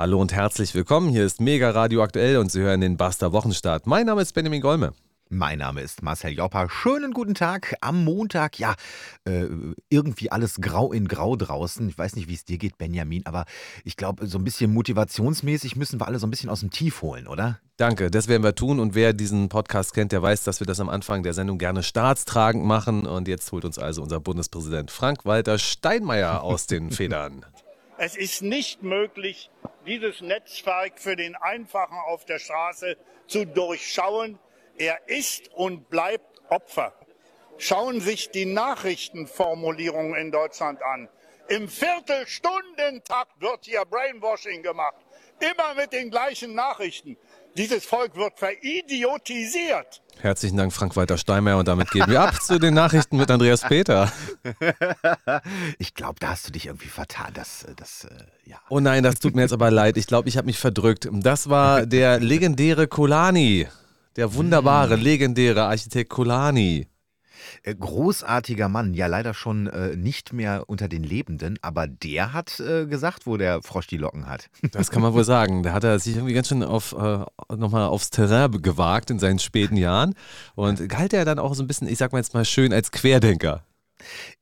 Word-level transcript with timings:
Hallo 0.00 0.18
und 0.18 0.32
herzlich 0.32 0.74
willkommen. 0.74 1.10
Hier 1.10 1.26
ist 1.26 1.42
Mega 1.42 1.68
Radio 1.72 2.02
aktuell 2.02 2.38
und 2.38 2.50
Sie 2.50 2.62
hören 2.62 2.80
den 2.80 2.96
Buster 2.96 3.32
Wochenstart. 3.32 3.86
Mein 3.86 4.06
Name 4.06 4.22
ist 4.22 4.32
Benjamin 4.32 4.62
Golme. 4.62 4.94
Mein 5.28 5.58
Name 5.58 5.82
ist 5.82 6.02
Marcel 6.02 6.30
Joppa. 6.30 6.70
Schönen 6.70 7.12
guten 7.12 7.34
Tag 7.34 7.76
am 7.82 8.02
Montag. 8.02 8.58
Ja, 8.58 8.76
äh, 9.26 9.44
irgendwie 9.90 10.32
alles 10.32 10.54
grau 10.62 10.90
in 10.94 11.06
grau 11.06 11.36
draußen. 11.36 11.86
Ich 11.86 11.98
weiß 11.98 12.16
nicht, 12.16 12.28
wie 12.30 12.34
es 12.34 12.46
dir 12.46 12.56
geht, 12.56 12.78
Benjamin, 12.78 13.26
aber 13.26 13.44
ich 13.84 13.98
glaube, 13.98 14.26
so 14.26 14.38
ein 14.38 14.44
bisschen 14.44 14.72
motivationsmäßig 14.72 15.76
müssen 15.76 16.00
wir 16.00 16.06
alle 16.06 16.18
so 16.18 16.26
ein 16.26 16.30
bisschen 16.30 16.48
aus 16.48 16.60
dem 16.60 16.70
Tief 16.70 17.02
holen, 17.02 17.26
oder? 17.26 17.60
Danke, 17.76 18.10
das 18.10 18.26
werden 18.26 18.42
wir 18.42 18.54
tun. 18.54 18.80
Und 18.80 18.94
wer 18.94 19.12
diesen 19.12 19.50
Podcast 19.50 19.92
kennt, 19.92 20.12
der 20.12 20.22
weiß, 20.22 20.44
dass 20.44 20.60
wir 20.60 20.66
das 20.66 20.80
am 20.80 20.88
Anfang 20.88 21.22
der 21.22 21.34
Sendung 21.34 21.58
gerne 21.58 21.82
staatstragend 21.82 22.64
machen. 22.64 23.06
Und 23.06 23.28
jetzt 23.28 23.52
holt 23.52 23.66
uns 23.66 23.78
also 23.78 24.02
unser 24.02 24.18
Bundespräsident 24.18 24.90
Frank-Walter 24.90 25.58
Steinmeier 25.58 26.42
aus 26.42 26.66
den 26.66 26.90
Federn. 26.90 27.44
Es 28.02 28.16
ist 28.16 28.40
nicht 28.40 28.82
möglich, 28.82 29.50
dieses 29.84 30.22
Netzwerk 30.22 30.98
für 30.98 31.16
den 31.16 31.36
Einfachen 31.36 31.98
auf 31.98 32.24
der 32.24 32.38
Straße 32.38 32.96
zu 33.26 33.44
durchschauen. 33.44 34.38
Er 34.78 35.06
ist 35.06 35.52
und 35.52 35.90
bleibt 35.90 36.40
Opfer. 36.48 36.94
Schauen 37.58 38.00
sich 38.00 38.30
die 38.30 38.46
Nachrichtenformulierungen 38.46 40.14
in 40.14 40.32
Deutschland 40.32 40.82
an. 40.82 41.10
Im 41.48 41.68
Viertelstundentakt 41.68 43.38
wird 43.38 43.66
hier 43.66 43.84
Brainwashing 43.84 44.62
gemacht. 44.62 45.04
Immer 45.38 45.74
mit 45.74 45.92
den 45.92 46.10
gleichen 46.10 46.54
Nachrichten. 46.54 47.18
Dieses 47.56 47.84
Volk 47.84 48.16
wird 48.16 48.38
veridiotisiert. 48.38 50.02
Herzlichen 50.20 50.56
Dank, 50.56 50.72
Frank-Walter 50.72 51.18
Steinmeier. 51.18 51.58
Und 51.58 51.66
damit 51.68 51.90
gehen 51.90 52.08
wir 52.08 52.20
ab 52.20 52.40
zu 52.42 52.58
den 52.58 52.74
Nachrichten 52.74 53.16
mit 53.16 53.30
Andreas 53.30 53.62
Peter. 53.62 54.10
Ich 55.78 55.94
glaube, 55.94 56.16
da 56.20 56.30
hast 56.30 56.46
du 56.46 56.52
dich 56.52 56.66
irgendwie 56.66 56.88
vertan. 56.88 57.30
Das, 57.34 57.62
äh, 57.64 57.74
das, 57.74 58.04
äh, 58.04 58.10
ja. 58.44 58.58
Oh 58.68 58.80
nein, 58.80 59.02
das 59.02 59.16
tut 59.16 59.34
mir 59.34 59.42
jetzt 59.42 59.52
aber 59.52 59.70
leid. 59.70 59.96
Ich 59.96 60.06
glaube, 60.06 60.28
ich 60.28 60.36
habe 60.36 60.46
mich 60.46 60.58
verdrückt. 60.58 61.08
Das 61.10 61.48
war 61.48 61.86
der 61.86 62.20
legendäre 62.20 62.86
Kolani. 62.86 63.66
Der 64.16 64.34
wunderbare, 64.34 64.96
legendäre 64.96 65.64
Architekt 65.64 66.10
Kolani. 66.10 66.88
Äh, 67.62 67.74
Großartiger 67.74 68.68
Mann, 68.68 68.94
ja 68.94 69.06
leider 69.06 69.34
schon 69.34 69.66
äh, 69.66 69.96
nicht 69.96 70.32
mehr 70.32 70.64
unter 70.68 70.88
den 70.88 71.04
Lebenden, 71.04 71.58
aber 71.62 71.86
der 71.86 72.32
hat 72.32 72.60
äh, 72.60 72.86
gesagt, 72.86 73.26
wo 73.26 73.36
der 73.36 73.62
Frosch 73.62 73.86
die 73.86 73.96
Locken 73.96 74.26
hat. 74.26 74.48
Das 74.72 74.90
kann 74.90 75.02
man 75.02 75.12
wohl 75.14 75.24
sagen. 75.24 75.62
Da 75.62 75.72
hat 75.72 75.84
er 75.84 75.98
sich 75.98 76.14
irgendwie 76.14 76.32
ganz 76.32 76.48
schön 76.48 76.62
auf, 76.62 76.92
äh, 76.92 77.24
nochmal 77.54 77.86
aufs 77.86 78.10
Terrain 78.10 78.62
gewagt 78.62 79.10
in 79.10 79.18
seinen 79.18 79.38
späten 79.38 79.76
Jahren 79.76 80.14
und 80.54 80.88
galt 80.88 81.12
er 81.12 81.24
dann 81.24 81.38
auch 81.38 81.54
so 81.54 81.62
ein 81.62 81.66
bisschen, 81.66 81.88
ich 81.88 81.98
sag 81.98 82.12
mal 82.12 82.18
jetzt 82.18 82.34
mal 82.34 82.44
schön, 82.44 82.72
als 82.72 82.90
Querdenker. 82.90 83.64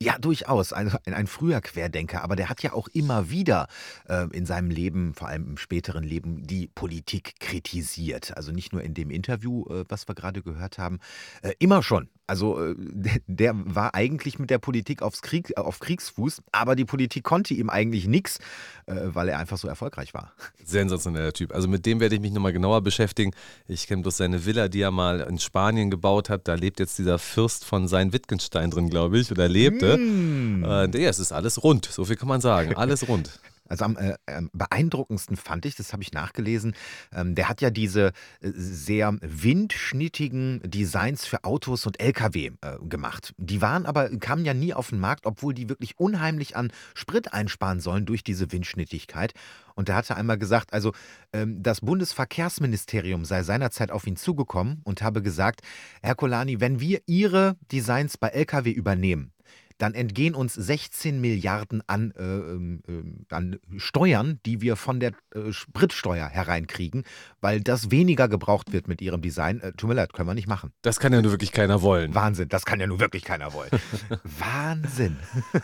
Ja, 0.01 0.17
durchaus. 0.17 0.73
Ein, 0.73 0.91
ein, 1.05 1.13
ein 1.13 1.27
früher 1.27 1.61
Querdenker, 1.61 2.23
aber 2.23 2.35
der 2.35 2.49
hat 2.49 2.63
ja 2.63 2.73
auch 2.73 2.87
immer 2.89 3.29
wieder 3.29 3.67
äh, 4.07 4.25
in 4.31 4.45
seinem 4.45 4.69
Leben, 4.69 5.13
vor 5.13 5.27
allem 5.27 5.47
im 5.47 5.57
späteren 5.57 6.03
Leben, 6.03 6.45
die 6.45 6.67
Politik 6.67 7.39
kritisiert. 7.39 8.35
Also 8.35 8.51
nicht 8.51 8.73
nur 8.73 8.83
in 8.83 8.93
dem 8.93 9.09
Interview, 9.09 9.65
äh, 9.69 9.85
was 9.87 10.07
wir 10.07 10.15
gerade 10.15 10.41
gehört 10.41 10.77
haben, 10.77 10.99
äh, 11.41 11.53
immer 11.59 11.83
schon. 11.83 12.09
Also 12.29 12.63
äh, 12.63 12.75
der, 13.27 13.53
war 13.55 13.95
eigentlich 13.95 14.37
mit 14.39 14.49
der 14.49 14.59
Politik 14.59 15.01
aufs 15.01 15.21
Krieg, 15.21 15.57
auf 15.57 15.79
Kriegsfuß, 15.79 16.41
aber 16.51 16.75
die 16.75 16.85
Politik 16.85 17.23
konnte 17.23 17.53
ihm 17.53 17.69
eigentlich 17.69 18.07
nichts, 18.07 18.37
äh, 18.85 18.95
weil 19.07 19.29
er 19.29 19.39
einfach 19.39 19.57
so 19.57 19.67
erfolgreich 19.67 20.13
war. 20.13 20.31
Sensationeller 20.63 21.33
Typ. 21.33 21.53
Also 21.53 21.67
mit 21.67 21.85
dem 21.85 21.99
werde 21.99 22.15
ich 22.15 22.21
mich 22.21 22.31
nochmal 22.31 22.53
genauer 22.53 22.81
beschäftigen. 22.81 23.31
Ich 23.67 23.87
kenne 23.87 24.03
bloß 24.03 24.17
seine 24.17 24.45
Villa, 24.45 24.67
die 24.67 24.81
er 24.81 24.91
mal 24.91 25.21
in 25.21 25.39
Spanien 25.39 25.89
gebaut 25.89 26.29
hat. 26.29 26.47
Da 26.47 26.53
lebt 26.53 26.79
jetzt 26.79 26.99
dieser 26.99 27.17
Fürst 27.17 27.65
von 27.65 27.87
sein 27.87 28.13
Wittgenstein 28.13 28.69
drin, 28.69 28.89
glaube 28.89 29.17
ich, 29.17 29.31
oder 29.31 29.47
lebte. 29.47 29.97
Mm. 29.97 30.63
Ja, 30.63 31.09
es 31.09 31.19
ist 31.19 31.31
alles 31.31 31.63
rund, 31.63 31.85
so 31.85 32.05
viel 32.05 32.15
kann 32.15 32.27
man 32.27 32.41
sagen. 32.41 32.75
Alles 32.75 33.07
rund. 33.07 33.39
Also 33.69 33.85
am 33.85 33.97
äh, 33.97 34.15
ähm, 34.27 34.49
beeindruckendsten 34.53 35.37
fand 35.37 35.65
ich, 35.65 35.75
das 35.75 35.93
habe 35.93 36.03
ich 36.03 36.11
nachgelesen, 36.11 36.73
ähm, 37.13 37.35
der 37.35 37.47
hat 37.47 37.61
ja 37.61 37.69
diese 37.69 38.07
äh, 38.41 38.51
sehr 38.53 39.15
windschnittigen 39.21 40.61
Designs 40.65 41.25
für 41.25 41.43
Autos 41.43 41.85
und 41.85 41.99
Lkw 41.99 42.51
äh, 42.61 42.77
gemacht. 42.81 43.33
Die 43.37 43.61
waren 43.61 43.85
aber, 43.85 44.09
kamen 44.09 44.43
ja 44.43 44.53
nie 44.53 44.73
auf 44.73 44.89
den 44.89 44.99
Markt, 44.99 45.25
obwohl 45.25 45.53
die 45.53 45.69
wirklich 45.69 45.99
unheimlich 45.99 46.55
an 46.55 46.71
Sprit 46.95 47.33
einsparen 47.33 47.79
sollen 47.79 48.05
durch 48.05 48.23
diese 48.23 48.51
Windschnittigkeit. 48.51 49.33
Und 49.75 49.87
er 49.87 49.95
hatte 49.95 50.17
einmal 50.17 50.37
gesagt, 50.37 50.73
also 50.73 50.91
ähm, 51.31 51.63
das 51.63 51.81
Bundesverkehrsministerium 51.81 53.23
sei 53.23 53.43
seinerzeit 53.43 53.91
auf 53.91 54.05
ihn 54.07 54.17
zugekommen 54.17 54.81
und 54.83 55.01
habe 55.01 55.21
gesagt, 55.21 55.61
Herr 56.01 56.15
Kolani, 56.15 56.59
wenn 56.59 56.81
wir 56.81 57.01
Ihre 57.05 57.55
Designs 57.71 58.17
bei 58.17 58.27
Lkw 58.29 58.71
übernehmen, 58.71 59.31
dann 59.79 59.93
entgehen 59.95 60.35
uns 60.35 60.53
16 60.53 61.19
Milliarden 61.19 61.81
an, 61.87 62.11
äh, 62.17 62.91
äh, 62.91 63.03
an 63.29 63.59
Steuern, 63.77 64.39
die 64.45 64.61
wir 64.61 64.75
von 64.75 64.99
der 64.99 65.13
äh, 65.33 65.51
Spritsteuer 65.51 66.27
hereinkriegen, 66.27 67.05
weil 67.41 67.61
das 67.61 67.89
weniger 67.89 68.27
gebraucht 68.27 68.73
wird 68.73 68.87
mit 68.87 69.01
ihrem 69.01 69.21
Design. 69.21 69.61
Äh, 69.61 69.71
tut 69.73 69.89
mir 69.89 69.95
leid, 69.95 70.13
können 70.13 70.29
wir 70.29 70.35
nicht 70.35 70.47
machen. 70.47 70.71
Das 70.81 70.99
kann 70.99 71.13
ja 71.13 71.21
nur 71.21 71.31
wirklich 71.31 71.53
keiner 71.53 71.81
wollen. 71.81 72.13
Wahnsinn, 72.13 72.49
das 72.49 72.65
kann 72.65 72.79
ja 72.79 72.87
nur 72.87 72.99
wirklich 72.99 73.23
keiner 73.23 73.53
wollen. 73.53 73.71
Wahnsinn. 74.23 75.17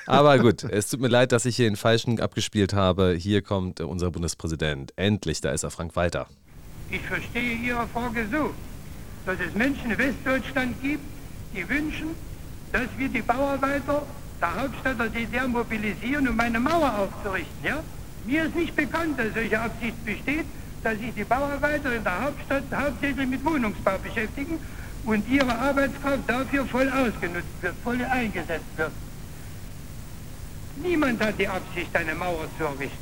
Aber 0.06 0.40
gut, 0.40 0.64
es 0.64 0.90
tut 0.90 1.02
mir 1.02 1.10
leid, 1.10 1.34
dass 1.34 1.46
ich 1.46 1.58
hier 1.58 1.70
den 1.70 1.76
Falschen 1.76 2.20
abgespielt 2.22 2.74
habe. 2.74 3.16
Hier 3.20 3.42
kommt 3.42 3.82
äh, 3.82 3.84
unser 3.84 4.12
Bundespräsident. 4.12 4.94
Endlich, 4.96 5.42
da 5.42 5.52
ist 5.52 5.64
er, 5.64 5.72
Frank 5.72 5.96
Walter. 5.98 6.28
Ich 6.90 7.02
verstehe 7.02 7.56
Ihre 7.56 7.86
Frage 7.90 8.26
so, 8.32 8.54
dass 9.26 9.38
es 9.46 9.54
Menschen 9.56 9.92
in 9.92 9.98
Westdeutschland 9.98 10.82
gibt, 10.82 11.04
die 11.54 11.68
wünschen, 11.68 12.10
dass 12.76 12.90
wir 12.98 13.08
die 13.08 13.22
Bauarbeiter 13.22 14.02
der 14.42 14.62
Hauptstadt 14.62 15.00
der 15.00 15.08
DDR 15.08 15.48
mobilisieren, 15.48 16.28
um 16.28 16.38
eine 16.38 16.60
Mauer 16.60 16.94
aufzurichten. 17.00 17.64
Ja? 17.64 17.82
Mir 18.26 18.44
ist 18.46 18.56
nicht 18.56 18.76
bekannt, 18.76 19.18
dass 19.18 19.34
solche 19.34 19.58
Absicht 19.58 20.04
besteht, 20.04 20.46
dass 20.84 20.98
sich 21.00 21.14
die 21.14 21.24
Bauarbeiter 21.24 21.96
in 21.96 22.04
der 22.04 22.22
Hauptstadt 22.22 22.64
hauptsächlich 22.76 23.28
mit 23.30 23.46
Wohnungsbau 23.46 23.98
beschäftigen 24.00 24.60
und 25.06 25.26
ihre 25.30 25.58
Arbeitskraft 25.58 26.24
dafür 26.28 26.66
voll 26.66 26.90
ausgenutzt 26.90 27.62
wird, 27.62 27.76
voll 27.82 28.04
eingesetzt 28.04 28.76
wird. 28.76 28.92
Niemand 30.76 31.24
hat 31.24 31.40
die 31.40 31.48
Absicht, 31.48 31.96
eine 31.96 32.14
Mauer 32.14 32.50
zu 32.58 32.66
errichten. 32.66 32.98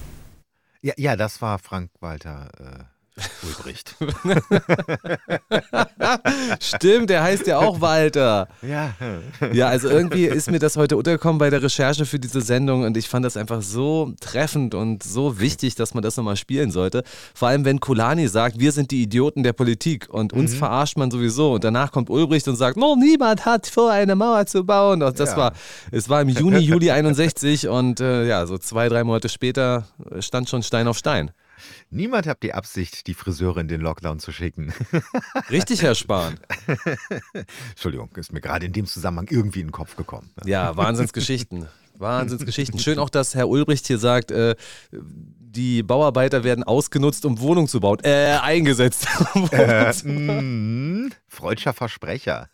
Ja, 0.81 0.93
ja 0.97 1.15
das 1.15 1.41
war 1.41 1.57
Frank 1.57 1.89
Walter. 1.99 2.91
Ulbricht. 3.43 3.95
Stimmt, 6.59 7.11
der 7.11 7.23
heißt 7.23 7.45
ja 7.45 7.59
auch 7.59 7.79
Walter. 7.79 8.47
Ja. 8.61 8.93
Ja, 9.53 9.67
also 9.67 9.89
irgendwie 9.89 10.25
ist 10.25 10.49
mir 10.49 10.59
das 10.59 10.77
heute 10.77 10.97
untergekommen 10.97 11.37
bei 11.37 11.49
der 11.49 11.61
Recherche 11.61 12.05
für 12.05 12.19
diese 12.19 12.41
Sendung 12.41 12.83
und 12.83 12.97
ich 12.97 13.07
fand 13.07 13.23
das 13.23 13.37
einfach 13.37 13.61
so 13.61 14.13
treffend 14.19 14.73
und 14.73 15.03
so 15.03 15.39
wichtig, 15.39 15.75
dass 15.75 15.93
man 15.93 16.01
das 16.01 16.17
nochmal 16.17 16.37
spielen 16.37 16.71
sollte. 16.71 17.03
Vor 17.35 17.49
allem, 17.49 17.65
wenn 17.65 17.79
Kulani 17.79 18.27
sagt, 18.27 18.59
wir 18.59 18.71
sind 18.71 18.89
die 18.89 19.03
Idioten 19.03 19.43
der 19.43 19.53
Politik 19.53 20.07
und 20.09 20.33
uns 20.33 20.53
mhm. 20.53 20.57
verarscht 20.57 20.97
man 20.97 21.11
sowieso. 21.11 21.53
Und 21.53 21.63
danach 21.63 21.91
kommt 21.91 22.09
Ulbricht 22.09 22.47
und 22.47 22.55
sagt, 22.55 22.77
no, 22.77 22.95
niemand 22.95 23.45
hat 23.45 23.67
vor, 23.67 23.91
eine 23.91 24.15
Mauer 24.15 24.47
zu 24.47 24.63
bauen. 24.63 25.03
Und 25.03 25.19
das 25.19 25.31
ja. 25.31 25.37
war, 25.37 25.53
es 25.91 26.09
war 26.09 26.21
im 26.21 26.29
Juni, 26.29 26.59
Juli 26.59 26.89
61 26.91 27.67
und 27.67 27.99
äh, 27.99 28.27
ja, 28.27 28.47
so 28.47 28.57
zwei, 28.57 28.89
drei 28.89 29.03
Monate 29.03 29.29
später 29.29 29.85
stand 30.19 30.49
schon 30.49 30.63
Stein 30.63 30.87
auf 30.87 30.97
Stein. 30.97 31.31
Niemand 31.89 32.27
hat 32.27 32.43
die 32.43 32.53
Absicht, 32.53 33.07
die 33.07 33.13
Friseure 33.13 33.59
in 33.59 33.67
den 33.67 33.81
Lockdown 33.81 34.19
zu 34.19 34.31
schicken. 34.31 34.73
Richtig, 35.49 35.81
Herr 35.81 35.95
Spahn. 35.95 36.39
Entschuldigung, 37.69 38.09
ist 38.15 38.33
mir 38.33 38.41
gerade 38.41 38.65
in 38.65 38.73
dem 38.73 38.85
Zusammenhang 38.85 39.27
irgendwie 39.29 39.61
in 39.61 39.67
den 39.67 39.71
Kopf 39.71 39.95
gekommen. 39.95 40.29
Ja, 40.45 40.75
Wahnsinnsgeschichten. 40.75 41.67
Wahnsinnsgeschichten. 41.97 42.79
Schön 42.79 42.99
auch, 42.99 43.09
dass 43.09 43.35
Herr 43.35 43.47
Ulbricht 43.47 43.87
hier 43.87 43.97
sagt, 43.97 44.31
äh, 44.31 44.55
die 45.55 45.83
Bauarbeiter 45.83 46.43
werden 46.43 46.63
ausgenutzt, 46.63 47.25
um 47.25 47.39
Wohnungen 47.39 47.67
zu 47.67 47.79
bauen. 47.79 47.99
Äh, 48.03 48.37
eingesetzt. 48.41 49.07
äh, 49.51 49.93
mm, 50.03 51.11
freudscher 51.27 51.73
Versprecher. 51.73 52.47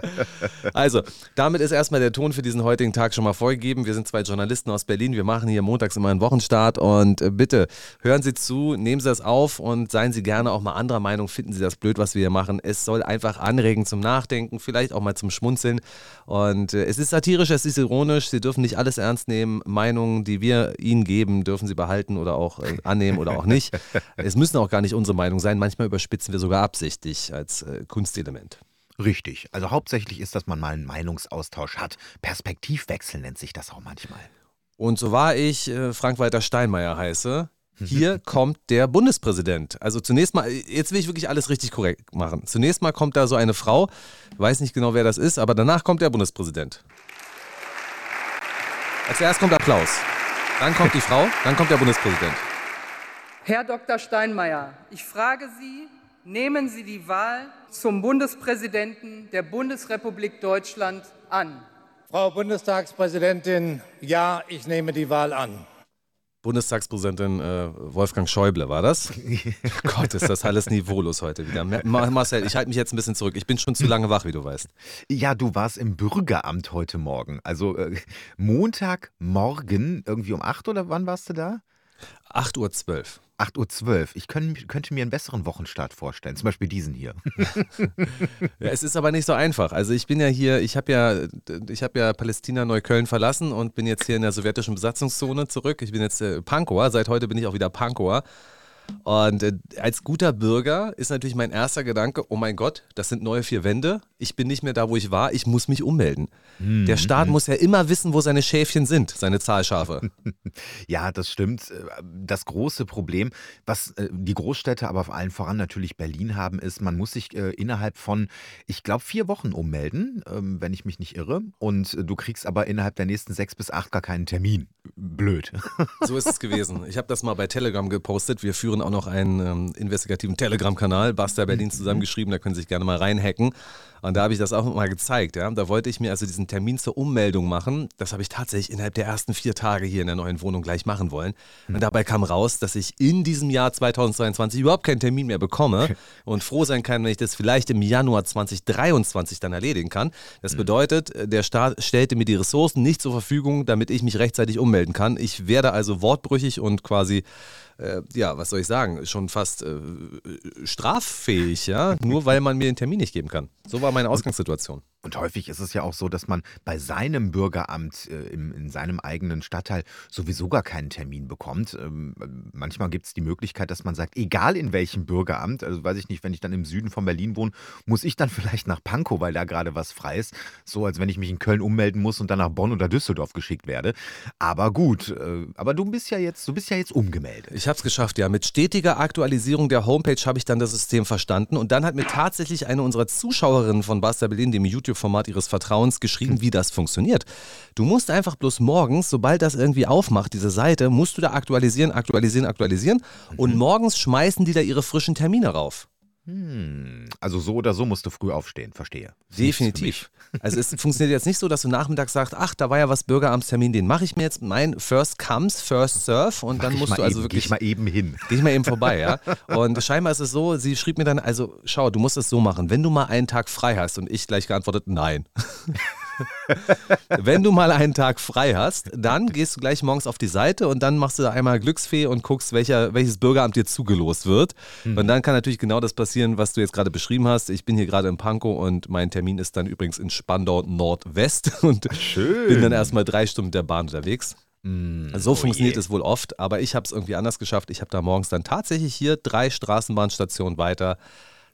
also, 0.72 1.02
damit 1.34 1.60
ist 1.60 1.72
erstmal 1.72 2.00
der 2.00 2.12
Ton 2.12 2.32
für 2.32 2.42
diesen 2.42 2.62
heutigen 2.62 2.92
Tag 2.92 3.14
schon 3.14 3.24
mal 3.24 3.34
vorgegeben. 3.34 3.84
Wir 3.84 3.94
sind 3.94 4.08
zwei 4.08 4.22
Journalisten 4.22 4.70
aus 4.70 4.84
Berlin. 4.84 5.12
Wir 5.12 5.24
machen 5.24 5.48
hier 5.48 5.62
montags 5.62 5.96
immer 5.96 6.08
einen 6.08 6.20
Wochenstart 6.20 6.78
und 6.78 7.20
äh, 7.20 7.30
bitte 7.30 7.66
hören 8.00 8.22
Sie 8.22 8.34
zu, 8.34 8.76
nehmen 8.76 9.00
Sie 9.00 9.08
das 9.08 9.20
auf 9.20 9.58
und 9.58 9.92
seien 9.92 10.12
Sie 10.12 10.22
gerne 10.22 10.52
auch 10.52 10.62
mal 10.62 10.72
anderer 10.72 11.00
Meinung. 11.00 11.28
Finden 11.28 11.52
Sie 11.52 11.60
das 11.60 11.76
blöd, 11.76 11.98
was 11.98 12.14
wir 12.14 12.20
hier 12.20 12.30
machen. 12.30 12.60
Es 12.62 12.84
soll 12.84 13.02
einfach 13.02 13.38
anregen 13.38 13.84
zum 13.84 14.00
Nachdenken, 14.00 14.58
vielleicht 14.58 14.92
auch 14.92 15.00
mal 15.00 15.14
zum 15.14 15.30
Schmunzeln. 15.30 15.80
Und 16.24 16.72
äh, 16.72 16.84
es 16.84 16.98
ist 16.98 17.10
satirisch, 17.10 17.50
es 17.50 17.66
ist 17.66 17.76
ironisch. 17.76 18.30
Sie 18.30 18.40
dürfen 18.40 18.62
nicht 18.62 18.78
alles 18.78 18.96
ernst 18.96 19.28
nehmen. 19.28 19.60
Meinungen, 19.66 20.24
die 20.24 20.40
wir 20.40 20.74
Ihnen 20.78 21.04
geben, 21.04 21.44
dürfen 21.44 21.68
Sie 21.68 21.74
behalten 21.74 22.21
oder 22.22 22.34
auch 22.34 22.60
äh, 22.60 22.78
annehmen 22.84 23.18
oder 23.18 23.32
auch 23.32 23.44
nicht. 23.44 23.76
es 24.16 24.36
müssen 24.36 24.56
auch 24.56 24.70
gar 24.70 24.80
nicht 24.80 24.94
unsere 24.94 25.14
Meinung 25.14 25.40
sein. 25.40 25.58
Manchmal 25.58 25.86
überspitzen 25.86 26.32
wir 26.32 26.38
sogar 26.38 26.62
absichtlich 26.62 27.34
als 27.34 27.62
äh, 27.62 27.84
Kunstelement. 27.86 28.58
Richtig. 28.98 29.48
Also 29.52 29.70
hauptsächlich 29.70 30.20
ist, 30.20 30.34
dass 30.34 30.46
man 30.46 30.60
mal 30.60 30.74
einen 30.74 30.86
Meinungsaustausch 30.86 31.76
hat. 31.76 31.96
Perspektivwechsel 32.22 33.20
nennt 33.20 33.38
sich 33.38 33.52
das 33.52 33.70
auch 33.70 33.80
manchmal. 33.80 34.20
Und 34.76 34.98
so 34.98 35.12
war 35.12 35.36
ich 35.36 35.68
äh, 35.68 35.92
Frank-Walter 35.92 36.40
Steinmeier 36.40 36.96
heiße. 36.96 37.48
Hier 37.78 38.18
kommt 38.18 38.58
der 38.68 38.86
Bundespräsident. 38.86 39.80
Also 39.80 40.00
zunächst 40.00 40.34
mal, 40.34 40.48
jetzt 40.50 40.92
will 40.92 41.00
ich 41.00 41.06
wirklich 41.06 41.28
alles 41.28 41.48
richtig 41.48 41.70
korrekt 41.70 42.14
machen. 42.14 42.46
Zunächst 42.46 42.82
mal 42.82 42.92
kommt 42.92 43.16
da 43.16 43.26
so 43.26 43.34
eine 43.34 43.54
Frau, 43.54 43.88
weiß 44.36 44.60
nicht 44.60 44.74
genau, 44.74 44.94
wer 44.94 45.04
das 45.04 45.18
ist, 45.18 45.38
aber 45.38 45.54
danach 45.54 45.82
kommt 45.82 46.02
der 46.02 46.10
Bundespräsident. 46.10 46.84
Als 49.08 49.20
erstes 49.20 49.40
kommt 49.40 49.52
Applaus. 49.52 49.90
Dann 50.62 50.76
kommt 50.76 50.94
die 50.94 51.00
Frau, 51.00 51.26
dann 51.42 51.56
kommt 51.56 51.72
der 51.72 51.76
Bundespräsident. 51.76 52.34
Herr 53.42 53.64
Dr. 53.64 53.98
Steinmeier, 53.98 54.72
ich 54.92 55.02
frage 55.02 55.48
Sie, 55.58 55.88
nehmen 56.22 56.68
Sie 56.68 56.84
die 56.84 57.08
Wahl 57.08 57.48
zum 57.68 58.00
Bundespräsidenten 58.00 59.28
der 59.32 59.42
Bundesrepublik 59.42 60.40
Deutschland 60.40 61.04
an? 61.28 61.60
Frau 62.12 62.30
Bundestagspräsidentin, 62.30 63.82
ja, 64.00 64.44
ich 64.46 64.68
nehme 64.68 64.92
die 64.92 65.10
Wahl 65.10 65.32
an. 65.32 65.66
Bundestagspräsidentin 66.42 67.40
äh, 67.40 67.68
Wolfgang 67.76 68.28
Schäuble 68.28 68.68
war 68.68 68.82
das. 68.82 69.12
Gott, 69.84 70.12
ist 70.14 70.28
das 70.28 70.44
alles 70.44 70.68
niveaulos 70.68 71.22
heute 71.22 71.48
wieder. 71.48 71.64
Marcel, 71.64 72.44
ich 72.44 72.56
halte 72.56 72.68
mich 72.68 72.76
jetzt 72.76 72.92
ein 72.92 72.96
bisschen 72.96 73.14
zurück. 73.14 73.36
Ich 73.36 73.46
bin 73.46 73.58
schon 73.58 73.76
zu 73.76 73.86
lange 73.86 74.10
wach, 74.10 74.24
wie 74.24 74.32
du 74.32 74.42
weißt. 74.42 74.68
Ja, 75.08 75.36
du 75.36 75.54
warst 75.54 75.78
im 75.78 75.96
Bürgeramt 75.96 76.72
heute 76.72 76.98
Morgen. 76.98 77.38
Also 77.44 77.76
äh, 77.76 77.96
Montagmorgen, 78.36 80.02
irgendwie 80.04 80.32
um 80.32 80.42
8 80.42 80.68
oder 80.68 80.88
wann 80.88 81.06
warst 81.06 81.28
du 81.28 81.32
da? 81.32 81.60
8.12 82.32 82.88
Uhr. 82.88 83.02
8.12 83.38 83.86
Uhr. 83.86 84.06
Ich 84.14 84.28
könnt, 84.28 84.68
könnte 84.68 84.94
mir 84.94 85.02
einen 85.02 85.10
besseren 85.10 85.44
Wochenstart 85.46 85.92
vorstellen, 85.92 86.36
zum 86.36 86.44
Beispiel 86.44 86.68
diesen 86.68 86.94
hier. 86.94 87.14
ja, 88.60 88.68
es 88.68 88.82
ist 88.82 88.96
aber 88.96 89.10
nicht 89.10 89.26
so 89.26 89.32
einfach. 89.32 89.72
Also 89.72 89.92
ich 89.92 90.06
bin 90.06 90.20
ja 90.20 90.28
hier, 90.28 90.60
ich 90.60 90.76
habe 90.76 90.92
ja, 90.92 91.16
ich 91.68 91.82
habe 91.82 91.98
ja 91.98 92.12
Palästina 92.12 92.64
Neukölln 92.64 93.06
verlassen 93.06 93.52
und 93.52 93.74
bin 93.74 93.86
jetzt 93.86 94.06
hier 94.06 94.16
in 94.16 94.22
der 94.22 94.32
sowjetischen 94.32 94.74
Besatzungszone 94.74 95.48
zurück. 95.48 95.82
Ich 95.82 95.92
bin 95.92 96.00
jetzt 96.00 96.20
äh, 96.20 96.40
Pankower, 96.40 96.90
seit 96.90 97.08
heute 97.08 97.26
bin 97.26 97.38
ich 97.38 97.46
auch 97.46 97.54
wieder 97.54 97.70
Pankower. 97.70 98.22
Und 99.04 99.42
äh, 99.42 99.52
als 99.80 100.04
guter 100.04 100.32
Bürger 100.32 100.96
ist 100.96 101.10
natürlich 101.10 101.34
mein 101.34 101.50
erster 101.50 101.84
Gedanke, 101.84 102.24
oh 102.30 102.36
mein 102.36 102.56
Gott, 102.56 102.84
das 102.94 103.08
sind 103.08 103.22
neue 103.22 103.42
vier 103.42 103.64
Wände. 103.64 104.00
Ich 104.18 104.36
bin 104.36 104.46
nicht 104.46 104.62
mehr 104.62 104.72
da, 104.72 104.88
wo 104.88 104.96
ich 104.96 105.10
war. 105.10 105.32
Ich 105.32 105.46
muss 105.46 105.68
mich 105.68 105.82
ummelden. 105.82 106.28
Mhm. 106.58 106.86
Der 106.86 106.96
Staat 106.96 107.28
muss 107.28 107.46
ja 107.46 107.54
immer 107.54 107.88
wissen, 107.88 108.12
wo 108.12 108.20
seine 108.20 108.42
Schäfchen 108.42 108.86
sind, 108.86 109.10
seine 109.10 109.40
Zahlschafe. 109.40 110.10
ja, 110.86 111.10
das 111.10 111.30
stimmt. 111.30 111.72
Das 112.02 112.44
große 112.44 112.84
Problem, 112.86 113.30
was 113.66 113.92
äh, 113.92 114.08
die 114.12 114.34
Großstädte, 114.34 114.88
aber 114.88 115.04
vor 115.04 115.14
allem 115.14 115.30
voran 115.30 115.56
natürlich 115.56 115.96
Berlin 115.96 116.36
haben, 116.36 116.58
ist, 116.58 116.80
man 116.80 116.96
muss 116.96 117.12
sich 117.12 117.34
äh, 117.34 117.50
innerhalb 117.50 117.96
von, 117.96 118.28
ich 118.66 118.82
glaube, 118.82 119.02
vier 119.02 119.26
Wochen 119.26 119.52
ummelden, 119.52 120.22
ähm, 120.30 120.60
wenn 120.60 120.72
ich 120.72 120.84
mich 120.84 120.98
nicht 120.98 121.16
irre. 121.16 121.42
Und 121.58 121.94
äh, 121.94 122.04
du 122.04 122.14
kriegst 122.14 122.46
aber 122.46 122.66
innerhalb 122.66 122.96
der 122.96 123.06
nächsten 123.06 123.34
sechs 123.34 123.54
bis 123.54 123.70
acht 123.70 123.90
gar 123.90 124.02
keinen 124.02 124.26
Termin. 124.26 124.68
Blöd. 124.94 125.52
so 126.00 126.16
ist 126.16 126.26
es 126.26 126.38
gewesen. 126.38 126.84
Ich 126.88 126.96
habe 126.96 127.08
das 127.08 127.22
mal 127.22 127.34
bei 127.34 127.46
Telegram 127.46 127.88
gepostet. 127.88 128.42
Wir 128.42 128.54
führen 128.54 128.71
führen 128.72 128.80
auch 128.80 128.90
noch 128.90 129.06
einen 129.06 129.40
ähm, 129.40 129.72
investigativen 129.76 130.36
Telegram-Kanal, 130.36 131.12
Basta 131.12 131.44
Berlin 131.44 131.66
mhm. 131.66 131.72
zusammengeschrieben, 131.72 132.30
da 132.30 132.38
können 132.38 132.54
Sie 132.54 132.62
sich 132.62 132.68
gerne 132.68 132.86
mal 132.86 132.96
reinhacken. 132.96 133.52
Und 134.00 134.16
da 134.16 134.22
habe 134.22 134.32
ich 134.32 134.38
das 134.40 134.52
auch 134.52 134.64
mal 134.74 134.88
gezeigt. 134.88 135.36
Ja. 135.36 135.48
Da 135.52 135.68
wollte 135.68 135.88
ich 135.88 136.00
mir 136.00 136.10
also 136.10 136.26
diesen 136.26 136.48
Termin 136.48 136.76
zur 136.76 136.98
Ummeldung 136.98 137.48
machen. 137.48 137.88
Das 137.98 138.12
habe 138.12 138.20
ich 138.20 138.28
tatsächlich 138.28 138.72
innerhalb 138.72 138.94
der 138.94 139.06
ersten 139.06 139.32
vier 139.32 139.54
Tage 139.54 139.86
hier 139.86 140.00
in 140.00 140.08
der 140.08 140.16
neuen 140.16 140.40
Wohnung 140.40 140.62
gleich 140.62 140.86
machen 140.86 141.12
wollen. 141.12 141.34
Und 141.68 141.80
dabei 141.80 142.02
kam 142.02 142.24
raus, 142.24 142.58
dass 142.58 142.74
ich 142.74 142.94
in 142.98 143.22
diesem 143.22 143.48
Jahr 143.48 143.72
2022 143.72 144.60
überhaupt 144.60 144.84
keinen 144.84 144.98
Termin 144.98 145.28
mehr 145.28 145.38
bekomme 145.38 145.94
und 146.24 146.42
froh 146.42 146.64
sein 146.64 146.82
kann, 146.82 147.04
wenn 147.04 147.12
ich 147.12 147.16
das 147.16 147.36
vielleicht 147.36 147.70
im 147.70 147.80
Januar 147.80 148.24
2023 148.24 149.38
dann 149.38 149.52
erledigen 149.52 149.88
kann. 149.88 150.10
Das 150.40 150.54
mhm. 150.54 150.58
bedeutet, 150.58 151.12
der 151.32 151.44
Staat 151.44 151.80
stellte 151.84 152.16
mir 152.16 152.24
die 152.24 152.34
Ressourcen 152.34 152.82
nicht 152.82 153.00
zur 153.00 153.12
Verfügung, 153.12 153.66
damit 153.66 153.90
ich 153.90 154.02
mich 154.02 154.18
rechtzeitig 154.18 154.58
ummelden 154.58 154.94
kann. 154.94 155.16
Ich 155.16 155.46
werde 155.46 155.72
also 155.72 156.02
wortbrüchig 156.02 156.58
und 156.58 156.82
quasi 156.82 157.22
äh, 157.78 158.02
ja, 158.14 158.36
was 158.38 158.50
soll 158.50 158.60
ich 158.60 158.61
sagen, 158.66 159.04
schon 159.06 159.28
fast 159.28 159.62
äh, 159.62 159.76
straffähig, 160.64 161.66
ja, 161.66 161.96
nur 162.02 162.24
weil 162.24 162.40
man 162.40 162.56
mir 162.56 162.64
den 162.64 162.76
Termin 162.76 162.98
nicht 162.98 163.12
geben 163.12 163.28
kann. 163.28 163.48
So 163.66 163.82
war 163.82 163.92
meine 163.92 164.10
Ausgangssituation. 164.10 164.82
Und 165.02 165.16
häufig 165.16 165.48
ist 165.48 165.58
es 165.58 165.72
ja 165.72 165.82
auch 165.82 165.94
so, 165.94 166.08
dass 166.08 166.28
man 166.28 166.42
bei 166.64 166.78
seinem 166.78 167.32
Bürgeramt 167.32 168.08
äh, 168.08 168.28
im, 168.28 168.52
in 168.52 168.70
seinem 168.70 169.00
eigenen 169.00 169.42
Stadtteil 169.42 169.82
sowieso 170.08 170.48
gar 170.48 170.62
keinen 170.62 170.90
Termin 170.90 171.26
bekommt. 171.26 171.76
Ähm, 171.80 172.14
manchmal 172.52 172.88
gibt 172.88 173.06
es 173.06 173.14
die 173.14 173.20
Möglichkeit, 173.20 173.70
dass 173.72 173.82
man 173.82 173.96
sagt, 173.96 174.16
egal 174.16 174.56
in 174.56 174.72
welchem 174.72 175.04
Bürgeramt, 175.04 175.64
also 175.64 175.82
weiß 175.82 175.96
ich 175.96 176.08
nicht, 176.08 176.22
wenn 176.22 176.32
ich 176.32 176.40
dann 176.40 176.52
im 176.52 176.64
Süden 176.64 176.88
von 176.88 177.04
Berlin 177.04 177.34
wohne, 177.34 177.50
muss 177.84 178.04
ich 178.04 178.14
dann 178.14 178.28
vielleicht 178.30 178.68
nach 178.68 178.80
Pankow, 178.82 179.20
weil 179.20 179.32
da 179.32 179.44
gerade 179.44 179.74
was 179.74 179.90
frei 179.90 180.18
ist. 180.18 180.34
So 180.64 180.86
als 180.86 181.00
wenn 181.00 181.08
ich 181.08 181.18
mich 181.18 181.30
in 181.30 181.40
Köln 181.40 181.60
ummelden 181.60 182.00
muss 182.00 182.20
und 182.20 182.30
dann 182.30 182.38
nach 182.38 182.50
Bonn 182.50 182.70
oder 182.70 182.88
Düsseldorf 182.88 183.32
geschickt 183.32 183.66
werde. 183.66 183.94
Aber 184.38 184.72
gut, 184.72 185.08
äh, 185.08 185.46
aber 185.56 185.74
du 185.74 185.84
bist 185.84 186.10
ja 186.10 186.18
jetzt, 186.18 186.46
du 186.46 186.54
bist 186.54 186.70
ja 186.70 186.76
jetzt 186.76 186.92
umgemeldet. 186.92 187.52
Ich 187.52 187.66
habe 187.66 187.76
es 187.76 187.82
geschafft, 187.82 188.18
ja. 188.18 188.28
Mit 188.28 188.46
stetiger 188.46 189.00
Aktualisierung 189.00 189.68
der 189.68 189.84
Homepage 189.84 190.20
habe 190.26 190.38
ich 190.38 190.44
dann 190.44 190.60
das 190.60 190.70
System 190.70 191.04
verstanden 191.04 191.56
und 191.56 191.72
dann 191.72 191.84
hat 191.84 191.96
mir 191.96 192.06
tatsächlich 192.06 192.68
eine 192.68 192.82
unserer 192.82 193.08
Zuschauerinnen 193.08 193.82
von 193.82 194.00
Basta 194.00 194.28
Berlin, 194.28 194.52
dem 194.52 194.64
YouTube 194.64 194.91
YouTube-Format 194.92 195.28
ihres 195.28 195.46
Vertrauens 195.48 196.00
geschrieben, 196.00 196.40
wie 196.40 196.50
das 196.50 196.70
funktioniert. 196.70 197.24
Du 197.74 197.84
musst 197.84 198.10
einfach 198.10 198.36
bloß 198.36 198.60
morgens, 198.60 199.10
sobald 199.10 199.42
das 199.42 199.54
irgendwie 199.54 199.86
aufmacht, 199.86 200.32
diese 200.34 200.50
Seite, 200.50 200.90
musst 200.90 201.16
du 201.16 201.22
da 201.22 201.32
aktualisieren, 201.32 201.90
aktualisieren, 201.90 202.46
aktualisieren 202.46 203.02
und 203.36 203.52
mhm. 203.52 203.58
morgens 203.58 203.98
schmeißen 203.98 204.44
die 204.44 204.52
da 204.52 204.60
ihre 204.60 204.82
frischen 204.82 205.14
Termine 205.14 205.48
rauf. 205.48 205.88
Hm, 206.24 207.08
also 207.20 207.40
so 207.40 207.54
oder 207.54 207.74
so 207.74 207.84
musst 207.84 208.06
du 208.06 208.10
früh 208.10 208.30
aufstehen, 208.30 208.72
verstehe. 208.72 209.14
Definitiv. 209.36 210.10
Also 210.40 210.58
es 210.58 210.68
funktioniert 210.68 211.10
jetzt 211.10 211.26
nicht 211.26 211.36
so, 211.36 211.46
dass 211.46 211.60
du 211.60 211.68
nachmittags 211.68 212.14
sagst, 212.14 212.34
ach, 212.34 212.54
da 212.54 212.70
war 212.70 212.78
ja 212.78 212.88
was 212.88 213.02
Bürgeramtstermin, 213.04 213.74
den 213.74 213.86
mache 213.86 214.04
ich 214.04 214.16
mir 214.16 214.22
jetzt. 214.22 214.40
Mein 214.40 214.80
First 214.80 215.18
comes, 215.18 215.60
first 215.60 216.06
serve 216.06 216.46
und 216.46 216.62
dann 216.62 216.72
musst 216.78 216.96
du 216.96 217.02
also 217.02 217.18
eben, 217.18 217.24
wirklich. 217.24 217.42
Geh 217.42 217.46
ich 217.46 217.50
mal 217.50 217.62
eben 217.62 217.86
hin. 217.86 218.16
Geh 218.30 218.36
ich 218.36 218.42
mal 218.42 218.48
eben 218.48 218.64
vorbei, 218.64 218.98
ja. 218.98 219.20
Und 219.54 219.84
scheinbar 219.84 220.10
ist 220.10 220.20
es 220.20 220.30
so, 220.30 220.56
sie 220.56 220.74
schrieb 220.74 220.96
mir 220.96 221.04
dann, 221.04 221.18
also 221.18 221.60
schau, 221.64 221.90
du 221.90 221.98
musst 221.98 222.16
es 222.16 222.30
so 222.30 222.40
machen, 222.40 222.70
wenn 222.70 222.82
du 222.82 222.88
mal 222.88 223.04
einen 223.04 223.26
Tag 223.26 223.50
frei 223.50 223.76
hast 223.76 223.98
und 223.98 224.10
ich 224.10 224.26
gleich 224.26 224.46
geantwortet, 224.46 224.84
nein. 224.86 225.26
Wenn 227.08 227.42
du 227.42 227.52
mal 227.52 227.70
einen 227.70 227.94
Tag 227.94 228.20
frei 228.20 228.54
hast, 228.54 228.90
dann 228.94 229.26
gehst 229.28 229.56
du 229.56 229.60
gleich 229.60 229.82
morgens 229.82 230.06
auf 230.06 230.18
die 230.18 230.28
Seite 230.28 230.68
und 230.68 230.82
dann 230.82 230.98
machst 230.98 231.18
du 231.18 231.22
da 231.22 231.30
einmal 231.30 231.60
Glücksfee 231.60 232.06
und 232.06 232.22
guckst, 232.22 232.52
welcher, 232.52 232.94
welches 232.94 233.18
Bürgeramt 233.18 233.56
dir 233.56 233.64
zugelost 233.64 234.26
wird. 234.26 234.54
Mhm. 234.84 234.98
Und 234.98 235.06
dann 235.08 235.22
kann 235.22 235.34
natürlich 235.34 235.58
genau 235.58 235.80
das 235.80 235.92
passieren, 235.94 236.38
was 236.38 236.52
du 236.52 236.60
jetzt 236.60 236.72
gerade 236.72 236.90
beschrieben 236.90 237.28
hast. 237.28 237.50
Ich 237.50 237.64
bin 237.64 237.76
hier 237.76 237.86
gerade 237.86 238.08
in 238.08 238.16
Pankow 238.16 238.58
und 238.58 238.88
mein 238.88 239.10
Termin 239.10 239.38
ist 239.38 239.56
dann 239.56 239.66
übrigens 239.66 239.98
in 239.98 240.10
Spandau 240.10 240.62
Nordwest 240.62 241.52
und 241.62 241.88
Schön. 241.94 242.48
bin 242.48 242.62
dann 242.62 242.72
erstmal 242.72 243.04
drei 243.04 243.26
Stunden 243.26 243.46
mit 243.46 243.54
der 243.54 243.62
Bahn 243.62 243.86
unterwegs. 243.86 244.36
Mm, 244.62 245.08
so 245.16 245.32
oh 245.32 245.34
funktioniert 245.34 245.74
je. 245.74 245.80
es 245.80 245.90
wohl 245.90 246.02
oft, 246.02 246.38
aber 246.38 246.60
ich 246.60 246.74
habe 246.74 246.84
es 246.84 246.92
irgendwie 246.92 247.16
anders 247.16 247.38
geschafft. 247.38 247.70
Ich 247.70 247.80
habe 247.80 247.90
da 247.90 248.00
morgens 248.00 248.28
dann 248.28 248.44
tatsächlich 248.44 248.94
hier 248.94 249.16
drei 249.16 249.50
Straßenbahnstationen 249.50 250.56
weiter 250.56 250.98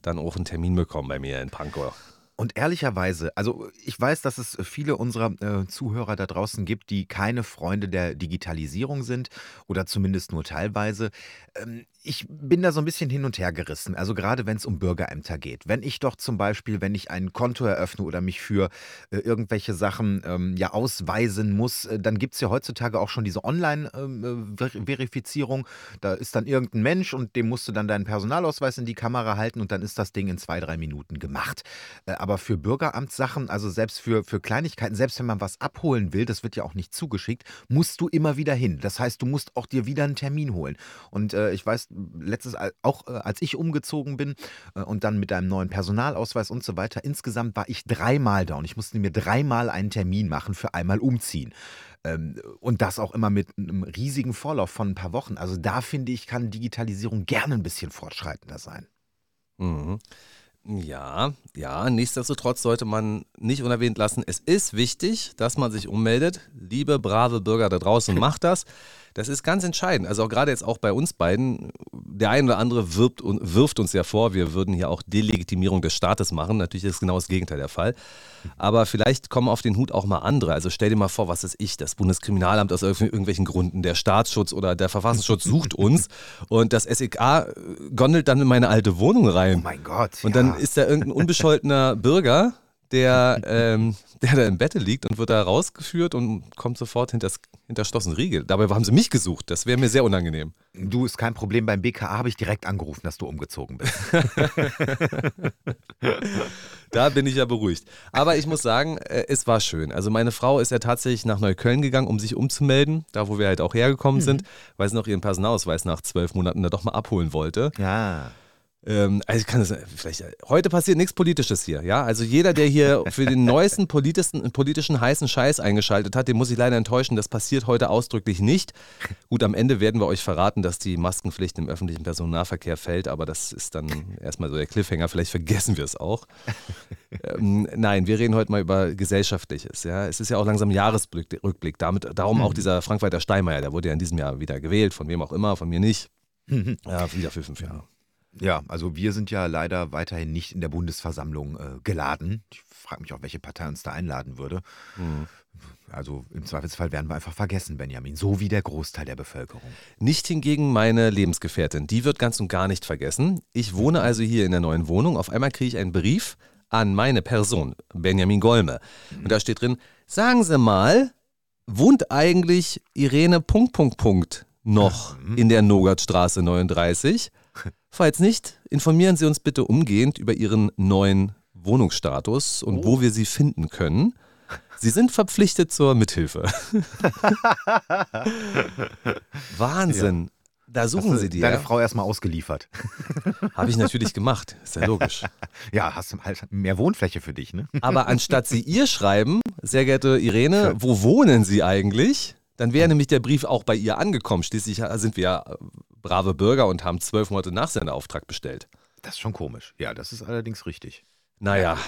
dann 0.03 0.19
auch 0.19 0.37
einen 0.37 0.45
Termin 0.45 0.75
bekommen 0.75 1.09
bei 1.09 1.19
mir 1.19 1.41
in 1.41 1.51
Pankow. 1.51 1.93
Und 2.41 2.57
ehrlicherweise, 2.57 3.37
also 3.37 3.69
ich 3.85 4.01
weiß, 4.01 4.23
dass 4.23 4.39
es 4.39 4.57
viele 4.63 4.97
unserer 4.97 5.33
äh, 5.43 5.67
Zuhörer 5.67 6.15
da 6.15 6.25
draußen 6.25 6.65
gibt, 6.65 6.91
die 6.91 7.05
keine 7.05 7.43
Freunde 7.43 7.89
der 7.89 8.15
Digitalisierung 8.15 9.03
sind 9.03 9.29
oder 9.67 9.87
zumindest 9.87 10.31
nur 10.31 10.45
teilweise. 10.45 11.11
Ähm, 11.57 11.85
ich 12.03 12.27
bin 12.29 12.63
da 12.63 12.73
so 12.73 12.81
ein 12.81 12.85
bisschen 12.85 13.09
hin 13.11 13.25
und 13.25 13.39
her 13.39 13.53
gerissen. 13.53 13.95
Also 13.95 14.13
gerade 14.15 14.45
wenn 14.47 14.57
es 14.57 14.67
um 14.67 14.79
Bürgerämter 14.79 15.37
geht. 15.37 15.65
Wenn 15.67 15.83
ich 15.83 15.99
doch 15.99 16.15
zum 16.17 16.39
Beispiel, 16.39 16.81
wenn 16.81 16.95
ich 16.95 17.11
ein 17.11 17.33
Konto 17.33 17.65
eröffne 17.65 18.05
oder 18.05 18.21
mich 18.21 18.41
für 18.41 18.69
äh, 19.11 19.17
irgendwelche 19.19 19.75
Sachen 19.75 20.23
ähm, 20.25 20.57
ja 20.57 20.73
ausweisen 20.73 21.57
muss, 21.57 21.87
äh, 21.87 21.99
dann 21.99 22.19
gibt 22.19 22.35
es 22.35 22.41
ja 22.41 22.51
heutzutage 22.51 23.01
auch 23.01 23.09
schon 23.09 23.25
diese 23.25 23.43
Online-Verifizierung. 23.45 25.61
Ähm, 25.61 25.67
äh, 25.67 25.99
da 26.01 26.15
ist 26.15 26.37
dann 26.37 26.47
irgendein 26.47 26.83
Mensch 26.83 27.15
und 27.15 27.35
dem 27.37 27.49
musst 27.49 27.67
du 27.67 27.73
dann 27.73 27.89
deinen 27.89 28.05
Personalausweis 28.05 28.79
in 28.79 28.87
die 28.87 28.95
Kamera 28.95 29.37
halten 29.37 29.61
und 29.61 29.73
dann 29.73 29.83
ist 29.83 29.99
das 29.99 30.13
Ding 30.13 30.29
in 30.29 30.39
zwei, 30.39 30.61
drei 30.61 30.77
Minuten 30.77 31.19
gemacht. 31.19 31.63
Äh, 32.07 32.13
aber 32.13 32.39
für 32.39 32.57
Bürgeramtssachen, 32.57 33.51
also 33.51 33.69
selbst 33.71 34.01
für, 34.01 34.23
für 34.23 34.39
Kleinigkeiten, 34.41 34.95
selbst 34.95 35.19
wenn 35.19 35.27
man 35.27 35.41
was 35.41 35.61
abholen 35.61 36.13
will, 36.13 36.25
das 36.25 36.45
wird 36.45 36.55
ja 36.57 36.63
auch 36.63 36.75
nicht 36.75 36.95
zugeschickt, 36.95 37.43
musst 37.69 38.01
du 38.01 38.07
immer 38.09 38.37
wieder 38.37 38.55
hin. 38.55 38.79
Das 38.81 39.01
heißt, 39.01 39.21
du 39.21 39.27
musst 39.27 39.57
auch 39.57 39.67
dir 39.67 39.87
wieder 39.87 40.05
einen 40.05 40.15
Termin 40.15 40.55
holen. 40.55 40.77
Und 41.11 41.35
äh, 41.35 41.51
ich 41.53 41.67
weiß, 41.67 41.88
letztes, 41.91 42.55
auch 42.83 43.07
äh, 43.07 43.13
als 43.13 43.43
ich 43.43 43.57
umgezogen 43.57 44.17
bin 44.17 44.35
äh, 44.75 44.83
und 44.83 45.05
dann 45.05 45.19
mit 45.19 45.33
einem 45.33 45.49
neuen 45.49 45.69
Personalausweis 45.69 46.51
und 46.51 46.63
so 46.65 46.77
weiter, 46.77 47.05
insgesamt 47.05 47.57
war 47.57 47.69
ich 47.69 47.85
dreimal 47.85 48.47
da 48.47 48.57
und 48.57 48.65
ich 48.65 48.77
musste 48.77 48.99
mir 48.99 49.11
dreimal 49.11 49.71
einen 49.71 49.91
Termin 49.91 50.29
machen 50.29 50.55
für 50.55 50.75
einmal 50.75 50.99
umziehen. 50.99 51.55
Ähm, 52.05 52.41
und 52.61 52.83
das 52.83 52.99
auch 52.99 53.13
immer 53.13 53.31
mit 53.31 53.49
einem 53.57 53.83
riesigen 53.83 54.35
Vorlauf 54.35 54.71
von 54.71 54.91
ein 54.91 54.95
paar 54.95 55.13
Wochen. 55.13 55.37
Also 55.37 55.57
da 55.57 55.81
finde 55.81 56.13
ich, 56.13 56.27
kann 56.27 56.51
Digitalisierung 56.51 57.27
gerne 57.27 57.55
ein 57.55 57.63
bisschen 57.63 57.91
fortschreitender 57.91 58.59
sein. 58.59 58.87
Mhm. 59.59 59.99
Ja, 60.65 61.33
ja, 61.57 61.89
nichtsdestotrotz 61.89 62.61
sollte 62.61 62.85
man 62.85 63.25
nicht 63.39 63.63
unerwähnt 63.63 63.97
lassen, 63.97 64.23
es 64.27 64.39
ist 64.39 64.75
wichtig, 64.75 65.33
dass 65.37 65.57
man 65.57 65.73
sich 65.73 65.89
ummeldet. 65.89 66.41
Liebe, 66.55 66.99
brave 66.99 67.41
Bürger 67.41 67.71
da 67.71 67.79
draußen, 67.79 68.15
macht 68.19 68.45
das. 68.45 68.65
Das 69.19 69.29
ist 69.29 69.43
ganz 69.43 69.65
entscheidend. 69.65 70.07
Also 70.07 70.23
auch 70.23 70.29
gerade 70.29 70.53
jetzt 70.53 70.63
auch 70.65 70.79
bei 70.79 70.93
uns 70.93 71.13
beiden. 71.13 71.73
Der 71.93 72.31
eine 72.31 72.53
oder 72.53 72.59
andere 72.59 72.95
wirbt 72.95 73.21
und 73.21 73.53
wirft 73.53 73.81
uns 73.81 73.93
ja 73.93 74.05
vor, 74.05 74.33
wir 74.33 74.55
würden 74.55 74.73
hier 74.73 74.89
auch 74.89 75.03
Delegitimierung 75.05 75.83
des 75.83 75.93
Staates 75.93 76.31
machen. 76.31 76.57
Natürlich 76.57 76.85
ist 76.85 77.01
genau 77.01 77.17
das 77.17 77.27
Gegenteil 77.27 77.59
der 77.59 77.69
Fall. 77.69 77.97
Aber 78.59 78.87
vielleicht 78.87 79.29
kommen 79.29 79.49
auf 79.49 79.61
den 79.61 79.77
Hut 79.77 79.91
auch 79.91 80.05
mal 80.05 80.19
andere. 80.19 80.53
Also 80.53 80.71
stell 80.71 80.91
dir 80.91 80.95
mal 80.95 81.09
vor, 81.09 81.27
was 81.27 81.43
ist 81.43 81.57
ich, 81.59 81.77
das 81.77 81.97
Bundeskriminalamt 81.97 82.73
aus 82.73 82.83
irgendwelchen 82.83 83.45
Gründen, 83.45 83.83
der 83.83 83.97
Staatsschutz 83.97 84.53
oder 84.53 84.77
der 84.77 84.89
Verfassungsschutz 84.89 85.43
sucht 85.43 85.75
uns 85.75 86.07
und 86.49 86.73
das 86.73 86.85
SEK 86.85 87.19
gondelt 87.97 88.29
dann 88.29 88.41
in 88.41 88.47
meine 88.47 88.69
alte 88.69 88.99
Wohnung 88.99 89.29
rein. 89.29 89.57
Oh 89.57 89.63
mein 89.65 89.83
Gott. 89.83 90.13
Und 90.23 90.37
dann 90.37 90.55
ist 90.55 90.77
da 90.77 90.87
irgendein 90.87 91.11
unbescholtener 91.11 91.97
Bürger, 91.97 92.53
der, 92.93 93.41
ähm, 93.45 93.97
der 94.23 94.37
da 94.37 94.47
im 94.47 94.59
Bette 94.59 94.79
liegt 94.79 95.07
und 95.07 95.19
wird 95.19 95.31
da 95.31 95.43
rausgeführt 95.43 96.15
und 96.15 96.57
kommt 96.57 96.79
sofort 96.79 97.13
hinter 97.13 97.85
schlossen 97.85 98.13
Riegel. 98.13 98.45
Dabei 98.45 98.69
haben 98.69 98.85
sie 98.85 98.93
mich 98.93 99.11
gesucht. 99.11 99.51
Das 99.51 99.67
wäre 99.67 99.79
mir 99.79 99.89
sehr 99.89 100.05
unangenehm. 100.05 100.53
Du, 100.75 101.05
ist 101.05 101.19
kein 101.19 101.35
Problem. 101.35 101.67
Beim 101.67 101.83
BKA 101.83 102.19
habe 102.19 102.29
ich 102.29 102.37
direkt 102.37 102.67
angerufen, 102.67 103.01
dass 103.03 103.19
du 103.19 103.27
umgezogen 103.27 103.79
bist. 103.79 103.95
da 106.91 107.09
bin 107.09 107.27
ich 107.27 107.35
ja 107.35 107.45
beruhigt. 107.45 107.85
Aber 108.13 108.37
ich 108.37 108.47
muss 108.47 108.63
sagen, 108.63 108.99
äh, 108.99 109.25
es 109.29 109.47
war 109.47 109.61
schön. 109.61 109.93
Also 109.93 110.11
meine 110.11 110.33
Frau 110.33 110.61
ist 110.61 110.71
ja 110.71 110.79
tatsächlich 110.79 111.27
nach 111.27 111.41
Neukölln 111.41 111.83
gegangen, 111.83 112.07
um 112.07 112.19
sich 112.19 112.37
umzumelden, 112.37 113.05
da 113.13 113.29
wo 113.29 113.39
wir 113.39 113.47
halt 113.47 113.61
auch 113.61 113.75
hergekommen 113.75 114.21
mhm. 114.21 114.25
sind, 114.25 114.43
weil 114.77 114.89
sie 114.89 114.95
noch 114.95 115.07
ihren 115.07 115.21
Personalausweis 115.21 115.85
nach 115.85 116.01
zwölf 116.01 116.35
Monaten 116.35 116.63
da 116.63 116.69
doch 116.69 116.85
mal 116.85 116.93
abholen 116.93 117.33
wollte. 117.33 117.73
Ja. 117.79 118.31
Ähm, 118.89 119.23
also 119.27 119.45
kann 119.45 119.61
das 119.61 119.75
vielleicht. 119.95 120.25
Heute 120.49 120.71
passiert 120.71 120.97
nichts 120.97 121.13
Politisches 121.13 121.63
hier, 121.63 121.83
ja. 121.83 122.03
Also 122.03 122.25
jeder, 122.25 122.55
der 122.55 122.67
hier 122.67 123.05
für 123.11 123.27
den 123.27 123.45
neuesten 123.45 123.87
politischen, 123.87 124.51
politischen 124.51 124.99
heißen 124.99 125.29
Scheiß 125.29 125.61
eingeschaltet 125.61 126.17
hat, 126.17 126.27
den 126.27 126.39
muss 126.39 126.51
ich 126.51 126.57
leider 126.57 126.77
enttäuschen. 126.77 127.15
Das 127.15 127.29
passiert 127.29 127.67
heute 127.67 127.91
ausdrücklich 127.91 128.41
nicht. 128.41 128.73
Gut, 129.29 129.43
am 129.43 129.53
Ende 129.53 129.81
werden 129.81 130.01
wir 130.01 130.07
euch 130.07 130.23
verraten, 130.23 130.63
dass 130.63 130.79
die 130.79 130.97
Maskenpflicht 130.97 131.59
im 131.59 131.69
öffentlichen 131.69 132.03
Personennahverkehr 132.03 132.79
fällt, 132.79 133.09
aber 133.09 133.27
das 133.27 133.53
ist 133.53 133.75
dann 133.75 134.17
erstmal 134.23 134.49
so 134.49 134.57
der 134.57 134.67
Cliffhanger. 134.67 135.09
Vielleicht 135.09 135.33
vergessen 135.33 135.77
wir 135.77 135.85
es 135.85 135.95
auch. 135.95 136.27
ähm, 137.25 137.69
nein, 137.77 138.07
wir 138.07 138.19
reden 138.19 138.35
heute 138.35 138.51
mal 138.51 138.63
über 138.63 138.95
Gesellschaftliches. 138.95 139.85
Ja, 139.85 140.07
es 140.07 140.19
ist 140.19 140.31
ja 140.31 140.39
auch 140.39 140.47
langsam 140.47 140.71
Jahresrückblick. 140.71 141.77
Damit, 141.77 142.09
darum 142.15 142.41
auch 142.41 142.51
mhm. 142.51 142.55
dieser 142.55 142.81
Frank-Walter 142.81 143.21
Steinmeier, 143.21 143.61
der 143.61 143.73
wurde 143.73 143.89
ja 143.89 143.93
in 143.93 143.99
diesem 143.99 144.17
Jahr 144.17 144.41
wieder 144.41 144.61
gewählt, 144.61 144.95
von 144.95 145.09
wem 145.09 145.21
auch 145.21 145.33
immer, 145.33 145.57
von 145.57 145.69
mir 145.69 145.81
nicht. 145.81 146.09
Ja, 146.87 147.13
wieder 147.13 147.31
für 147.31 147.43
fünf 147.43 147.61
Jahre. 147.61 147.85
Ja, 148.41 148.63
also 148.69 148.97
wir 148.97 149.13
sind 149.13 149.31
ja 149.31 149.47
leider 149.47 149.93
weiterhin 149.93 150.33
nicht 150.33 150.53
in 150.53 150.61
der 150.61 150.69
Bundesversammlung 150.69 151.57
äh, 151.57 151.81
geladen. 151.85 152.43
Ich 152.53 152.63
frage 152.63 153.03
mich 153.03 153.13
auch, 153.13 153.23
welche 153.23 153.39
Partei 153.39 153.69
uns 153.69 153.83
da 153.83 153.93
einladen 153.93 154.39
würde. 154.39 154.61
Mhm. 154.97 155.27
Also 155.91 156.25
im 156.33 156.45
Zweifelsfall 156.45 156.93
werden 156.93 157.09
wir 157.09 157.15
einfach 157.15 157.33
vergessen, 157.33 157.79
Benjamin, 157.79 158.15
so 158.15 158.41
wie 158.41 158.49
der 158.49 158.63
Großteil 158.63 159.05
der 159.05 159.17
Bevölkerung. 159.17 159.63
Nicht 159.99 160.27
hingegen 160.27 160.73
meine 160.73 161.11
Lebensgefährtin, 161.11 161.87
die 161.87 162.05
wird 162.05 162.19
ganz 162.19 162.41
und 162.41 162.49
gar 162.49 162.69
nicht 162.69 162.85
vergessen. 162.85 163.41
Ich 163.53 163.75
wohne 163.75 164.03
also 164.03 164.23
hier 164.23 164.45
in 164.45 164.51
der 164.51 164.61
neuen 164.61 164.89
Wohnung. 164.89 165.17
Auf 165.17 165.31
einmal 165.31 165.51
kriege 165.51 165.69
ich 165.69 165.77
einen 165.79 165.93
Brief 165.93 166.37
an 166.69 166.95
meine 166.95 167.23
Person, 167.23 167.75
Benjamin 167.95 168.41
Golme. 168.41 168.81
Und 169.17 169.33
da 169.33 169.41
steht 169.41 169.63
drin, 169.63 169.79
sagen 170.07 170.45
Sie 170.45 170.59
mal, 170.59 171.13
wohnt 171.67 172.11
eigentlich 172.11 172.83
Irene 172.95 173.41
Punkt 173.41 173.73
Punkt 173.73 173.97
Punkt 173.97 174.47
noch 174.65 175.19
mhm. 175.19 175.39
in 175.39 175.49
der 175.49 175.63
Nogatstraße 175.63 176.43
39? 176.43 177.31
Falls 177.91 178.19
nicht, 178.19 178.61
informieren 178.71 179.17
Sie 179.17 179.27
uns 179.27 179.41
bitte 179.41 179.65
umgehend 179.65 180.19
über 180.19 180.35
Ihren 180.35 180.71
neuen 180.77 181.33
Wohnungsstatus 181.55 182.63
und 182.63 182.79
oh. 182.79 182.85
wo 182.85 183.01
wir 183.01 183.11
Sie 183.11 183.25
finden 183.25 183.69
können. 183.69 184.15
Sie 184.79 184.91
sind 184.91 185.11
verpflichtet 185.11 185.73
zur 185.73 185.95
Mithilfe. 185.95 186.43
Wahnsinn. 189.57 190.25
Ja. 190.25 190.31
Da 190.71 190.87
suchen 190.87 191.13
hast 191.13 191.21
sie 191.21 191.31
die. 191.31 191.41
Deine 191.41 191.57
ja? 191.57 191.61
Frau 191.61 191.81
erstmal 191.81 192.05
ausgeliefert. 192.05 192.69
Habe 193.55 193.71
ich 193.71 193.79
natürlich 193.79 194.13
gemacht. 194.13 194.55
Ist 194.63 194.77
ja 194.77 194.85
logisch. 194.85 195.25
Ja, 195.73 195.95
hast 195.97 196.13
du 196.13 196.19
halt 196.21 196.41
mehr 196.51 196.79
Wohnfläche 196.79 197.21
für 197.21 197.35
dich, 197.35 197.53
ne? 197.53 197.69
Aber 197.81 198.07
anstatt 198.07 198.47
sie 198.47 198.61
ihr 198.61 198.87
schreiben, 198.87 199.41
sehr 199.61 199.85
geehrte 199.85 200.19
Irene, 200.19 200.75
wo 200.79 201.03
wohnen 201.03 201.45
Sie 201.45 201.65
eigentlich? 201.65 202.37
Dann 202.57 202.73
wäre 202.73 202.87
nämlich 202.89 203.09
der 203.09 203.19
Brief 203.19 203.45
auch 203.45 203.65
bei 203.65 203.75
ihr 203.75 203.99
angekommen. 203.99 204.45
Schließlich 204.45 204.83
sind 204.95 205.17
wir 205.17 205.23
ja 205.23 205.45
brave 206.09 206.33
Bürger 206.33 206.67
und 206.67 206.85
haben 206.85 207.01
zwölf 207.01 207.31
Monate 207.31 207.53
Nachsenderauftrag 207.53 208.27
bestellt. 208.27 208.67
Das 209.03 209.15
ist 209.15 209.21
schon 209.21 209.35
komisch. 209.35 209.75
Ja, 209.79 209.93
das 209.93 210.13
ist 210.13 210.23
allerdings 210.23 210.65
richtig. 210.65 211.05
Naja, 211.39 211.75
ja, 211.75 211.79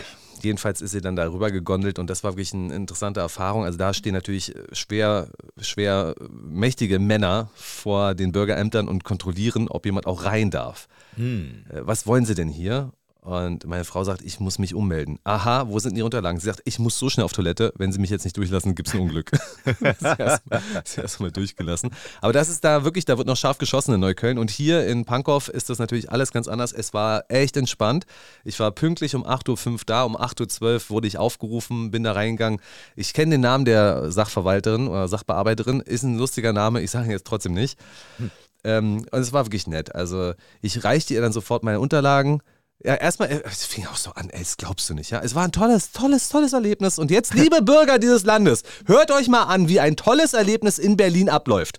jedenfalls 0.42 0.80
ist 0.80 0.92
sie 0.92 1.00
dann 1.00 1.16
darüber 1.16 1.50
gegondelt 1.50 1.98
und 1.98 2.08
das 2.08 2.22
war 2.22 2.32
wirklich 2.32 2.52
eine 2.52 2.74
interessante 2.74 3.20
Erfahrung. 3.20 3.64
Also 3.64 3.78
da 3.78 3.92
stehen 3.94 4.12
natürlich 4.12 4.54
schwer, 4.72 5.28
schwer 5.58 6.14
mächtige 6.30 6.98
Männer 6.98 7.50
vor 7.54 8.14
den 8.14 8.30
Bürgerämtern 8.30 8.88
und 8.88 9.02
kontrollieren, 9.02 9.68
ob 9.68 9.86
jemand 9.86 10.06
auch 10.06 10.24
rein 10.24 10.50
darf. 10.50 10.86
Hm. 11.16 11.64
Äh, 11.70 11.80
was 11.82 12.06
wollen 12.06 12.26
sie 12.26 12.34
denn 12.34 12.48
hier? 12.48 12.92
Und 13.22 13.66
meine 13.66 13.84
Frau 13.84 14.02
sagt, 14.02 14.22
ich 14.22 14.40
muss 14.40 14.58
mich 14.58 14.74
ummelden. 14.74 15.18
Aha, 15.24 15.68
wo 15.68 15.78
sind 15.78 15.94
die 15.94 16.00
Unterlagen? 16.00 16.40
Sie 16.40 16.46
sagt, 16.46 16.62
ich 16.64 16.78
muss 16.78 16.98
so 16.98 17.10
schnell 17.10 17.24
auf 17.24 17.32
Toilette. 17.32 17.70
Wenn 17.76 17.92
Sie 17.92 17.98
mich 17.98 18.08
jetzt 18.08 18.24
nicht 18.24 18.36
durchlassen, 18.36 18.74
gibt 18.74 18.88
es 18.88 18.94
ein 18.94 19.00
Unglück. 19.00 19.30
sie 19.64 21.00
erstmal 21.00 21.28
erst 21.28 21.36
durchgelassen. 21.36 21.90
Aber 22.22 22.32
das 22.32 22.48
ist 22.48 22.64
da 22.64 22.82
wirklich, 22.82 23.04
da 23.04 23.18
wird 23.18 23.26
noch 23.26 23.36
scharf 23.36 23.58
geschossen 23.58 23.92
in 23.92 24.00
Neukölln. 24.00 24.38
Und 24.38 24.50
hier 24.50 24.86
in 24.86 25.04
Pankow 25.04 25.48
ist 25.48 25.68
das 25.68 25.78
natürlich 25.78 26.10
alles 26.10 26.32
ganz 26.32 26.48
anders. 26.48 26.72
Es 26.72 26.94
war 26.94 27.24
echt 27.28 27.58
entspannt. 27.58 28.06
Ich 28.42 28.58
war 28.58 28.70
pünktlich 28.70 29.14
um 29.14 29.26
8.05 29.26 29.70
Uhr 29.70 29.78
da. 29.84 30.04
Um 30.04 30.16
8.12 30.16 30.62
Uhr 30.62 30.80
wurde 30.88 31.06
ich 31.06 31.18
aufgerufen, 31.18 31.90
bin 31.90 32.02
da 32.02 32.12
reingegangen. 32.12 32.58
Ich 32.96 33.12
kenne 33.12 33.32
den 33.32 33.42
Namen 33.42 33.66
der 33.66 34.10
Sachverwalterin 34.10 34.88
oder 34.88 35.08
Sachbearbeiterin. 35.08 35.80
Ist 35.80 36.04
ein 36.04 36.16
lustiger 36.16 36.54
Name. 36.54 36.80
Ich 36.80 36.90
sage 36.90 37.04
ihn 37.04 37.10
jetzt 37.10 37.26
trotzdem 37.26 37.52
nicht. 37.52 37.78
Hm. 38.16 38.30
Ähm, 38.64 39.06
und 39.10 39.20
es 39.20 39.34
war 39.34 39.44
wirklich 39.44 39.66
nett. 39.66 39.94
Also 39.94 40.32
ich 40.62 40.84
reichte 40.84 41.12
ihr 41.12 41.20
dann 41.20 41.32
sofort 41.32 41.64
meine 41.64 41.80
Unterlagen. 41.80 42.40
Ja, 42.82 42.94
erstmal, 42.94 43.30
äh, 43.30 43.42
es 43.44 43.66
fing 43.66 43.86
auch 43.86 43.96
so 43.96 44.12
an, 44.12 44.30
ey, 44.30 44.38
das 44.38 44.56
glaubst 44.56 44.88
du 44.88 44.94
nicht, 44.94 45.10
ja? 45.10 45.20
Es 45.20 45.34
war 45.34 45.44
ein 45.44 45.52
tolles, 45.52 45.92
tolles, 45.92 46.28
tolles 46.30 46.52
Erlebnis. 46.54 46.98
Und 46.98 47.10
jetzt, 47.10 47.34
liebe 47.34 47.60
Bürger 47.62 47.98
dieses 47.98 48.24
Landes, 48.24 48.62
hört 48.86 49.10
euch 49.10 49.28
mal 49.28 49.44
an, 49.44 49.68
wie 49.68 49.80
ein 49.80 49.96
tolles 49.96 50.32
Erlebnis 50.32 50.78
in 50.78 50.96
Berlin 50.96 51.28
abläuft. 51.28 51.78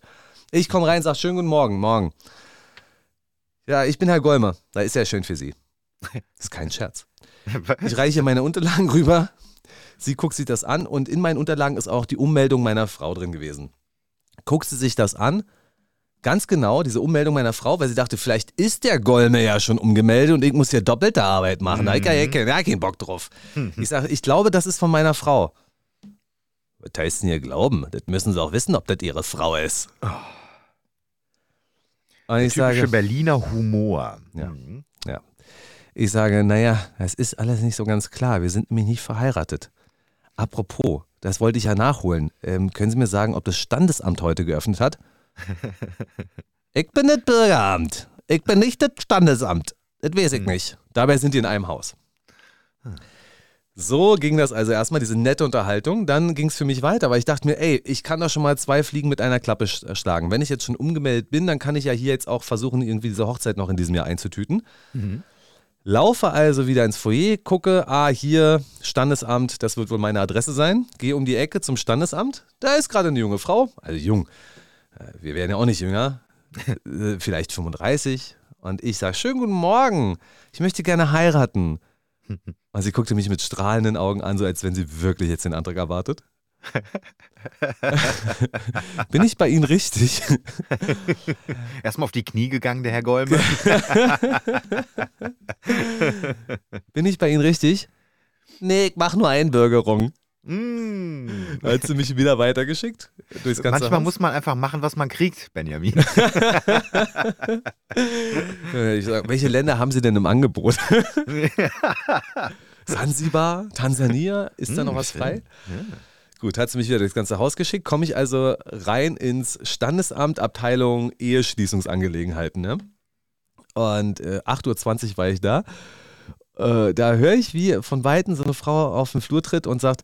Ich 0.51 0.69
komme 0.69 0.85
rein, 0.85 1.01
sag 1.01 1.15
schönen 1.17 1.37
guten 1.37 1.47
Morgen, 1.47 1.79
morgen. 1.79 2.13
Ja, 3.67 3.85
ich 3.85 3.97
bin 3.97 4.09
Herr 4.09 4.21
Golmer. 4.21 4.55
Da 4.73 4.81
ist 4.81 4.95
ja 4.95 5.05
schön 5.05 5.23
für 5.23 5.35
Sie. 5.35 5.55
Das 6.01 6.11
ist 6.39 6.51
kein 6.51 6.71
Scherz. 6.71 7.05
Ich 7.85 7.97
reiche 7.97 8.21
meine 8.21 8.43
Unterlagen 8.43 8.89
rüber. 8.89 9.31
Sie 9.97 10.15
guckt 10.15 10.35
sich 10.35 10.45
das 10.45 10.63
an 10.63 10.85
und 10.85 11.09
in 11.09 11.19
meinen 11.19 11.37
Unterlagen 11.37 11.77
ist 11.77 11.87
auch 11.87 12.05
die 12.05 12.17
Ummeldung 12.17 12.61
meiner 12.61 12.87
Frau 12.87 13.13
drin 13.13 13.31
gewesen. 13.31 13.71
Guckt 14.45 14.67
sie 14.67 14.75
sich 14.77 14.95
das 14.95 15.15
an 15.15 15.43
ganz 16.21 16.47
genau 16.47 16.83
diese 16.83 17.01
Ummeldung 17.01 17.33
meiner 17.33 17.53
Frau, 17.53 17.79
weil 17.79 17.87
sie 17.87 17.95
dachte, 17.95 18.17
vielleicht 18.17 18.51
ist 18.51 18.83
der 18.83 18.99
Golme 18.99 19.43
ja 19.43 19.59
schon 19.59 19.77
umgemeldet 19.77 20.33
und 20.35 20.43
ich 20.43 20.53
muss 20.53 20.71
hier 20.71 20.81
doppelte 20.81 21.23
Arbeit 21.23 21.61
machen. 21.61 21.81
Mhm. 21.81 21.85
Da 21.85 21.91
habe 21.93 21.99
ich 21.99 22.33
ja 22.33 22.63
keinen 22.63 22.79
Bock 22.79 22.97
drauf. 22.99 23.29
Mhm. 23.55 23.73
Ich 23.77 23.89
sage, 23.89 24.07
ich 24.07 24.21
glaube, 24.21 24.51
das 24.51 24.65
ist 24.65 24.77
von 24.77 24.91
meiner 24.91 25.13
Frau. 25.13 25.53
Was 26.79 26.91
heißt 26.97 27.21
denn 27.21 27.29
hier 27.29 27.39
glauben? 27.39 27.85
Das 27.91 28.03
müssen 28.07 28.33
sie 28.33 28.41
auch 28.41 28.51
wissen, 28.51 28.75
ob 28.75 28.87
das 28.87 28.97
ihre 29.01 29.23
Frau 29.23 29.55
ist. 29.55 29.89
Oh. 30.01 30.07
Und 32.27 32.39
ich 32.39 32.53
typische 32.53 32.79
sage, 32.79 32.87
Berliner 32.87 33.51
Humor. 33.51 34.19
Ja, 34.33 34.47
mhm. 34.47 34.83
ja. 35.05 35.19
Ich 35.93 36.11
sage, 36.11 36.43
naja, 36.43 36.79
das 36.97 37.13
ist 37.13 37.37
alles 37.37 37.61
nicht 37.61 37.75
so 37.75 37.83
ganz 37.83 38.09
klar. 38.09 38.41
Wir 38.41 38.49
sind 38.49 38.71
nämlich 38.71 38.87
nicht 38.87 39.01
verheiratet. 39.01 39.69
Apropos, 40.37 41.01
das 41.19 41.41
wollte 41.41 41.57
ich 41.57 41.65
ja 41.65 41.75
nachholen. 41.75 42.31
Ähm, 42.41 42.71
können 42.71 42.89
Sie 42.89 42.97
mir 42.97 43.07
sagen, 43.07 43.35
ob 43.35 43.43
das 43.43 43.57
Standesamt 43.57 44.21
heute 44.21 44.45
geöffnet 44.45 44.79
hat? 44.79 44.97
Ich 46.73 46.89
bin 46.91 47.05
nicht 47.07 47.25
Bürgeramt. 47.25 48.07
Ich 48.27 48.43
bin 48.43 48.59
nicht 48.59 48.81
das 48.81 48.91
Standesamt. 48.99 49.75
Das 50.01 50.11
weiß 50.15 50.33
ich 50.33 50.39
hm. 50.39 50.45
nicht. 50.45 50.77
Dabei 50.93 51.17
sind 51.17 51.33
die 51.33 51.39
in 51.39 51.45
einem 51.45 51.67
Haus. 51.67 51.95
So 53.73 54.15
ging 54.15 54.37
das 54.37 54.51
also 54.51 54.71
erstmal, 54.71 54.99
diese 54.99 55.17
nette 55.17 55.45
Unterhaltung. 55.45 56.05
Dann 56.05 56.35
ging 56.35 56.47
es 56.47 56.55
für 56.55 56.65
mich 56.65 56.81
weiter, 56.81 57.09
weil 57.09 57.19
ich 57.19 57.25
dachte 57.25 57.47
mir, 57.47 57.57
ey, 57.57 57.81
ich 57.85 58.03
kann 58.03 58.19
doch 58.19 58.29
schon 58.29 58.43
mal 58.43 58.57
zwei 58.57 58.83
Fliegen 58.83 59.09
mit 59.09 59.21
einer 59.21 59.39
Klappe 59.39 59.65
äh, 59.65 59.95
schlagen. 59.95 60.29
Wenn 60.29 60.41
ich 60.41 60.49
jetzt 60.49 60.65
schon 60.65 60.75
umgemeldet 60.75 61.31
bin, 61.31 61.47
dann 61.47 61.59
kann 61.59 61.75
ich 61.75 61.85
ja 61.85 61.93
hier 61.93 62.11
jetzt 62.11 62.27
auch 62.27 62.43
versuchen, 62.43 62.81
irgendwie 62.81 63.09
diese 63.09 63.27
Hochzeit 63.27 63.57
noch 63.57 63.69
in 63.69 63.77
diesem 63.77 63.95
Jahr 63.95 64.05
einzutüten. 64.05 64.63
Mhm. 64.93 65.23
Laufe 65.83 66.29
also 66.29 66.67
wieder 66.67 66.85
ins 66.85 66.97
Foyer, 66.97 67.37
gucke, 67.37 67.87
ah, 67.87 68.09
hier 68.09 68.61
Standesamt, 68.81 69.63
das 69.63 69.77
wird 69.77 69.89
wohl 69.89 69.97
meine 69.97 70.19
Adresse 70.19 70.53
sein. 70.53 70.85
Gehe 70.99 71.15
um 71.15 71.25
die 71.25 71.35
Ecke 71.35 71.59
zum 71.59 71.75
Standesamt. 71.75 72.45
Da 72.59 72.75
ist 72.75 72.89
gerade 72.89 73.07
eine 73.07 73.19
junge 73.19 73.39
Frau, 73.39 73.69
also 73.81 73.97
jung, 73.97 74.27
wir 75.19 75.35
werden 75.35 75.51
ja 75.51 75.57
auch 75.57 75.65
nicht 75.65 75.81
jünger, 75.81 76.21
äh, 76.85 77.19
vielleicht 77.19 77.51
35. 77.51 78.35
Und 78.59 78.83
ich 78.83 78.97
sage, 78.97 79.15
schönen 79.15 79.39
guten 79.39 79.51
Morgen, 79.51 80.17
ich 80.53 80.59
möchte 80.59 80.83
gerne 80.83 81.11
heiraten. 81.11 81.79
Und 82.73 82.81
sie 82.81 82.91
guckte 82.91 83.15
mich 83.15 83.27
mit 83.27 83.41
strahlenden 83.41 83.97
Augen 83.97 84.21
an, 84.21 84.37
so 84.37 84.45
als 84.45 84.63
wenn 84.63 84.73
sie 84.73 85.01
wirklich 85.01 85.29
jetzt 85.29 85.43
den 85.43 85.53
Antrag 85.53 85.75
erwartet. 85.75 86.23
Bin 89.11 89.23
ich 89.23 89.35
bei 89.37 89.49
Ihnen 89.49 89.63
richtig? 89.63 90.21
Erstmal 91.83 92.05
auf 92.05 92.11
die 92.11 92.23
Knie 92.23 92.49
gegangen, 92.49 92.83
der 92.83 92.91
Herr 92.91 93.01
Golme. 93.01 93.39
Bin 96.93 97.05
ich 97.05 97.17
bei 97.17 97.29
Ihnen 97.29 97.41
richtig? 97.41 97.89
Nee, 98.59 98.87
ich 98.87 98.95
mache 98.95 99.17
nur 99.17 99.27
Einbürgerung. 99.27 100.13
Mm. 100.43 101.29
Hat 101.63 101.83
sie 101.83 101.93
mich 101.93 102.17
wieder 102.17 102.39
weitergeschickt? 102.39 103.11
Manchmal 103.43 103.91
Haus? 103.91 104.01
muss 104.01 104.19
man 104.19 104.33
einfach 104.33 104.55
machen, 104.55 104.81
was 104.81 104.95
man 104.95 105.07
kriegt, 105.07 105.53
Benjamin. 105.53 105.93
ich 108.73 109.05
sag, 109.05 109.29
welche 109.29 109.47
Länder 109.47 109.77
haben 109.77 109.91
Sie 109.91 110.01
denn 110.01 110.15
im 110.15 110.25
Angebot? 110.25 110.77
Sansibar, 112.87 113.69
Tansania, 113.73 114.49
ist 114.57 114.75
da 114.75 114.83
noch 114.83 114.95
was 114.95 115.11
frei? 115.11 115.43
Ja. 115.67 115.75
Gut, 116.39 116.57
hat 116.57 116.71
sie 116.71 116.79
mich 116.79 116.87
wieder 116.87 116.97
durchs 116.97 117.13
ganze 117.13 117.37
Haus 117.37 117.55
geschickt. 117.55 117.85
Komme 117.85 118.03
ich 118.03 118.17
also 118.17 118.55
rein 118.65 119.15
ins 119.15 119.59
Standesamt, 119.61 120.39
Abteilung 120.39 121.11
Eheschließungsangelegenheiten. 121.19 122.63
Ne? 122.63 122.79
Und 123.75 124.19
äh, 124.21 124.41
8.20 124.43 125.11
Uhr 125.11 125.17
war 125.17 125.29
ich 125.29 125.39
da. 125.39 125.63
Äh, 126.57 126.95
da 126.95 127.13
höre 127.13 127.33
ich, 127.33 127.53
wie 127.53 127.77
von 127.81 128.03
Weitem 128.03 128.33
so 128.33 128.43
eine 128.43 128.55
Frau 128.55 128.95
auf 128.95 129.11
den 129.11 129.21
Flur 129.21 129.43
tritt 129.43 129.67
und 129.67 129.81
sagt, 129.81 130.01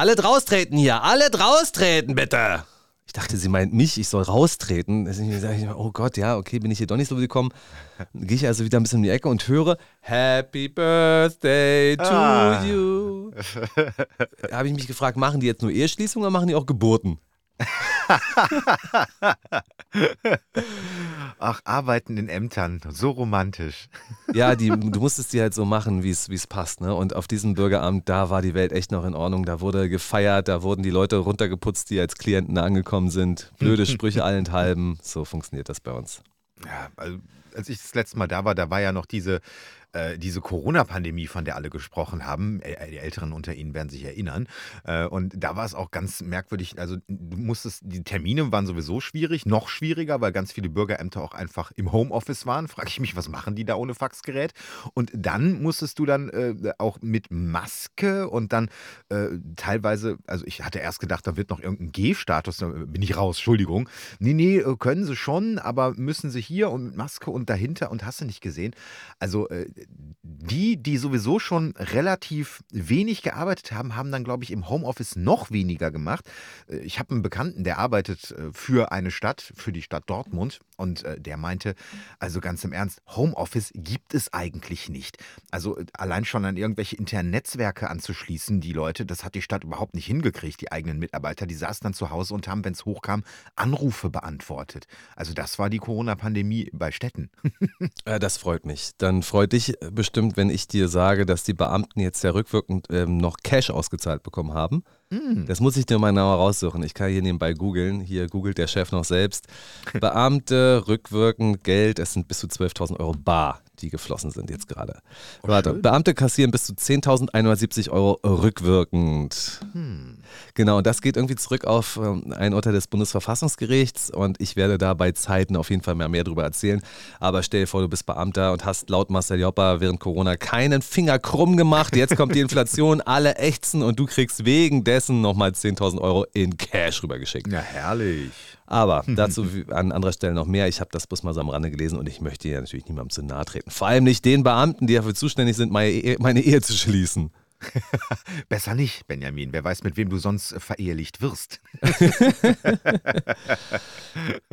alle 0.00 0.16
draustreten 0.16 0.78
hier, 0.78 1.02
alle 1.02 1.28
draustreten 1.28 2.14
bitte. 2.14 2.64
Ich 3.06 3.12
dachte, 3.12 3.36
sie 3.36 3.48
meint 3.50 3.74
mich, 3.74 3.98
ich 3.98 4.08
soll 4.08 4.22
raustreten. 4.22 5.04
Deswegen 5.04 5.38
sage 5.38 5.56
ich, 5.56 5.68
oh 5.68 5.90
Gott, 5.92 6.16
ja, 6.16 6.36
okay, 6.38 6.58
bin 6.58 6.70
ich 6.70 6.78
hier 6.78 6.86
doch 6.86 6.96
nicht 6.96 7.08
so 7.08 7.16
gekommen. 7.16 7.50
Gehe 8.14 8.36
ich 8.36 8.46
also 8.46 8.64
wieder 8.64 8.80
ein 8.80 8.82
bisschen 8.84 9.00
in 9.00 9.02
die 9.02 9.10
Ecke 9.10 9.28
und 9.28 9.46
höre 9.46 9.76
Happy 10.00 10.68
Birthday 10.68 11.96
to 11.98 12.04
Ah. 12.04 12.64
you. 12.64 13.32
Da 14.48 14.56
habe 14.56 14.68
ich 14.68 14.74
mich 14.74 14.86
gefragt, 14.86 15.18
machen 15.18 15.40
die 15.40 15.46
jetzt 15.48 15.60
nur 15.60 15.70
Eheschließungen 15.70 16.24
oder 16.24 16.30
machen 16.30 16.48
die 16.48 16.54
auch 16.54 16.64
Geburten? 16.66 17.18
Ach, 21.42 21.62
arbeiten 21.64 22.18
in 22.18 22.28
Ämtern, 22.28 22.80
so 22.90 23.10
romantisch. 23.10 23.88
Ja, 24.34 24.54
die, 24.54 24.68
du 24.68 25.00
musstest 25.00 25.32
die 25.32 25.40
halt 25.40 25.54
so 25.54 25.64
machen, 25.64 26.02
wie 26.02 26.10
es 26.10 26.46
passt. 26.46 26.82
Ne? 26.82 26.94
Und 26.94 27.16
auf 27.16 27.26
diesem 27.26 27.54
Bürgeramt, 27.54 28.10
da 28.10 28.28
war 28.28 28.42
die 28.42 28.52
Welt 28.52 28.72
echt 28.72 28.92
noch 28.92 29.06
in 29.06 29.14
Ordnung. 29.14 29.46
Da 29.46 29.60
wurde 29.60 29.88
gefeiert, 29.88 30.48
da 30.48 30.62
wurden 30.62 30.82
die 30.82 30.90
Leute 30.90 31.16
runtergeputzt, 31.16 31.88
die 31.88 31.98
als 31.98 32.16
Klienten 32.16 32.58
angekommen 32.58 33.08
sind. 33.08 33.52
Blöde 33.58 33.86
Sprüche 33.86 34.22
allenthalben. 34.22 34.98
So 35.02 35.24
funktioniert 35.24 35.70
das 35.70 35.80
bei 35.80 35.92
uns. 35.92 36.22
Ja, 36.64 36.90
also, 36.96 37.18
als 37.54 37.70
ich 37.70 37.78
das 37.78 37.94
letzte 37.94 38.18
Mal 38.18 38.28
da 38.28 38.44
war, 38.44 38.54
da 38.54 38.68
war 38.68 38.82
ja 38.82 38.92
noch 38.92 39.06
diese, 39.06 39.40
äh, 39.92 40.18
diese 40.18 40.40
Corona-Pandemie, 40.40 41.26
von 41.26 41.44
der 41.44 41.56
alle 41.56 41.70
gesprochen 41.70 42.26
haben. 42.26 42.60
Äh, 42.60 42.90
die 42.90 42.98
Älteren 42.98 43.32
unter 43.32 43.54
Ihnen 43.54 43.74
werden 43.74 43.88
sich 43.88 44.04
erinnern. 44.04 44.48
Äh, 44.84 45.06
und 45.06 45.34
da 45.36 45.56
war 45.56 45.64
es 45.64 45.74
auch 45.74 45.90
ganz 45.90 46.20
merkwürdig. 46.20 46.78
Also, 46.78 46.96
du 47.08 47.36
musstest, 47.36 47.82
die 47.84 48.04
Termine 48.04 48.52
waren 48.52 48.66
sowieso 48.66 49.00
schwierig, 49.00 49.46
noch 49.46 49.68
schwieriger, 49.68 50.20
weil 50.20 50.32
ganz 50.32 50.52
viele 50.52 50.68
Bürgerämter 50.68 51.22
auch 51.22 51.34
einfach 51.34 51.72
im 51.72 51.92
Homeoffice 51.92 52.46
waren. 52.46 52.68
Frage 52.68 52.88
ich 52.88 53.00
mich, 53.00 53.16
was 53.16 53.28
machen 53.28 53.54
die 53.54 53.64
da 53.64 53.74
ohne 53.74 53.94
Faxgerät? 53.94 54.52
Und 54.94 55.10
dann 55.14 55.62
musstest 55.62 55.98
du 55.98 56.06
dann 56.06 56.28
äh, 56.28 56.72
auch 56.78 56.98
mit 57.00 57.30
Maske 57.30 58.28
und 58.28 58.52
dann 58.52 58.68
teilweise, 59.56 60.18
also 60.26 60.44
ich 60.46 60.62
hatte 60.62 60.78
erst 60.78 61.00
gedacht, 61.00 61.26
da 61.26 61.36
wird 61.36 61.50
noch 61.50 61.60
irgendein 61.60 61.92
G-Status, 61.92 62.58
da 62.58 62.68
bin 62.68 63.02
ich 63.02 63.16
raus, 63.16 63.36
Entschuldigung. 63.38 63.88
Nee, 64.18 64.34
nee, 64.34 64.62
können 64.78 65.04
sie 65.04 65.16
schon, 65.16 65.58
aber 65.58 65.94
müssen 65.96 66.30
sie 66.30 66.40
hier 66.40 66.70
und 66.70 66.84
mit 66.84 66.96
Maske 66.96 67.30
und 67.30 67.50
dahinter 67.50 67.90
und 67.90 68.04
hast 68.04 68.20
du 68.20 68.24
nicht 68.24 68.40
gesehen. 68.40 68.74
Also 69.18 69.48
die, 70.22 70.76
die 70.82 70.96
sowieso 70.96 71.38
schon 71.38 71.74
relativ 71.76 72.62
wenig 72.72 73.22
gearbeitet 73.22 73.72
haben, 73.72 73.96
haben 73.96 74.10
dann, 74.10 74.24
glaube 74.24 74.44
ich, 74.44 74.50
im 74.50 74.68
Homeoffice 74.68 75.16
noch 75.16 75.50
weniger 75.50 75.90
gemacht. 75.90 76.24
Äh, 76.68 76.78
Ich 76.78 76.98
habe 76.98 77.10
einen 77.10 77.22
Bekannten, 77.22 77.64
der 77.64 77.78
arbeitet 77.78 78.30
äh, 78.32 78.52
für 78.52 78.92
eine 78.92 79.10
Stadt, 79.10 79.52
für 79.54 79.72
die 79.72 79.82
Stadt 79.82 80.04
Dortmund 80.06 80.60
und 80.76 81.04
äh, 81.04 81.20
der 81.20 81.36
meinte, 81.36 81.74
also 82.18 82.40
ganz 82.40 82.64
im 82.64 82.72
Ernst, 82.72 83.02
Homeoffice 83.06 83.70
gibt 83.74 84.14
es 84.14 84.32
eigentlich 84.32 84.88
nicht. 84.88 85.18
Also 85.50 85.78
allein 85.92 86.24
schon 86.24 86.44
an 86.44 86.56
irgendwelche 86.56 86.96
internen 86.96 87.30
Netzwerke 87.30 87.90
anzuschließen, 87.90 88.60
die 88.60 88.72
Leute, 88.72 89.06
das 89.06 89.24
hat 89.24 89.34
die 89.34 89.42
Stadt 89.42 89.64
überhaupt 89.64 89.94
nicht 89.94 90.06
hingekriegt, 90.06 90.60
die 90.60 90.72
eigenen 90.72 90.98
Mitarbeiter. 90.98 91.46
Die 91.46 91.54
saßen 91.54 91.84
dann 91.84 91.94
zu 91.94 92.10
Hause 92.10 92.34
und 92.34 92.48
haben, 92.48 92.64
wenn 92.64 92.72
es 92.72 92.84
hochkam, 92.84 93.24
Anrufe 93.56 94.10
beantwortet. 94.10 94.86
Also 95.16 95.34
das 95.34 95.58
war 95.58 95.70
die 95.70 95.78
Corona-Pandemie 95.78 96.70
bei 96.72 96.92
Städten. 96.92 97.30
Das 98.04 98.38
freut 98.38 98.66
mich. 98.66 98.90
Dann 98.98 99.22
freut 99.22 99.52
dich 99.52 99.69
bestimmt, 99.92 100.36
wenn 100.36 100.50
ich 100.50 100.68
dir 100.68 100.88
sage, 100.88 101.26
dass 101.26 101.44
die 101.44 101.54
Beamten 101.54 102.00
jetzt 102.00 102.22
ja 102.22 102.30
rückwirkend 102.30 102.86
ähm, 102.90 103.18
noch 103.18 103.38
Cash 103.42 103.70
ausgezahlt 103.70 104.22
bekommen 104.22 104.54
haben. 104.54 104.84
Das 105.46 105.58
muss 105.58 105.76
ich 105.76 105.86
dir 105.86 105.98
mal 105.98 106.10
genauer 106.10 106.36
raussuchen. 106.36 106.84
Ich 106.84 106.94
kann 106.94 107.10
hier 107.10 107.20
nebenbei 107.20 107.52
googeln. 107.52 108.00
Hier 108.00 108.28
googelt 108.28 108.58
der 108.58 108.68
Chef 108.68 108.92
noch 108.92 109.04
selbst. 109.04 109.48
Beamte, 110.00 110.84
rückwirkend 110.86 111.64
Geld, 111.64 111.98
es 111.98 112.12
sind 112.12 112.28
bis 112.28 112.38
zu 112.38 112.46
12.000 112.46 113.00
Euro 113.00 113.12
bar, 113.12 113.60
die 113.80 113.90
geflossen 113.90 114.30
sind 114.30 114.50
jetzt 114.50 114.68
gerade. 114.68 115.00
Warte, 115.42 115.74
Beamte 115.74 116.14
kassieren 116.14 116.50
bis 116.50 116.64
zu 116.64 116.74
10.170 116.74 117.90
Euro 117.90 118.20
rückwirkend. 118.24 119.60
Genau, 120.54 120.78
und 120.78 120.86
das 120.86 121.00
geht 121.02 121.16
irgendwie 121.16 121.36
zurück 121.36 121.64
auf 121.64 121.98
ähm, 122.02 122.32
ein 122.36 122.54
Urteil 122.54 122.72
des 122.72 122.86
Bundesverfassungsgerichts 122.86 124.10
und 124.10 124.40
ich 124.40 124.56
werde 124.56 124.78
da 124.78 124.94
bei 124.94 125.12
Zeiten 125.12 125.56
auf 125.56 125.70
jeden 125.70 125.82
Fall 125.82 125.94
mehr, 125.94 126.08
mehr 126.08 126.24
drüber 126.24 126.42
erzählen. 126.42 126.82
Aber 127.18 127.42
stell 127.42 127.62
dir 127.62 127.66
vor, 127.66 127.80
du 127.80 127.88
bist 127.88 128.06
Beamter 128.06 128.52
und 128.52 128.64
hast 128.64 128.90
laut 128.90 129.10
Marcel 129.10 129.40
Joppa 129.40 129.80
während 129.80 130.00
Corona 130.00 130.36
keinen 130.36 130.82
Finger 130.82 131.18
krumm 131.18 131.56
gemacht. 131.56 131.96
Jetzt 131.96 132.16
kommt 132.16 132.34
die 132.34 132.40
Inflation, 132.40 133.00
alle 133.04 133.36
ächzen 133.36 133.82
und 133.82 133.98
du 133.98 134.06
kriegst 134.06 134.44
wegen 134.44 134.84
dessen 134.84 135.20
nochmal 135.20 135.50
10.000 135.50 136.00
Euro 136.00 136.26
in 136.32 136.56
Cash 136.56 137.02
rübergeschickt. 137.02 137.50
Ja, 137.50 137.60
herrlich. 137.60 138.30
Aber 138.70 139.04
dazu 139.16 139.46
an 139.68 139.92
anderer 139.92 140.12
Stelle 140.12 140.32
noch 140.32 140.46
mehr. 140.46 140.68
Ich 140.68 140.80
habe 140.80 140.90
das 140.92 141.06
bloß 141.06 141.24
mal 141.24 141.34
so 141.34 141.40
am 141.40 141.50
Rande 141.50 141.70
gelesen 141.70 141.98
und 141.98 142.08
ich 142.08 142.20
möchte 142.20 142.48
ja 142.48 142.60
natürlich 142.60 142.86
niemandem 142.86 143.10
zu 143.10 143.22
nahe 143.22 143.44
treten. 143.44 143.70
Vor 143.70 143.88
allem 143.88 144.04
nicht 144.04 144.24
den 144.24 144.42
Beamten, 144.42 144.86
die 144.86 144.94
dafür 144.94 145.14
zuständig 145.14 145.56
sind, 145.56 145.72
meine 145.72 145.90
Ehe, 145.90 146.16
meine 146.20 146.40
Ehe 146.40 146.62
zu 146.62 146.72
schließen. 146.72 147.30
Besser 148.48 148.74
nicht, 148.74 149.06
Benjamin. 149.06 149.52
Wer 149.52 149.64
weiß, 149.64 149.82
mit 149.82 149.96
wem 149.96 150.08
du 150.08 150.16
sonst 150.16 150.54
verehelicht 150.58 151.20
wirst. 151.20 151.60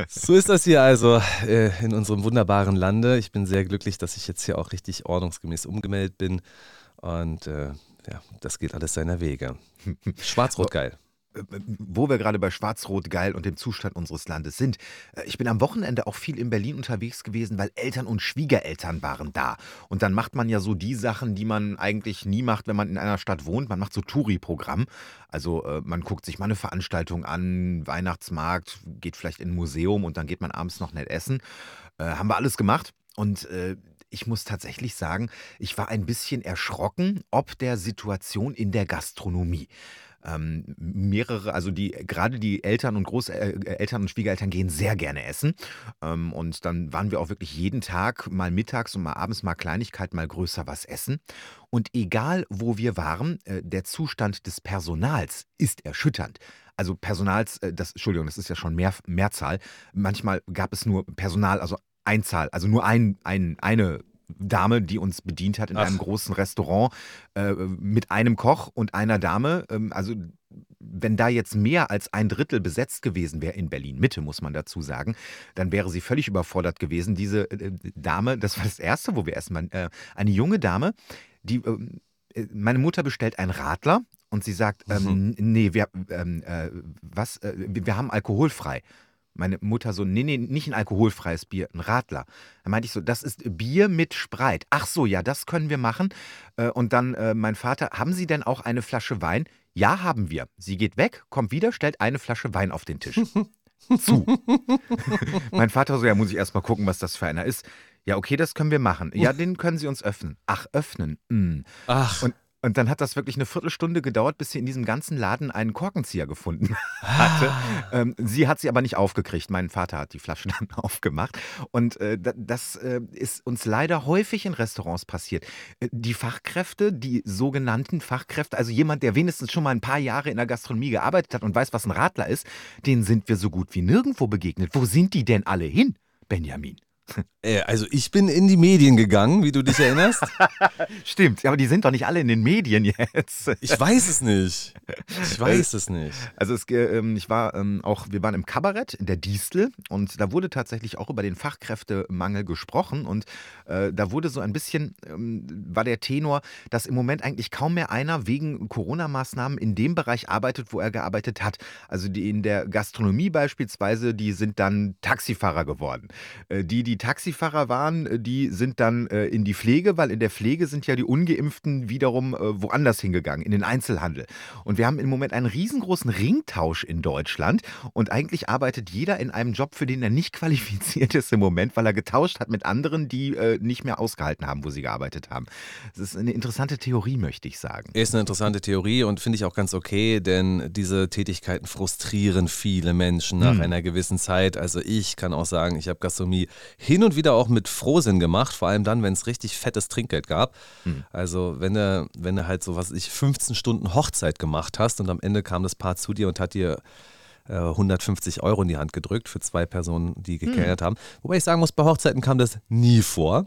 So 0.08 0.36
ist 0.36 0.50
das 0.50 0.64
hier 0.64 0.84
also 0.84 1.20
äh, 1.48 1.72
in 1.84 1.94
unserem 1.94 2.24
wunderbaren 2.24 2.76
Lande. 2.76 3.18
Ich 3.18 3.32
bin 3.32 3.48
sehr 3.48 3.66
glücklich, 3.66 3.98
dass 3.98 4.16
ich 4.16 4.28
jetzt 4.28 4.44
hier 4.44 4.60
auch 4.60 4.72
richtig 4.72 5.06
ordnungsgemäß 5.06 5.66
umgemeldet 5.66 6.18
bin. 6.18 6.42
Und 6.98 7.48
äh, 7.48 7.70
ja, 8.10 8.22
das 8.42 8.60
geht 8.60 8.76
alles 8.76 8.94
seiner 8.94 9.20
Wege. 9.20 9.56
Schwarz-Rot 10.22 10.70
geil. 10.70 10.98
Wo 11.80 12.10
wir 12.10 12.18
gerade 12.18 12.40
bei 12.40 12.52
Schwarz-Rot 12.52 13.10
geil 13.10 13.34
und 13.34 13.46
dem 13.46 13.58
Zustand 13.58 13.96
unseres 13.96 14.28
Landes 14.28 14.58
sind. 14.58 14.78
äh, 15.16 15.24
Ich 15.26 15.38
bin 15.38 15.48
am 15.48 15.62
Wochenende 15.62 16.08
auch 16.08 16.16
viel 16.16 16.40
in 16.40 16.50
Berlin 16.50 16.76
unterwegs 16.76 17.24
gewesen, 17.24 17.58
weil 17.58 17.72
Eltern 17.76 18.08
und 18.08 18.22
Schwiegereltern 18.22 19.02
waren 19.02 19.34
da. 19.34 19.58
Und 19.90 20.02
dann 20.02 20.14
macht 20.14 20.36
man 20.36 20.50
ja 20.50 20.60
so 20.60 20.74
die 20.74 20.96
Sachen, 20.96 21.36
die 21.36 21.46
man 21.46 21.78
eigentlich 21.78 22.26
nie 22.26 22.42
macht, 22.44 22.68
wenn 22.68 22.76
man 22.76 22.90
in 22.90 22.98
einer 22.98 23.18
Stadt 23.18 23.46
wohnt. 23.46 23.70
Man 23.70 23.80
macht 23.80 23.94
so 23.94 24.02
Touri-Programm. 24.02 24.86
Also 25.30 25.64
äh, 25.66 25.82
man 25.84 26.02
guckt 26.02 26.26
sich 26.26 26.40
mal 26.40 26.46
eine 26.46 26.56
Veranstaltung 26.56 27.26
an, 27.26 27.86
Weihnachtsmarkt, 27.86 28.80
geht 28.86 29.16
vielleicht 29.16 29.40
in 29.40 29.50
ein 29.50 29.56
Museum 29.56 30.04
und 30.04 30.18
dann 30.18 30.28
geht 30.28 30.42
man 30.42 30.52
abends 30.52 30.80
noch 30.80 30.94
nett 30.94 31.10
essen. 31.10 31.42
Äh, 31.98 32.06
haben 32.06 32.28
wir 32.28 32.36
alles 32.38 32.58
gemacht. 32.58 32.94
Und 33.16 33.48
ich 34.10 34.28
muss 34.28 34.44
tatsächlich 34.44 34.96
sagen, 34.96 35.30
ich 35.60 35.78
war 35.78 35.90
ein 35.90 36.06
bisschen 36.06 36.42
erschrocken, 36.42 37.22
ob 37.32 37.58
der 37.58 37.78
Situation 37.78 38.54
in 38.54 38.72
der 38.72 38.86
Gastronomie. 38.86 39.68
Ähm, 40.28 40.76
mehrere, 40.78 41.54
also 41.54 41.72
die, 41.72 41.92
gerade 41.92 42.40
die 42.40 42.64
Eltern 42.64 42.96
und 42.98 43.04
Großeltern 43.04 44.02
und 44.02 44.10
Schwiegereltern 44.10 44.50
gehen 44.50 44.70
sehr 44.70 44.96
gerne 44.96 45.24
essen. 45.24 45.54
Ähm, 46.02 46.34
und 46.34 46.66
dann 46.66 46.92
waren 46.92 47.12
wir 47.12 47.20
auch 47.20 47.30
wirklich 47.30 47.56
jeden 47.56 47.82
Tag, 47.82 48.30
mal 48.30 48.52
mittags 48.52 48.96
und 48.96 49.04
mal 49.04 49.14
abends, 49.14 49.44
mal 49.44 49.56
Kleinigkeit, 49.56 50.14
mal 50.14 50.28
größer 50.28 50.68
was 50.68 50.86
essen. 50.86 51.20
Und 51.70 51.90
egal, 51.94 52.46
wo 52.50 52.78
wir 52.78 52.98
waren, 52.98 53.40
äh, 53.46 53.62
der 53.64 53.84
Zustand 53.84 54.46
des 54.46 54.62
Personals 54.62 55.46
ist 55.58 55.86
erschütternd. 55.86 56.40
Also 56.76 56.96
Personals, 56.96 57.58
äh, 57.60 57.74
das, 57.74 57.92
Entschuldigung, 57.94 58.28
das 58.28 58.38
ist 58.38 58.50
ja 58.50 58.56
schon 58.56 58.76
mehr, 58.76 58.94
Mehrzahl. 59.06 59.60
Manchmal 59.94 60.42
gab 60.52 60.74
es 60.74 60.86
nur 60.86 61.06
Personal, 61.16 61.60
also 61.60 61.78
Einzahl, 62.06 62.50
also 62.52 62.68
nur 62.68 62.86
ein, 62.86 63.18
ein, 63.24 63.58
eine 63.60 64.00
Dame, 64.28 64.82
die 64.82 64.98
uns 64.98 65.22
bedient 65.22 65.60
hat 65.60 65.72
in 65.72 65.78
Ach. 65.78 65.88
einem 65.88 65.98
großen 65.98 66.34
Restaurant 66.34 66.94
äh, 67.36 67.54
mit 67.54 68.12
einem 68.12 68.36
Koch 68.36 68.70
und 68.74 68.94
einer 68.94 69.20
Dame. 69.20 69.66
Ähm, 69.70 69.94
also 69.94 70.16
wenn 70.80 71.18
da 71.18 71.28
jetzt 71.28 71.56
mehr 71.56 71.92
als 71.92 72.14
ein 72.14 72.30
Drittel 72.30 72.60
besetzt 72.60 73.02
gewesen 73.02 73.42
wäre 73.42 73.54
in 73.54 73.70
Berlin 73.70 74.00
Mitte, 74.00 74.22
muss 74.22 74.42
man 74.42 74.54
dazu 74.54 74.82
sagen, 74.82 75.16
dann 75.56 75.72
wäre 75.72 75.90
sie 75.90 76.02
völlig 76.02 76.28
überfordert 76.28 76.80
gewesen. 76.80 77.16
Diese 77.16 77.50
äh, 77.52 77.72
Dame, 77.96 78.38
das 78.38 78.58
war 78.58 78.66
das 78.66 78.80
erste, 78.80 79.16
wo 79.16 79.26
wir 79.26 79.36
essen 79.36 79.56
waren, 79.56 79.72
äh, 79.72 79.90
eine 80.16 80.32
junge 80.32 80.60
Dame, 80.60 80.94
die 81.44 81.58
ähm, 81.58 82.00
äh, 82.34 82.46
meine 82.54 82.80
Mutter 82.80 83.04
bestellt 83.04 83.40
einen 83.40 83.52
Radler 83.52 84.02
und 84.30 84.44
sie 84.44 84.54
sagt, 84.54 84.84
ähm, 84.90 85.36
nee, 85.38 85.74
wir, 85.74 85.88
ähm, 86.10 86.44
äh, 86.46 86.70
was, 87.02 87.38
äh, 87.38 87.54
wir 87.58 87.96
haben 87.96 88.12
alkoholfrei. 88.12 88.82
Meine 89.38 89.58
Mutter 89.62 89.94
so, 89.94 90.04
nee, 90.04 90.24
nee, 90.24 90.38
nicht 90.38 90.68
ein 90.68 90.74
alkoholfreies 90.74 91.46
Bier, 91.46 91.70
ein 91.74 91.80
Radler. 91.80 92.26
Da 92.64 92.70
meinte 92.70 92.86
ich 92.88 92.92
so, 92.92 93.02
das 93.02 93.24
ist 93.24 93.42
Bier 93.58 93.88
mit 93.88 94.14
Spreit. 94.14 94.66
Ach 94.70 94.86
so, 94.88 95.06
ja, 95.06 95.24
das 95.24 95.46
können 95.46 95.70
wir 95.70 95.78
machen. 95.78 96.10
Äh, 96.58 96.70
Und 96.70 96.94
dann 96.94 97.14
äh, 97.14 97.34
mein 97.34 97.56
Vater, 97.56 97.90
haben 97.94 98.14
Sie 98.14 98.28
denn 98.28 98.44
auch 98.44 98.62
eine 98.62 98.82
Flasche 98.82 99.22
Wein? 99.22 99.46
Ja, 99.74 100.02
haben 100.02 100.30
wir. 100.30 100.48
Sie 100.58 100.78
geht 100.78 100.98
weg, 100.98 101.24
kommt 101.30 101.52
wieder, 101.52 101.72
stellt 101.72 102.02
eine 102.02 102.20
Flasche 102.20 102.54
Wein 102.54 102.72
auf 102.72 102.84
den 102.84 103.00
Tisch. 103.00 103.20
Zu. 104.00 104.26
mein 105.52 105.70
Vater 105.70 106.00
so, 106.00 106.06
ja, 106.06 106.16
muss 106.16 106.32
ich 106.32 106.36
erstmal 106.38 106.64
gucken, 106.64 106.86
was 106.88 106.98
das 107.00 107.16
für 107.16 107.28
einer 107.28 107.46
ist. 107.46 107.64
Ja, 108.06 108.18
okay, 108.18 108.38
das 108.38 108.56
können 108.56 108.72
wir 108.72 108.80
machen. 108.80 109.12
Ja, 109.14 109.34
den 109.34 109.58
können 109.58 109.78
Sie 109.78 109.86
uns 109.88 110.02
öffnen. 110.02 110.38
Ach, 110.46 110.66
öffnen. 110.72 111.20
Mm. 111.30 111.60
Ach, 111.88 112.24
Und, 112.24 112.34
und 112.62 112.78
dann 112.78 112.90
hat 112.90 113.02
das 113.02 113.16
wirklich 113.16 113.36
eine 113.36 113.46
Viertelstunde 113.46 114.02
gedauert, 114.02 114.38
bis 114.38 114.52
sie 114.52 114.60
in 114.60 114.66
diesem 114.66 114.84
ganzen 114.84 115.18
Laden 115.18 115.52
einen 115.52 115.74
Korkenzieher 115.74 116.26
gefunden 116.28 116.76
hatte. 117.02 117.52
Ähm, 117.92 118.16
sie 118.18 118.48
hat 118.48 118.60
sie 118.60 118.68
aber 118.70 118.82
nicht 118.82 118.96
aufgekriegt. 118.98 119.50
Mein 119.50 119.70
Vater 119.70 120.00
hat 120.00 120.14
die 120.14 120.20
Flasche 120.20 120.50
dann 120.60 120.68
aufgemacht. 120.76 121.38
Und 121.72 122.00
äh, 122.02 122.18
da- 122.18 122.34
das 122.36 122.76
äh, 122.78 123.02
ist 123.12 123.46
uns 123.46 123.66
leider 123.66 124.06
häufig 124.06 124.46
in 124.46 124.54
Restaurants 124.54 125.06
passiert. 125.06 125.46
Äh, 125.80 125.90
die 125.92 126.14
Fachkräfte, 126.14 126.92
die 126.92 127.22
sogenannten 127.26 128.02
Fachkräfte, 128.02 128.58
also 128.58 128.72
jemand, 128.72 129.04
der 129.04 129.16
wenigstens 129.16 129.52
schon 129.52 129.64
mal 129.64 129.72
ein 129.72 129.82
paar 129.82 130.00
Jahre 130.00 130.30
in 130.30 130.38
der 130.38 130.48
Gastronomie 130.48 130.90
gearbeitet 130.90 131.36
hat 131.36 131.44
und 131.44 131.54
weiß, 131.56 131.74
was 131.74 131.86
ein 131.86 131.92
Radler 131.92 132.28
ist, 132.28 132.48
denen 132.86 133.04
sind 133.04 133.30
wir 133.30 133.36
so 133.38 133.50
gut 133.50 133.76
wie 133.76 133.82
nirgendwo 133.84 134.28
begegnet. 134.28 134.72
Wo 134.74 134.86
sind 134.86 135.14
die 135.14 135.26
denn 135.26 135.46
alle 135.46 135.66
hin, 135.66 135.96
Benjamin? 136.28 136.78
Äh, 137.42 137.62
also 137.62 137.86
ich 137.92 138.12
bin 138.12 138.28
in 138.28 138.48
die 138.48 138.58
Medien 138.58 138.98
gegangen, 138.98 139.44
wie 139.44 139.52
du 139.52 139.64
dich 139.64 139.80
erinnerst. 139.80 140.24
Stimmt, 141.06 141.46
aber 141.46 141.58
die 141.58 141.68
sind 141.68 141.86
doch 141.86 141.92
nicht 141.92 142.06
alle 142.06 142.20
in 142.20 142.28
den 142.28 142.44
Medien 142.44 142.84
jetzt. 142.86 143.52
Ich 143.62 143.80
weiß 143.80 144.10
es 144.10 144.22
nicht. 144.22 144.74
Ich 145.24 145.40
weiß 145.40 145.74
es 145.74 145.90
nicht. 145.90 146.16
Also 146.36 146.54
es, 146.54 146.64
äh, 146.70 146.98
ähm, 146.98 147.16
ich 147.16 147.30
war 147.30 147.54
ähm, 147.56 147.82
auch, 147.84 148.08
wir 148.10 148.22
waren 148.24 148.34
im 148.34 148.46
Kabarett 148.46 148.94
in 148.96 149.06
der 149.06 149.18
Distel 149.18 149.70
und 149.90 150.20
da 150.20 150.32
wurde 150.32 150.50
tatsächlich 150.50 150.98
auch 150.98 151.10
über 151.10 151.24
den 151.24 151.36
Fachkräftemangel 151.36 152.44
gesprochen 152.44 153.06
und 153.06 153.26
äh, 153.66 153.94
da 153.94 154.12
wurde 154.12 154.30
so 154.30 154.40
ein 154.40 154.54
bisschen, 154.54 154.96
ähm, 155.08 155.48
war 155.70 155.84
der 155.84 156.00
Tenor, 156.00 156.42
dass 156.70 156.86
im 156.86 156.96
Moment 156.96 157.24
eigentlich 157.24 157.52
kaum 157.52 157.76
mehr 157.76 157.92
einer 157.92 158.28
wegen 158.28 158.68
Corona-Maßnahmen 158.68 159.58
in 159.58 159.76
dem 159.76 159.96
Bereich 159.96 160.30
arbeitet, 160.30 160.74
wo 160.74 160.80
er 160.80 160.92
gearbeitet 160.92 161.44
hat. 161.44 161.58
Also 161.88 162.10
die 162.10 162.30
in 162.30 162.44
der 162.44 162.68
Gastronomie 162.68 163.30
beispielsweise, 163.30 164.14
die 164.14 164.34
sind 164.34 164.60
dann 164.60 164.96
Taxifahrer 165.02 165.66
geworden. 165.66 166.08
Äh, 166.50 166.64
die, 166.64 166.84
die 166.98 167.06
Taxifahrer 167.06 167.70
waren, 167.70 168.08
äh, 168.08 168.20
die 168.20 168.50
sind 168.50 168.80
dann 168.80 169.08
äh, 169.08 169.26
in 169.28 169.44
die 169.44 169.54
Pflege, 169.54 169.98
weil 169.98 170.10
in 170.10 170.20
der 170.20 170.32
Pflege 170.32 170.66
sind 170.66 170.88
ja 170.88 170.96
die 170.96 171.04
Ungeimpften 171.04 171.90
wiederum 171.90 172.34
äh, 172.34 172.62
woanders 172.62 173.00
hingegangen, 173.00 173.46
in 173.46 173.52
den 173.52 173.64
Einzelhandel. 173.64 174.26
Und 174.64 174.80
wir 174.80 174.88
haben 174.88 174.98
im 174.98 175.08
Moment 175.08 175.32
einen 175.34 175.46
riesengroßen 175.46 176.10
Ringtausch 176.10 176.84
in 176.84 177.02
Deutschland 177.04 177.62
und 177.94 178.12
eigentlich 178.12 178.50
arbeitet 178.50 178.90
jeder 178.90 179.20
in 179.20 179.30
einem 179.30 179.54
Job, 179.54 179.76
für 179.76 179.86
den 179.86 180.02
er 180.02 180.10
nicht 180.10 180.34
qualifiziert 180.38 181.14
ist 181.14 181.32
im 181.32 181.40
Moment, 181.40 181.78
weil 181.78 181.86
er 181.86 181.94
getauscht 181.94 182.40
hat 182.40 182.50
mit 182.50 182.66
anderen, 182.66 183.08
die 183.08 183.36
äh, 183.36 183.60
nicht 183.62 183.84
mehr 183.84 184.00
ausgehalten 184.00 184.48
haben, 184.48 184.64
wo 184.64 184.72
sie 184.72 184.82
gearbeitet 184.82 185.30
haben. 185.30 185.46
Das 185.96 186.02
ist 186.02 186.18
eine 186.18 186.32
interessante 186.32 186.80
Theorie, 186.80 187.18
möchte 187.18 187.48
ich 187.48 187.60
sagen. 187.60 187.92
Ist 187.94 188.16
eine 188.16 188.22
interessante 188.22 188.60
Theorie 188.60 189.04
und 189.04 189.20
finde 189.20 189.36
ich 189.36 189.46
auch 189.46 189.54
ganz 189.54 189.76
okay, 189.76 190.20
denn 190.20 190.74
diese 190.74 191.10
Tätigkeiten 191.10 191.68
frustrieren 191.68 192.48
viele 192.48 192.94
Menschen 192.94 193.40
nach 193.40 193.56
Hm. 193.56 193.62
einer 193.62 193.82
gewissen 193.82 194.18
Zeit. 194.18 194.58
Also 194.58 194.80
ich 194.80 195.16
kann 195.16 195.34
auch 195.34 195.46
sagen, 195.46 195.78
ich 195.78 195.88
habe 195.88 196.00
Gastronomie 196.00 196.48
hin 196.88 197.04
und 197.04 197.16
wieder 197.18 197.34
auch 197.34 197.50
mit 197.50 197.68
Frohsinn 197.68 198.20
gemacht, 198.20 198.56
vor 198.56 198.70
allem 198.70 198.84
dann, 198.86 199.04
wenn 199.04 199.12
es 199.14 199.28
richtig 199.28 199.58
fettes 199.58 199.90
Trinkgeld 199.90 200.26
gab. 200.26 200.56
Hm. 200.84 201.04
Also 201.12 201.56
wenn 201.60 201.74
du, 201.74 202.08
wenn 202.18 202.38
du 202.38 202.48
halt 202.48 202.64
so 202.64 202.76
was 202.78 202.92
ich 202.92 203.10
15 203.10 203.56
Stunden 203.56 203.94
Hochzeit 203.94 204.40
gemacht 204.40 204.80
hast 204.80 205.02
und 205.02 205.10
am 205.10 205.20
Ende 205.22 205.44
kam 205.44 205.64
das 205.64 205.76
Paar 205.76 205.98
zu 205.98 206.14
dir 206.14 206.30
und 206.30 206.40
hat 206.40 206.54
dir 206.54 206.78
äh, 207.50 207.54
150 207.56 208.42
Euro 208.42 208.62
in 208.62 208.70
die 208.70 208.78
Hand 208.78 208.94
gedrückt 208.94 209.28
für 209.28 209.40
zwei 209.42 209.66
Personen, 209.66 210.14
die 210.16 210.40
Hm. 210.40 210.48
gekellnert 210.48 210.82
haben. 210.82 210.96
Wobei 211.24 211.38
ich 211.38 211.44
sagen 211.44 211.60
muss, 211.60 211.74
bei 211.74 211.84
Hochzeiten 211.84 212.22
kam 212.22 212.38
das 212.38 212.58
nie 212.70 213.02
vor. 213.02 213.46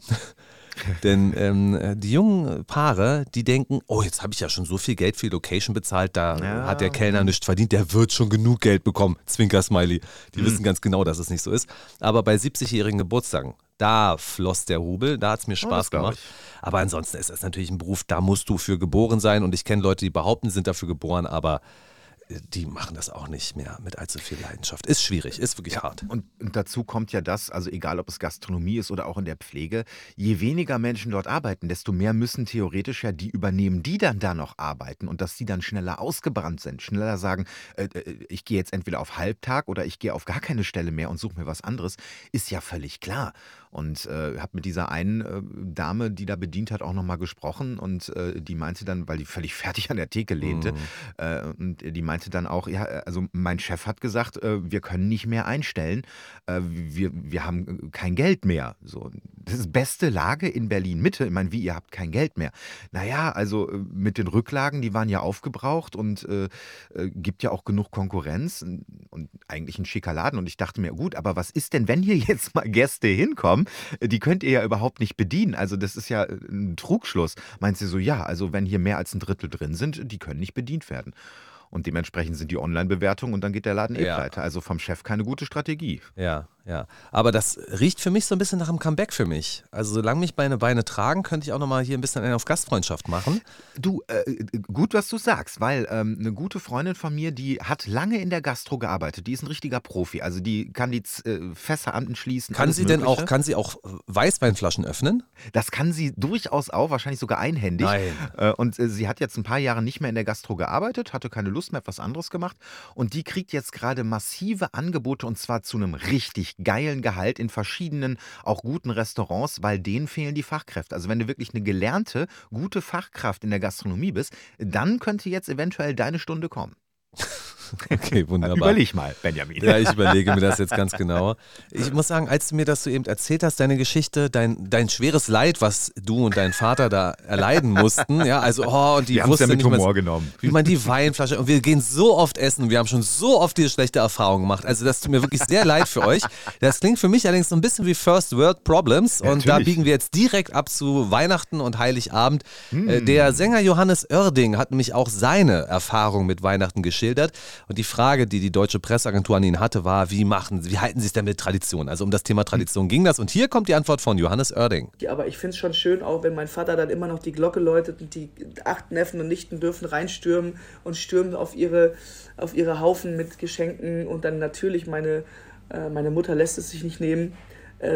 Denn 1.02 1.34
ähm, 1.36 1.74
äh, 1.74 1.96
die 1.96 2.12
jungen 2.12 2.64
Paare, 2.64 3.24
die 3.34 3.44
denken, 3.44 3.80
oh, 3.86 4.02
jetzt 4.02 4.22
habe 4.22 4.32
ich 4.32 4.40
ja 4.40 4.48
schon 4.48 4.64
so 4.64 4.78
viel 4.78 4.94
Geld 4.94 5.16
für 5.16 5.26
die 5.26 5.32
Location 5.34 5.74
bezahlt, 5.74 6.16
da 6.16 6.38
Ja. 6.38 6.66
hat 6.66 6.80
der 6.80 6.90
Kellner 6.90 7.24
nichts 7.24 7.44
verdient, 7.44 7.72
der 7.72 7.92
wird 7.92 8.12
schon 8.12 8.28
genug 8.30 8.60
Geld 8.60 8.84
bekommen. 8.84 9.16
Zwinker-Smiley. 9.26 10.00
Die 10.34 10.44
wissen 10.44 10.62
ganz 10.62 10.80
genau, 10.80 11.04
dass 11.04 11.18
es 11.18 11.30
nicht 11.30 11.42
so 11.42 11.50
ist. 11.50 11.68
Aber 12.00 12.22
bei 12.22 12.34
70-jährigen 12.36 12.98
Geburtstagen, 12.98 13.54
da 13.78 14.16
floss 14.18 14.64
der 14.66 14.78
Rubel, 14.78 15.16
da 15.18 15.32
hat 15.32 15.40
es 15.40 15.46
mir 15.46 15.56
Spaß 15.56 15.70
Oh, 15.70 15.76
das 15.76 15.90
glaub 15.90 16.02
gemacht. 16.02 16.18
Aber 16.62 16.78
ansonsten 16.80 17.16
ist 17.16 17.30
das 17.30 17.42
natürlich 17.42 17.70
ein 17.70 17.78
Beruf, 17.78 18.04
da 18.04 18.20
musst 18.20 18.48
du 18.48 18.58
für 18.58 18.78
geboren 18.78 19.20
sein. 19.20 19.42
Und 19.42 19.54
ich 19.54 19.64
kenne 19.64 19.82
Leute, 19.82 20.04
die 20.04 20.10
behaupten, 20.10 20.48
sie 20.50 20.54
sind 20.54 20.66
dafür 20.66 20.88
geboren, 20.88 21.26
aber 21.26 21.60
die 22.54 22.66
machen 22.66 22.94
das 22.94 23.10
auch 23.10 23.28
nicht 23.28 23.56
mehr 23.56 23.78
mit 23.82 23.98
allzu 23.98 24.18
viel 24.18 24.38
Leidenschaft. 24.40 24.86
Ist 24.86 25.02
schwierig, 25.02 25.38
ist 25.38 25.58
wirklich 25.58 25.78
hart. 25.78 26.04
Und, 26.08 26.24
und 26.40 26.56
dazu 26.56 26.84
kommt 26.84 27.12
ja 27.12 27.20
das, 27.20 27.50
also 27.50 27.70
egal 27.70 27.98
ob 27.98 28.08
es 28.08 28.18
Gastronomie 28.18 28.76
ist 28.76 28.90
oder 28.90 29.06
auch 29.06 29.18
in 29.18 29.24
der 29.24 29.36
Pflege, 29.36 29.84
je 30.16 30.40
weniger 30.40 30.78
Menschen 30.78 31.10
dort 31.10 31.26
arbeiten, 31.26 31.68
desto 31.68 31.92
mehr 31.92 32.12
müssen 32.12 32.46
theoretisch 32.46 33.04
ja 33.04 33.12
die 33.12 33.30
übernehmen, 33.30 33.82
die 33.82 33.98
dann 33.98 34.18
da 34.18 34.34
noch 34.34 34.58
arbeiten 34.58 35.08
und 35.08 35.20
dass 35.20 35.36
die 35.36 35.44
dann 35.44 35.62
schneller 35.62 36.00
ausgebrannt 36.00 36.60
sind, 36.60 36.82
schneller 36.82 37.18
sagen, 37.18 37.46
äh, 37.76 37.84
äh, 37.84 38.26
ich 38.28 38.44
gehe 38.44 38.58
jetzt 38.58 38.72
entweder 38.72 39.00
auf 39.00 39.16
Halbtag 39.16 39.68
oder 39.68 39.84
ich 39.84 39.98
gehe 39.98 40.14
auf 40.14 40.24
gar 40.24 40.40
keine 40.40 40.64
Stelle 40.64 40.92
mehr 40.92 41.10
und 41.10 41.18
suche 41.18 41.38
mir 41.38 41.46
was 41.46 41.62
anderes, 41.62 41.96
ist 42.32 42.50
ja 42.50 42.60
völlig 42.60 43.00
klar. 43.00 43.32
Und 43.70 44.06
äh, 44.06 44.38
habe 44.38 44.50
mit 44.54 44.64
dieser 44.64 44.90
einen 44.90 45.20
äh, 45.20 45.42
Dame, 45.74 46.10
die 46.10 46.26
da 46.26 46.36
bedient 46.36 46.72
hat, 46.72 46.82
auch 46.82 46.92
nochmal 46.92 47.18
gesprochen 47.18 47.78
und 47.78 48.08
äh, 48.16 48.40
die 48.40 48.56
meinte 48.56 48.84
dann, 48.84 49.06
weil 49.08 49.18
die 49.18 49.24
völlig 49.24 49.54
fertig 49.60 49.90
an 49.90 49.96
der 49.96 50.10
Theke 50.10 50.34
lehnte, 50.34 50.74
äh, 51.18 51.44
und 51.58 51.76
die 51.82 52.02
meinte 52.02 52.30
dann 52.30 52.46
auch, 52.46 52.66
ja, 52.66 52.82
also 52.82 53.26
mein 53.32 53.58
Chef 53.58 53.86
hat 53.86 54.00
gesagt, 54.00 54.42
äh, 54.42 54.70
wir 54.70 54.80
können 54.80 55.08
nicht 55.08 55.26
mehr 55.26 55.46
einstellen, 55.46 56.02
äh, 56.46 56.60
wir, 56.62 57.10
wir 57.12 57.46
haben 57.46 57.90
kein 57.92 58.14
Geld 58.14 58.44
mehr. 58.44 58.76
So, 58.82 59.10
das 59.50 59.54
ist 59.60 59.72
beste 59.72 60.10
Lage 60.10 60.48
in 60.48 60.68
Berlin 60.68 61.00
Mitte. 61.00 61.24
Ich 61.24 61.30
meine, 61.30 61.52
wie, 61.52 61.60
ihr 61.60 61.74
habt 61.74 61.92
kein 61.92 62.10
Geld 62.10 62.38
mehr? 62.38 62.50
Naja, 62.92 63.30
also 63.30 63.70
äh, 63.70 63.78
mit 63.92 64.18
den 64.18 64.26
Rücklagen, 64.26 64.82
die 64.82 64.94
waren 64.94 65.08
ja 65.08 65.20
aufgebraucht 65.20 65.96
und 65.96 66.28
äh, 66.28 66.44
äh, 66.94 67.10
gibt 67.14 67.42
ja 67.42 67.50
auch 67.50 67.64
genug 67.64 67.90
Konkurrenz 67.90 68.62
und, 68.62 68.84
und 69.10 69.30
eigentlich 69.48 69.78
ein 69.78 69.84
schicker 69.84 70.12
Laden. 70.12 70.38
Und 70.38 70.48
ich 70.48 70.56
dachte 70.56 70.80
mir, 70.80 70.92
gut, 70.92 71.14
aber 71.14 71.36
was 71.36 71.50
ist 71.50 71.72
denn, 71.72 71.88
wenn 71.88 72.02
hier 72.02 72.16
jetzt 72.28 72.54
mal 72.54 72.68
Gäste 72.68 73.08
hinkommen? 73.08 73.59
Äh, 74.00 74.08
Die 74.08 74.18
könnt 74.18 74.42
ihr 74.42 74.50
ja 74.50 74.64
überhaupt 74.64 75.00
nicht 75.00 75.16
bedienen. 75.16 75.54
Also 75.54 75.76
das 75.76 75.96
ist 75.96 76.08
ja 76.08 76.24
äh, 76.24 76.34
ein 76.50 76.76
Trugschluss. 76.76 77.34
Meint 77.60 77.76
sie 77.78 77.86
so, 77.86 77.98
ja, 77.98 78.22
also 78.22 78.52
wenn 78.52 78.66
hier 78.66 78.78
mehr 78.78 78.98
als 78.98 79.14
ein 79.14 79.20
Drittel 79.20 79.48
drin 79.48 79.74
sind, 79.74 80.10
die 80.10 80.18
können 80.18 80.40
nicht 80.40 80.54
bedient 80.54 80.88
werden. 80.90 81.14
Und 81.70 81.86
dementsprechend 81.86 82.36
sind 82.36 82.50
die 82.50 82.58
Online-Bewertungen 82.58 83.32
und 83.32 83.42
dann 83.44 83.52
geht 83.52 83.64
der 83.64 83.74
Laden 83.74 83.94
eh 83.94 84.04
Ja. 84.04 84.16
pleite. 84.16 84.40
Also 84.42 84.60
vom 84.60 84.80
Chef 84.80 85.04
keine 85.04 85.22
gute 85.22 85.46
Strategie. 85.46 86.00
Ja, 86.16 86.48
ja. 86.70 86.86
Aber 87.10 87.32
das 87.32 87.58
riecht 87.80 88.00
für 88.00 88.12
mich 88.12 88.26
so 88.26 88.36
ein 88.36 88.38
bisschen 88.38 88.60
nach 88.60 88.68
einem 88.68 88.78
Comeback 88.78 89.12
für 89.12 89.26
mich. 89.26 89.64
Also 89.72 89.92
solange 89.94 90.20
mich 90.20 90.36
meine 90.36 90.56
Beine 90.56 90.84
tragen, 90.84 91.24
könnte 91.24 91.46
ich 91.46 91.52
auch 91.52 91.58
nochmal 91.58 91.82
hier 91.82 91.98
ein 91.98 92.00
bisschen 92.00 92.24
auf 92.32 92.44
Gastfreundschaft 92.44 93.08
machen. 93.08 93.40
Du, 93.76 94.02
äh, 94.06 94.36
gut, 94.72 94.94
was 94.94 95.08
du 95.08 95.18
sagst, 95.18 95.60
weil 95.60 95.88
ähm, 95.90 96.16
eine 96.20 96.32
gute 96.32 96.60
Freundin 96.60 96.94
von 96.94 97.12
mir, 97.12 97.32
die 97.32 97.58
hat 97.58 97.88
lange 97.88 98.20
in 98.20 98.30
der 98.30 98.40
Gastro 98.40 98.78
gearbeitet. 98.78 99.26
Die 99.26 99.32
ist 99.32 99.42
ein 99.42 99.48
richtiger 99.48 99.80
Profi. 99.80 100.22
Also 100.22 100.38
die 100.38 100.72
kann 100.72 100.92
die 100.92 101.02
äh, 101.24 101.54
Fässer 101.54 101.92
anschließen. 101.94 102.54
Kann 102.54 102.64
alles 102.64 102.76
sie 102.76 102.84
denn 102.84 103.02
auch, 103.02 103.16
Mögliche. 103.16 103.26
kann 103.26 103.42
sie 103.42 103.54
auch 103.56 103.76
Weißweinflaschen 104.06 104.84
öffnen? 104.84 105.24
Das 105.52 105.72
kann 105.72 105.92
sie 105.92 106.12
durchaus 106.16 106.70
auch, 106.70 106.90
wahrscheinlich 106.90 107.18
sogar 107.18 107.38
einhändig. 107.40 107.86
Nein. 107.86 108.12
Äh, 108.36 108.52
Und 108.52 108.78
äh, 108.78 108.88
sie 108.88 109.08
hat 109.08 109.18
jetzt 109.18 109.36
ein 109.36 109.42
paar 109.42 109.58
Jahre 109.58 109.82
nicht 109.82 110.00
mehr 110.00 110.08
in 110.08 110.14
der 110.14 110.24
Gastro 110.24 110.54
gearbeitet, 110.54 111.12
hatte 111.12 111.30
keine 111.30 111.50
Lust 111.50 111.72
mehr, 111.72 111.78
hat 111.78 111.88
was 111.88 111.98
anderes 111.98 112.30
gemacht. 112.30 112.56
Und 112.94 113.14
die 113.14 113.24
kriegt 113.24 113.52
jetzt 113.52 113.72
gerade 113.72 114.04
massive 114.04 114.72
Angebote 114.72 115.26
und 115.26 115.36
zwar 115.36 115.62
zu 115.62 115.76
einem 115.78 115.94
richtig 115.94 116.54
geilen 116.62 117.02
Gehalt 117.02 117.38
in 117.38 117.48
verschiedenen, 117.48 118.18
auch 118.42 118.62
guten 118.62 118.90
Restaurants, 118.90 119.62
weil 119.62 119.78
denen 119.78 120.08
fehlen 120.08 120.34
die 120.34 120.42
Fachkräfte. 120.42 120.94
Also 120.94 121.08
wenn 121.08 121.18
du 121.18 121.28
wirklich 121.28 121.54
eine 121.54 121.62
gelernte, 121.62 122.26
gute 122.50 122.82
Fachkraft 122.82 123.44
in 123.44 123.50
der 123.50 123.60
Gastronomie 123.60 124.12
bist, 124.12 124.36
dann 124.58 124.98
könnte 124.98 125.28
jetzt 125.28 125.48
eventuell 125.48 125.94
deine 125.94 126.18
Stunde 126.18 126.48
kommen. 126.48 126.76
Okay, 127.90 128.28
wunderbar. 128.28 128.56
Überleg 128.56 128.94
mal, 128.94 129.14
Benjamin. 129.22 129.62
Ja, 129.62 129.78
ich 129.78 129.90
überlege 129.92 130.34
mir 130.34 130.40
das 130.40 130.58
jetzt 130.58 130.70
ganz 130.76 130.92
genau. 130.92 131.34
Ich 131.70 131.92
muss 131.92 132.08
sagen, 132.08 132.28
als 132.28 132.48
du 132.48 132.54
mir 132.56 132.64
das 132.64 132.84
so 132.84 132.90
eben 132.90 133.04
erzählt 133.04 133.42
hast, 133.42 133.60
deine 133.60 133.76
Geschichte, 133.76 134.30
dein, 134.30 134.70
dein 134.70 134.88
schweres 134.88 135.28
Leid, 135.28 135.60
was 135.60 135.92
du 136.00 136.24
und 136.26 136.36
dein 136.36 136.52
Vater 136.52 136.88
da 136.88 137.10
erleiden 137.26 137.70
mussten, 137.70 138.24
ja, 138.24 138.40
also, 138.40 138.64
oh, 138.66 138.96
und 138.98 139.08
die 139.08 139.16
Wir 139.16 139.22
haben's 139.22 139.32
wusste 139.32 139.44
ja 139.44 139.54
mit 139.56 139.64
Humor 139.64 139.94
genommen. 139.94 140.32
wie 140.40 140.50
man 140.50 140.64
die 140.64 140.84
Weinflasche, 140.86 141.38
und 141.38 141.46
wir 141.46 141.60
gehen 141.60 141.80
so 141.80 142.16
oft 142.16 142.38
essen 142.38 142.70
wir 142.70 142.78
haben 142.78 142.86
schon 142.86 143.02
so 143.02 143.40
oft 143.40 143.56
diese 143.56 143.70
schlechte 143.70 143.98
Erfahrung 143.98 144.42
gemacht. 144.42 144.64
Also, 144.64 144.84
das 144.84 145.00
tut 145.00 145.10
mir 145.10 145.22
wirklich 145.22 145.42
sehr 145.48 145.64
leid 145.64 145.88
für 145.88 146.06
euch. 146.06 146.22
Das 146.60 146.80
klingt 146.80 146.98
für 146.98 147.08
mich 147.08 147.26
allerdings 147.26 147.48
so 147.48 147.56
ein 147.56 147.60
bisschen 147.60 147.86
wie 147.86 147.94
First 147.94 148.36
World 148.36 148.64
Problems 148.64 149.20
und 149.20 149.46
da 149.46 149.52
Natürlich. 149.52 149.64
biegen 149.64 149.84
wir 149.84 149.92
jetzt 149.92 150.14
direkt 150.14 150.52
ab 150.54 150.68
zu 150.68 151.10
Weihnachten 151.10 151.60
und 151.60 151.78
Heiligabend. 151.78 152.42
Hm. 152.70 152.88
Äh, 152.88 153.00
Der 153.02 153.32
Sänger 153.32 153.60
Johannes 153.60 154.06
Oerding 154.10 154.56
hat 154.56 154.70
nämlich 154.70 154.94
auch 154.94 155.08
seine 155.08 155.62
Erfahrung 155.66 156.26
mit 156.26 156.42
Weihnachten 156.42 156.82
geschildert 156.82 157.32
und 157.68 157.78
die 157.78 157.84
Frage, 157.84 158.26
die 158.26 158.40
die 158.40 158.50
deutsche 158.50 158.78
Presseagentur 158.78 159.36
an 159.36 159.42
ihn 159.42 159.60
hatte, 159.60 159.84
war, 159.84 160.10
wie 160.10 160.24
machen, 160.24 160.68
wie 160.68 160.78
halten 160.78 161.00
Sie 161.00 161.06
es 161.06 161.12
denn 161.12 161.24
mit 161.24 161.38
Tradition? 161.38 161.88
Also 161.88 162.04
um 162.04 162.10
das 162.10 162.22
Thema 162.22 162.44
Tradition 162.44 162.88
ging 162.88 163.04
das 163.04 163.18
und 163.18 163.30
hier 163.30 163.48
kommt 163.48 163.68
die 163.68 163.74
Antwort 163.74 164.00
von 164.00 164.18
Johannes 164.18 164.52
Oerding. 164.52 164.90
Ja, 165.00 165.12
aber 165.12 165.26
ich 165.26 165.38
finde 165.38 165.54
es 165.54 165.58
schon 165.58 165.74
schön, 165.74 166.02
auch 166.02 166.22
wenn 166.22 166.34
mein 166.34 166.48
Vater 166.48 166.76
dann 166.76 166.90
immer 166.90 167.06
noch 167.06 167.18
die 167.18 167.32
Glocke 167.32 167.60
läutet 167.60 168.00
und 168.00 168.14
die 168.14 168.30
acht 168.64 168.90
Neffen 168.90 169.20
und 169.20 169.28
Nichten 169.28 169.60
dürfen 169.60 169.86
reinstürmen 169.86 170.54
und 170.84 170.96
stürmen 170.96 171.34
auf 171.34 171.54
ihre, 171.54 171.94
auf 172.36 172.54
ihre 172.54 172.80
Haufen 172.80 173.16
mit 173.16 173.38
Geschenken 173.38 174.06
und 174.06 174.24
dann 174.24 174.38
natürlich 174.38 174.86
meine, 174.86 175.24
äh, 175.70 175.88
meine 175.88 176.10
Mutter 176.10 176.34
lässt 176.34 176.58
es 176.58 176.70
sich 176.70 176.84
nicht 176.84 177.00
nehmen, 177.00 177.32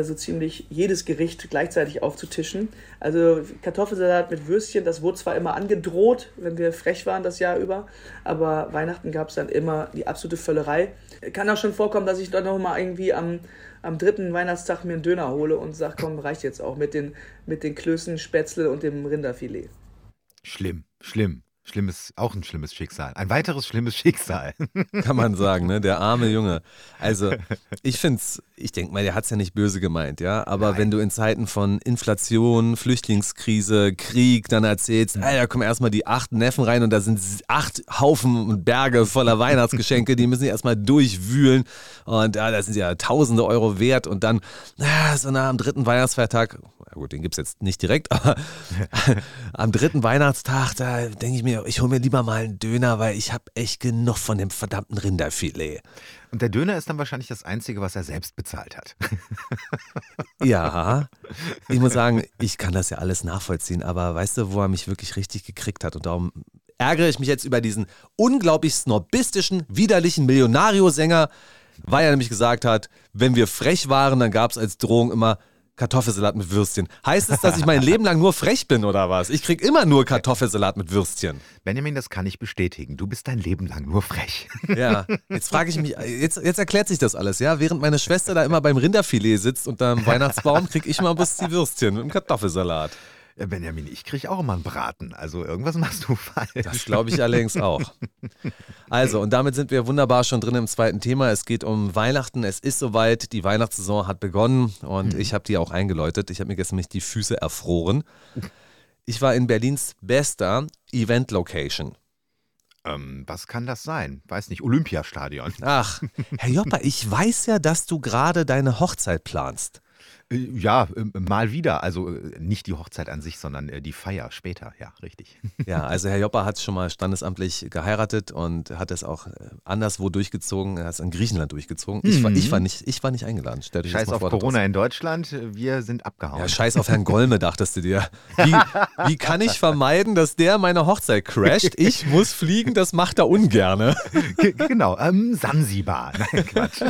so 0.02 0.14
ziemlich 0.14 0.66
jedes 0.70 1.04
Gericht 1.04 1.48
gleichzeitig 1.50 2.02
aufzutischen. 2.02 2.68
Also 3.00 3.42
Kartoffelsalat 3.62 4.30
mit 4.30 4.48
Würstchen, 4.48 4.84
das 4.84 5.02
wurde 5.02 5.18
zwar 5.18 5.36
immer 5.36 5.54
angedroht, 5.54 6.30
wenn 6.36 6.56
wir 6.56 6.72
frech 6.72 7.04
waren 7.06 7.22
das 7.22 7.38
Jahr 7.38 7.58
über, 7.58 7.86
aber 8.24 8.72
Weihnachten 8.72 9.12
gab 9.12 9.28
es 9.28 9.34
dann 9.34 9.48
immer 9.48 9.90
die 9.94 10.06
absolute 10.06 10.36
Völlerei. 10.36 10.92
Kann 11.32 11.50
auch 11.50 11.56
schon 11.56 11.74
vorkommen, 11.74 12.06
dass 12.06 12.18
ich 12.18 12.30
dann 12.30 12.44
noch 12.44 12.58
mal 12.58 12.78
irgendwie 12.78 13.12
am, 13.12 13.40
am 13.82 13.98
dritten 13.98 14.32
Weihnachtstag 14.32 14.84
mir 14.84 14.94
einen 14.94 15.02
Döner 15.02 15.30
hole 15.30 15.58
und 15.58 15.74
sage, 15.74 15.96
komm, 16.00 16.18
reicht 16.18 16.42
jetzt 16.42 16.60
auch 16.60 16.76
mit 16.76 16.94
den, 16.94 17.14
mit 17.46 17.62
den 17.62 17.74
Klößen, 17.74 18.18
Spätzle 18.18 18.70
und 18.70 18.82
dem 18.82 19.04
Rinderfilet. 19.04 19.68
Schlimm, 20.42 20.84
schlimm. 21.00 21.43
Schlimmes, 21.66 22.12
auch 22.16 22.34
ein 22.34 22.44
schlimmes 22.44 22.74
Schicksal. 22.74 23.12
Ein 23.14 23.30
weiteres 23.30 23.66
schlimmes 23.66 23.96
Schicksal. 23.96 24.52
Kann 25.02 25.16
man 25.16 25.34
sagen, 25.34 25.66
ne? 25.66 25.80
Der 25.80 25.98
arme 25.98 26.28
Junge. 26.28 26.60
Also, 27.00 27.32
ich 27.82 27.98
finde 27.98 28.18
es, 28.18 28.42
ich 28.54 28.70
denke 28.70 28.92
mal, 28.92 29.02
der 29.02 29.14
hat 29.14 29.24
es 29.24 29.30
ja 29.30 29.36
nicht 29.38 29.54
böse 29.54 29.80
gemeint, 29.80 30.20
ja. 30.20 30.46
Aber 30.46 30.70
Nein. 30.72 30.78
wenn 30.78 30.90
du 30.90 30.98
in 30.98 31.10
Zeiten 31.10 31.46
von 31.46 31.78
Inflation, 31.78 32.76
Flüchtlingskrise, 32.76 33.94
Krieg 33.94 34.48
dann 34.48 34.64
erzählst, 34.64 35.16
ey, 35.16 35.36
da 35.36 35.46
kommen 35.46 35.62
erstmal 35.62 35.90
die 35.90 36.06
acht 36.06 36.32
Neffen 36.32 36.64
rein 36.64 36.82
und 36.82 36.90
da 36.90 37.00
sind 37.00 37.18
acht 37.48 37.82
Haufen 37.98 38.50
und 38.50 38.64
Berge 38.64 39.06
voller 39.06 39.38
Weihnachtsgeschenke, 39.38 40.16
die 40.16 40.26
müssen 40.26 40.44
erstmal 40.44 40.76
durchwühlen. 40.76 41.64
Und 42.04 42.36
ja, 42.36 42.50
das 42.50 42.66
sind 42.66 42.76
ja 42.76 42.94
tausende 42.94 43.44
Euro 43.46 43.78
wert. 43.78 44.06
Und 44.06 44.22
dann, 44.22 44.40
na, 44.76 45.16
so 45.16 45.30
nah 45.30 45.48
am 45.48 45.56
dritten 45.56 45.86
Weihnachtsfeiertag, 45.86 46.58
gut, 46.94 47.12
den 47.12 47.22
gibt 47.22 47.34
es 47.34 47.36
jetzt 47.36 47.62
nicht 47.62 47.82
direkt, 47.82 48.10
aber 48.12 48.36
am 49.52 49.72
dritten 49.72 50.02
Weihnachtstag, 50.02 50.74
da 50.76 51.08
denke 51.08 51.36
ich 51.36 51.42
mir, 51.42 51.64
ich 51.66 51.80
hole 51.80 51.90
mir 51.90 51.98
lieber 51.98 52.22
mal 52.22 52.44
einen 52.44 52.58
Döner, 52.58 52.98
weil 52.98 53.16
ich 53.16 53.32
habe 53.32 53.44
echt 53.54 53.80
genug 53.80 54.16
von 54.16 54.38
dem 54.38 54.50
verdammten 54.50 54.96
Rinderfilet. 54.96 55.82
Und 56.30 56.42
der 56.42 56.48
Döner 56.48 56.76
ist 56.76 56.88
dann 56.88 56.98
wahrscheinlich 56.98 57.28
das 57.28 57.44
Einzige, 57.44 57.80
was 57.80 57.94
er 57.94 58.04
selbst 58.04 58.34
bezahlt 58.36 58.76
hat. 58.76 58.96
Ja, 60.42 61.08
ich 61.68 61.80
muss 61.80 61.94
sagen, 61.94 62.24
ich 62.38 62.58
kann 62.58 62.72
das 62.72 62.90
ja 62.90 62.98
alles 62.98 63.24
nachvollziehen, 63.24 63.82
aber 63.82 64.14
weißt 64.14 64.36
du, 64.36 64.52
wo 64.52 64.60
er 64.60 64.68
mich 64.68 64.88
wirklich 64.88 65.16
richtig 65.16 65.44
gekriegt 65.44 65.84
hat? 65.84 65.96
Und 65.96 66.04
darum 66.04 66.32
ärgere 66.76 67.08
ich 67.08 67.18
mich 67.18 67.28
jetzt 67.28 67.44
über 67.44 67.62
diesen 67.62 67.86
unglaublich 68.16 68.74
snobistischen, 68.74 69.62
widerlichen 69.68 70.26
Millionario-Sänger, 70.26 71.30
weil 71.82 72.04
er 72.04 72.10
nämlich 72.10 72.28
gesagt 72.28 72.66
hat, 72.66 72.90
wenn 73.14 73.36
wir 73.36 73.46
frech 73.46 73.88
waren, 73.88 74.20
dann 74.20 74.30
gab 74.30 74.50
es 74.50 74.58
als 74.58 74.76
Drohung 74.76 75.12
immer 75.12 75.38
Kartoffelsalat 75.76 76.36
mit 76.36 76.50
Würstchen. 76.50 76.88
Heißt 77.04 77.30
es, 77.30 77.40
dass 77.40 77.58
ich 77.58 77.66
mein 77.66 77.82
Leben 77.82 78.04
lang 78.04 78.18
nur 78.18 78.32
frech 78.32 78.68
bin 78.68 78.84
oder 78.84 79.10
was? 79.10 79.28
Ich 79.28 79.42
krieg 79.42 79.60
immer 79.60 79.86
nur 79.86 80.04
Kartoffelsalat 80.04 80.76
mit 80.76 80.92
Würstchen. 80.92 81.40
Benjamin, 81.64 81.94
das 81.94 82.10
kann 82.10 82.26
ich 82.26 82.38
bestätigen. 82.38 82.96
Du 82.96 83.06
bist 83.08 83.26
dein 83.26 83.38
Leben 83.38 83.66
lang 83.66 83.86
nur 83.86 84.02
frech. 84.02 84.48
Ja, 84.74 85.06
jetzt 85.28 85.50
frage 85.50 85.70
ich 85.70 85.76
mich, 85.76 85.94
jetzt, 86.20 86.36
jetzt 86.36 86.58
erklärt 86.58 86.88
sich 86.88 86.98
das 86.98 87.14
alles, 87.14 87.38
ja? 87.38 87.60
Während 87.60 87.80
meine 87.80 87.98
Schwester 87.98 88.34
da 88.34 88.44
immer 88.44 88.60
beim 88.60 88.76
Rinderfilet 88.76 89.36
sitzt 89.36 89.68
unterm 89.68 90.04
Weihnachtsbaum, 90.04 90.68
krieg 90.68 90.86
ich 90.86 91.00
mal 91.00 91.14
bloß 91.14 91.36
die 91.36 91.50
Würstchen 91.50 91.94
mit 91.94 92.02
dem 92.02 92.10
Kartoffelsalat. 92.10 92.90
Äh, 93.36 93.46
Benjamin, 93.46 93.86
ich 93.86 94.04
kriege 94.04 94.30
auch 94.30 94.40
immer 94.40 94.52
einen 94.52 94.62
Braten. 94.62 95.12
Also 95.12 95.44
irgendwas 95.44 95.74
machst 95.78 96.08
du 96.08 96.14
falsch. 96.14 96.52
Das 96.54 96.84
glaube 96.84 97.10
ich 97.10 97.22
allerdings 97.22 97.56
auch. 97.56 97.94
Also, 98.90 99.20
und 99.20 99.30
damit 99.30 99.54
sind 99.54 99.70
wir 99.70 99.86
wunderbar 99.86 100.24
schon 100.24 100.40
drin 100.40 100.54
im 100.54 100.66
zweiten 100.66 101.00
Thema. 101.00 101.30
Es 101.30 101.44
geht 101.44 101.64
um 101.64 101.94
Weihnachten. 101.94 102.44
Es 102.44 102.60
ist 102.60 102.78
soweit. 102.78 103.32
Die 103.32 103.44
Weihnachtssaison 103.44 104.06
hat 104.06 104.20
begonnen 104.20 104.74
und 104.82 105.14
ich 105.14 105.34
habe 105.34 105.44
die 105.44 105.56
auch 105.56 105.70
eingeläutet. 105.70 106.30
Ich 106.30 106.40
habe 106.40 106.48
mir 106.48 106.56
gestern 106.56 106.76
nämlich 106.76 106.88
die 106.88 107.00
Füße 107.00 107.40
erfroren. 107.40 108.04
Ich 109.04 109.20
war 109.20 109.34
in 109.34 109.46
Berlins 109.46 109.94
bester 110.00 110.66
Event-Location. 110.92 111.96
Ähm, 112.86 113.24
was 113.26 113.46
kann 113.46 113.66
das 113.66 113.82
sein? 113.82 114.22
Weiß 114.26 114.50
nicht, 114.50 114.62
Olympiastadion. 114.62 115.52
Ach, 115.62 116.02
Herr 116.38 116.50
Joppa, 116.50 116.78
ich 116.82 117.10
weiß 117.10 117.46
ja, 117.46 117.58
dass 117.58 117.86
du 117.86 117.98
gerade 117.98 118.44
deine 118.44 118.78
Hochzeit 118.80 119.24
planst. 119.24 119.80
Äh, 120.30 120.36
Ja, 120.36 120.88
äh, 120.96 121.18
mal 121.18 121.52
wieder. 121.52 121.82
Also 121.82 122.08
äh, 122.08 122.38
nicht 122.38 122.66
die 122.66 122.72
Hochzeit 122.74 123.08
an 123.08 123.20
sich, 123.22 123.38
sondern 123.38 123.68
äh, 123.68 123.80
die 123.82 123.92
Feier 123.92 124.30
später. 124.30 124.72
Ja, 124.80 124.92
richtig. 125.02 125.38
Ja, 125.66 125.84
also 125.86 126.08
Herr 126.08 126.18
Joppa 126.18 126.44
hat 126.44 126.58
schon 126.60 126.74
mal 126.74 126.90
standesamtlich 126.90 127.66
geheiratet 127.70 128.30
und 128.32 128.70
hat 128.70 128.90
es 128.90 129.02
auch 129.02 129.26
anderswo 129.64 130.10
durchgezogen. 130.10 130.76
Er 130.76 130.84
hat 130.84 130.94
es 130.94 131.00
in 131.00 131.10
Griechenland 131.10 131.52
durchgezogen. 131.52 132.02
Ich, 132.04 132.22
war, 132.22 132.30
ich, 132.32 132.50
war, 132.50 132.60
nicht, 132.60 132.86
ich 132.86 133.02
war 133.02 133.10
nicht 133.10 133.24
eingeladen. 133.24 133.62
Scheiß 133.62 134.08
auf 134.10 134.20
vor, 134.20 134.30
Corona 134.30 134.62
in 134.64 134.72
Deutschland. 134.74 135.34
Wir 135.54 135.82
sind 135.82 136.04
abgehauen. 136.04 136.40
Ja, 136.40 136.48
scheiß 136.48 136.76
auf 136.76 136.88
Herrn 136.88 137.04
Golme, 137.14 137.38
dachtest 137.38 137.76
du 137.76 137.80
dir. 137.80 138.06
Wie, 138.36 138.52
wie 139.06 139.16
kann 139.16 139.40
ich 139.40 139.58
vermeiden, 139.58 140.14
dass 140.14 140.36
der 140.36 140.58
meine 140.58 140.84
Hochzeit 140.86 141.24
crasht? 141.24 141.74
Ich 141.76 142.06
muss 142.06 142.32
fliegen, 142.32 142.74
das 142.74 142.92
macht 142.92 143.18
er 143.18 143.28
ungerne. 143.28 143.96
G- 144.38 144.52
genau, 144.52 144.98
ähm, 144.98 145.34
Sansibar. 145.34 146.12
Nein, 146.18 146.44
Quatsch. 146.46 146.82